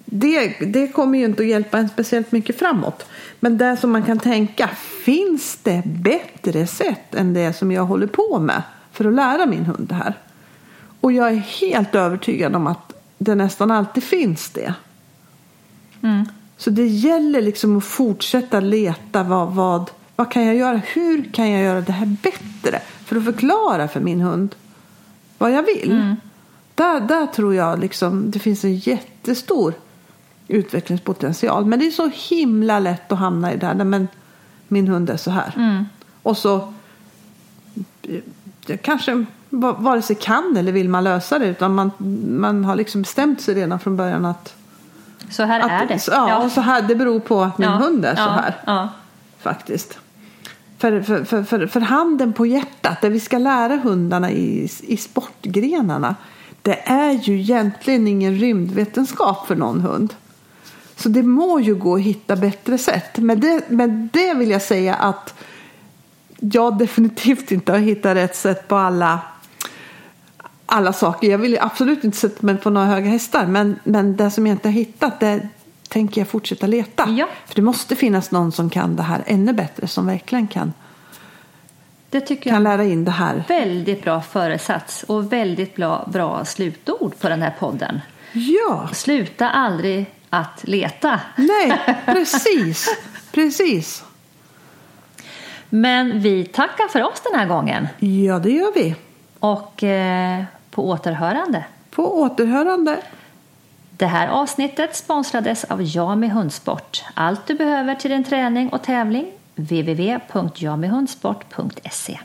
det, 0.05 0.55
det 0.59 0.88
kommer 0.88 1.20
ju 1.20 1.26
inte 1.26 1.43
att 1.43 1.49
hjälpa 1.49 1.78
en 1.78 1.89
speciellt 1.89 2.32
mycket 2.32 2.59
framåt. 2.59 3.05
Men 3.39 3.57
det 3.57 3.78
som 3.78 3.91
man 3.91 4.03
kan 4.03 4.20
tänka, 4.20 4.68
finns 5.05 5.59
det 5.64 5.84
bättre 5.86 6.68
sätt 6.68 7.16
än 7.16 7.34
det 7.34 7.53
som 7.53 7.72
jag 7.72 7.86
håller 7.86 8.07
på 8.07 8.39
med 8.39 8.62
för 8.91 9.05
att 9.05 9.14
lära 9.14 9.45
min 9.45 9.66
hund 9.66 9.88
det 9.89 9.95
här? 9.95 10.14
Och 11.01 11.12
jag 11.12 11.28
är 11.28 11.36
helt 11.36 11.95
övertygad 11.95 12.55
om 12.55 12.68
att 12.68 12.93
det 13.18 13.36
nästan 13.36 13.72
alltid 13.72 14.03
finns 14.03 14.49
det. 14.49 14.74
Mm. 16.03 16.26
Så 16.57 16.70
det 16.70 16.88
gäller 16.88 17.41
liksom 17.41 17.78
att 17.78 17.86
fortsätta 17.86 18.59
leta 18.59 19.24
vad, 19.24 19.51
vad, 19.51 19.91
vad 20.16 20.32
kan 20.32 20.45
jag 20.45 20.55
göra? 20.55 20.82
Hur 20.86 21.24
kan 21.34 21.51
jag 21.51 21.64
göra 21.64 21.82
det 21.82 21.91
här 21.91 22.18
bättre? 22.24 22.82
För 23.05 23.16
att 23.16 23.26
förklara 23.26 23.88
för 23.88 23.99
min 23.99 24.22
hund 24.22 24.55
vad 25.42 25.52
jag 25.52 25.64
vill. 25.64 25.92
Mm. 25.92 26.16
Där, 26.76 27.00
där 27.00 27.26
tror 27.26 27.56
jag 27.56 27.80
liksom 27.80 28.32
det 28.32 28.39
finns 28.39 28.64
en 28.64 28.76
jättestor 28.76 29.74
utvecklingspotential. 30.48 31.66
Men 31.66 31.80
det 31.80 31.88
är 31.88 31.92
så 31.92 32.12
himla 32.14 32.80
lätt 32.80 33.12
att 33.12 33.20
hamna 33.20 33.54
i 33.54 33.58
det 33.58 33.66
här. 33.66 33.74
Men 33.74 34.08
min 34.68 34.88
hund 34.88 35.10
är 35.10 35.18
så 35.18 35.32
här. 35.32 35.54
Mm. 35.58 35.86
Och 36.24 36.38
så 36.38 36.74
jag 38.66 38.82
kanske 38.82 39.26
vare 39.50 40.02
sig 40.02 40.16
kan 40.16 40.58
eller 40.58 40.72
vill 40.72 40.89
man 40.89 41.04
lösa 41.04 41.39
det. 41.39 41.46
Utan 41.46 41.76
man, 41.76 41.92
man 42.28 42.66
har 42.66 42.76
liksom 42.76 43.02
bestämt 43.02 43.42
sig 43.42 43.56
redan 43.56 43.80
från 43.80 43.98
början 43.98 44.26
att 44.26 44.56
så 45.30 45.44
här 45.44 45.60
att, 45.60 45.72
är 45.72 45.88
det. 45.88 46.08
Ja, 46.08 46.30
ja, 46.30 46.50
så 46.50 46.62
här, 46.62 46.82
det 46.82 46.96
beror 46.96 47.20
på 47.20 47.42
att 47.42 47.58
min 47.58 47.70
ja. 47.70 47.76
hund 47.76 48.06
är 48.06 48.16
så 48.16 48.22
här. 48.22 48.56
Ja. 48.66 48.89
Faktiskt. 49.39 50.00
För, 50.82 51.01
för, 51.01 51.23
för, 51.23 51.43
för, 51.43 51.67
för 51.67 51.79
handen 51.79 52.34
på 52.34 52.45
hjärtat, 52.45 53.01
det 53.01 53.09
vi 53.09 53.19
ska 53.19 53.38
lära 53.38 53.75
hundarna 53.75 54.32
i, 54.32 54.69
i 54.82 54.97
sportgrenarna. 54.97 56.15
Det 56.61 56.89
är 56.89 57.11
ju 57.11 57.39
egentligen 57.39 58.07
ingen 58.07 58.36
rymdvetenskap 58.36 59.47
för 59.47 59.55
någon 59.55 59.82
hund. 59.82 60.13
Så 60.95 61.09
det 61.09 61.23
må 61.23 61.59
ju 61.59 61.75
gå 61.75 61.95
att 61.95 62.01
hitta 62.01 62.36
bättre 62.36 62.77
sätt. 62.77 63.17
Men 63.17 63.39
det, 63.39 63.63
men 63.69 64.09
det 64.13 64.34
vill 64.34 64.49
jag 64.49 64.61
säga 64.61 64.95
att 64.95 65.34
jag 66.39 66.77
definitivt 66.77 67.51
inte 67.51 67.71
har 67.71 67.79
hittat 67.79 68.15
rätt 68.15 68.36
sätt 68.36 68.67
på 68.67 68.75
alla, 68.75 69.19
alla 70.65 70.93
saker. 70.93 71.32
Jag 71.32 71.38
vill 71.38 71.57
absolut 71.61 72.03
inte 72.03 72.17
sätta 72.17 72.45
mig 72.45 72.57
på 72.57 72.69
några 72.69 72.88
höga 72.88 73.09
hästar. 73.09 73.45
Men, 73.45 73.79
men 73.84 74.15
det 74.15 74.32
som 74.32 74.47
jag 74.47 74.53
inte 74.53 74.67
har 74.67 74.73
hittat 74.73 75.19
det 75.19 75.47
tänker 75.92 76.22
jag 76.22 76.28
fortsätta 76.28 76.68
leta. 76.68 77.10
Ja. 77.10 77.28
För 77.46 77.56
det 77.56 77.62
måste 77.62 77.96
finnas 77.96 78.32
någon 78.32 78.52
som 78.52 78.70
kan 78.70 78.96
det 78.96 79.04
här 79.04 79.24
ännu 79.26 79.54
bättre. 79.54 79.88
Som 79.88 80.06
verkligen 80.06 80.48
kan, 80.48 80.74
det 82.10 82.22
tycker 82.22 82.50
kan 82.50 82.64
lära 82.64 82.84
in 82.84 83.06
det 83.06 83.12
här. 83.12 83.44
Väldigt 83.48 84.04
bra 84.04 84.22
föresats 84.22 85.04
och 85.04 85.34
väldigt 85.34 85.76
bra, 85.76 86.08
bra 86.14 86.46
slutord 86.46 87.20
på 87.20 87.30
den 87.30 87.42
här 87.42 87.56
podden. 87.60 88.02
Ja. 88.32 88.89
Sluta 88.94 89.50
aldrig 89.50 90.06
att 90.30 90.64
leta. 90.64 91.20
Nej, 91.36 91.80
precis. 92.06 92.98
precis. 93.32 94.04
Men 95.70 96.22
vi 96.22 96.46
tackar 96.46 96.88
för 96.88 97.04
oss 97.04 97.22
den 97.32 97.39
här 97.39 97.48
gången. 97.48 97.88
Ja, 98.00 98.39
det 98.39 98.52
gör 98.52 98.74
vi. 98.76 98.96
Och 99.39 99.84
eh, 99.84 100.44
på 100.72 100.89
återhörande. 100.89 101.66
På 101.89 102.22
återhörande. 102.22 103.00
Det 104.02 104.08
här 104.08 104.28
avsnittet 104.28 104.95
sponsrades 104.95 105.64
av 105.64 105.82
Jami 105.84 106.28
Hundsport. 106.28 107.04
Allt 107.14 107.47
du 107.47 107.54
behöver 107.54 107.95
till 107.95 108.12
din 108.12 108.24
träning 108.24 108.70
och 108.70 108.84
tävling 108.84 109.32
www.jamihundsport.se 109.56 112.20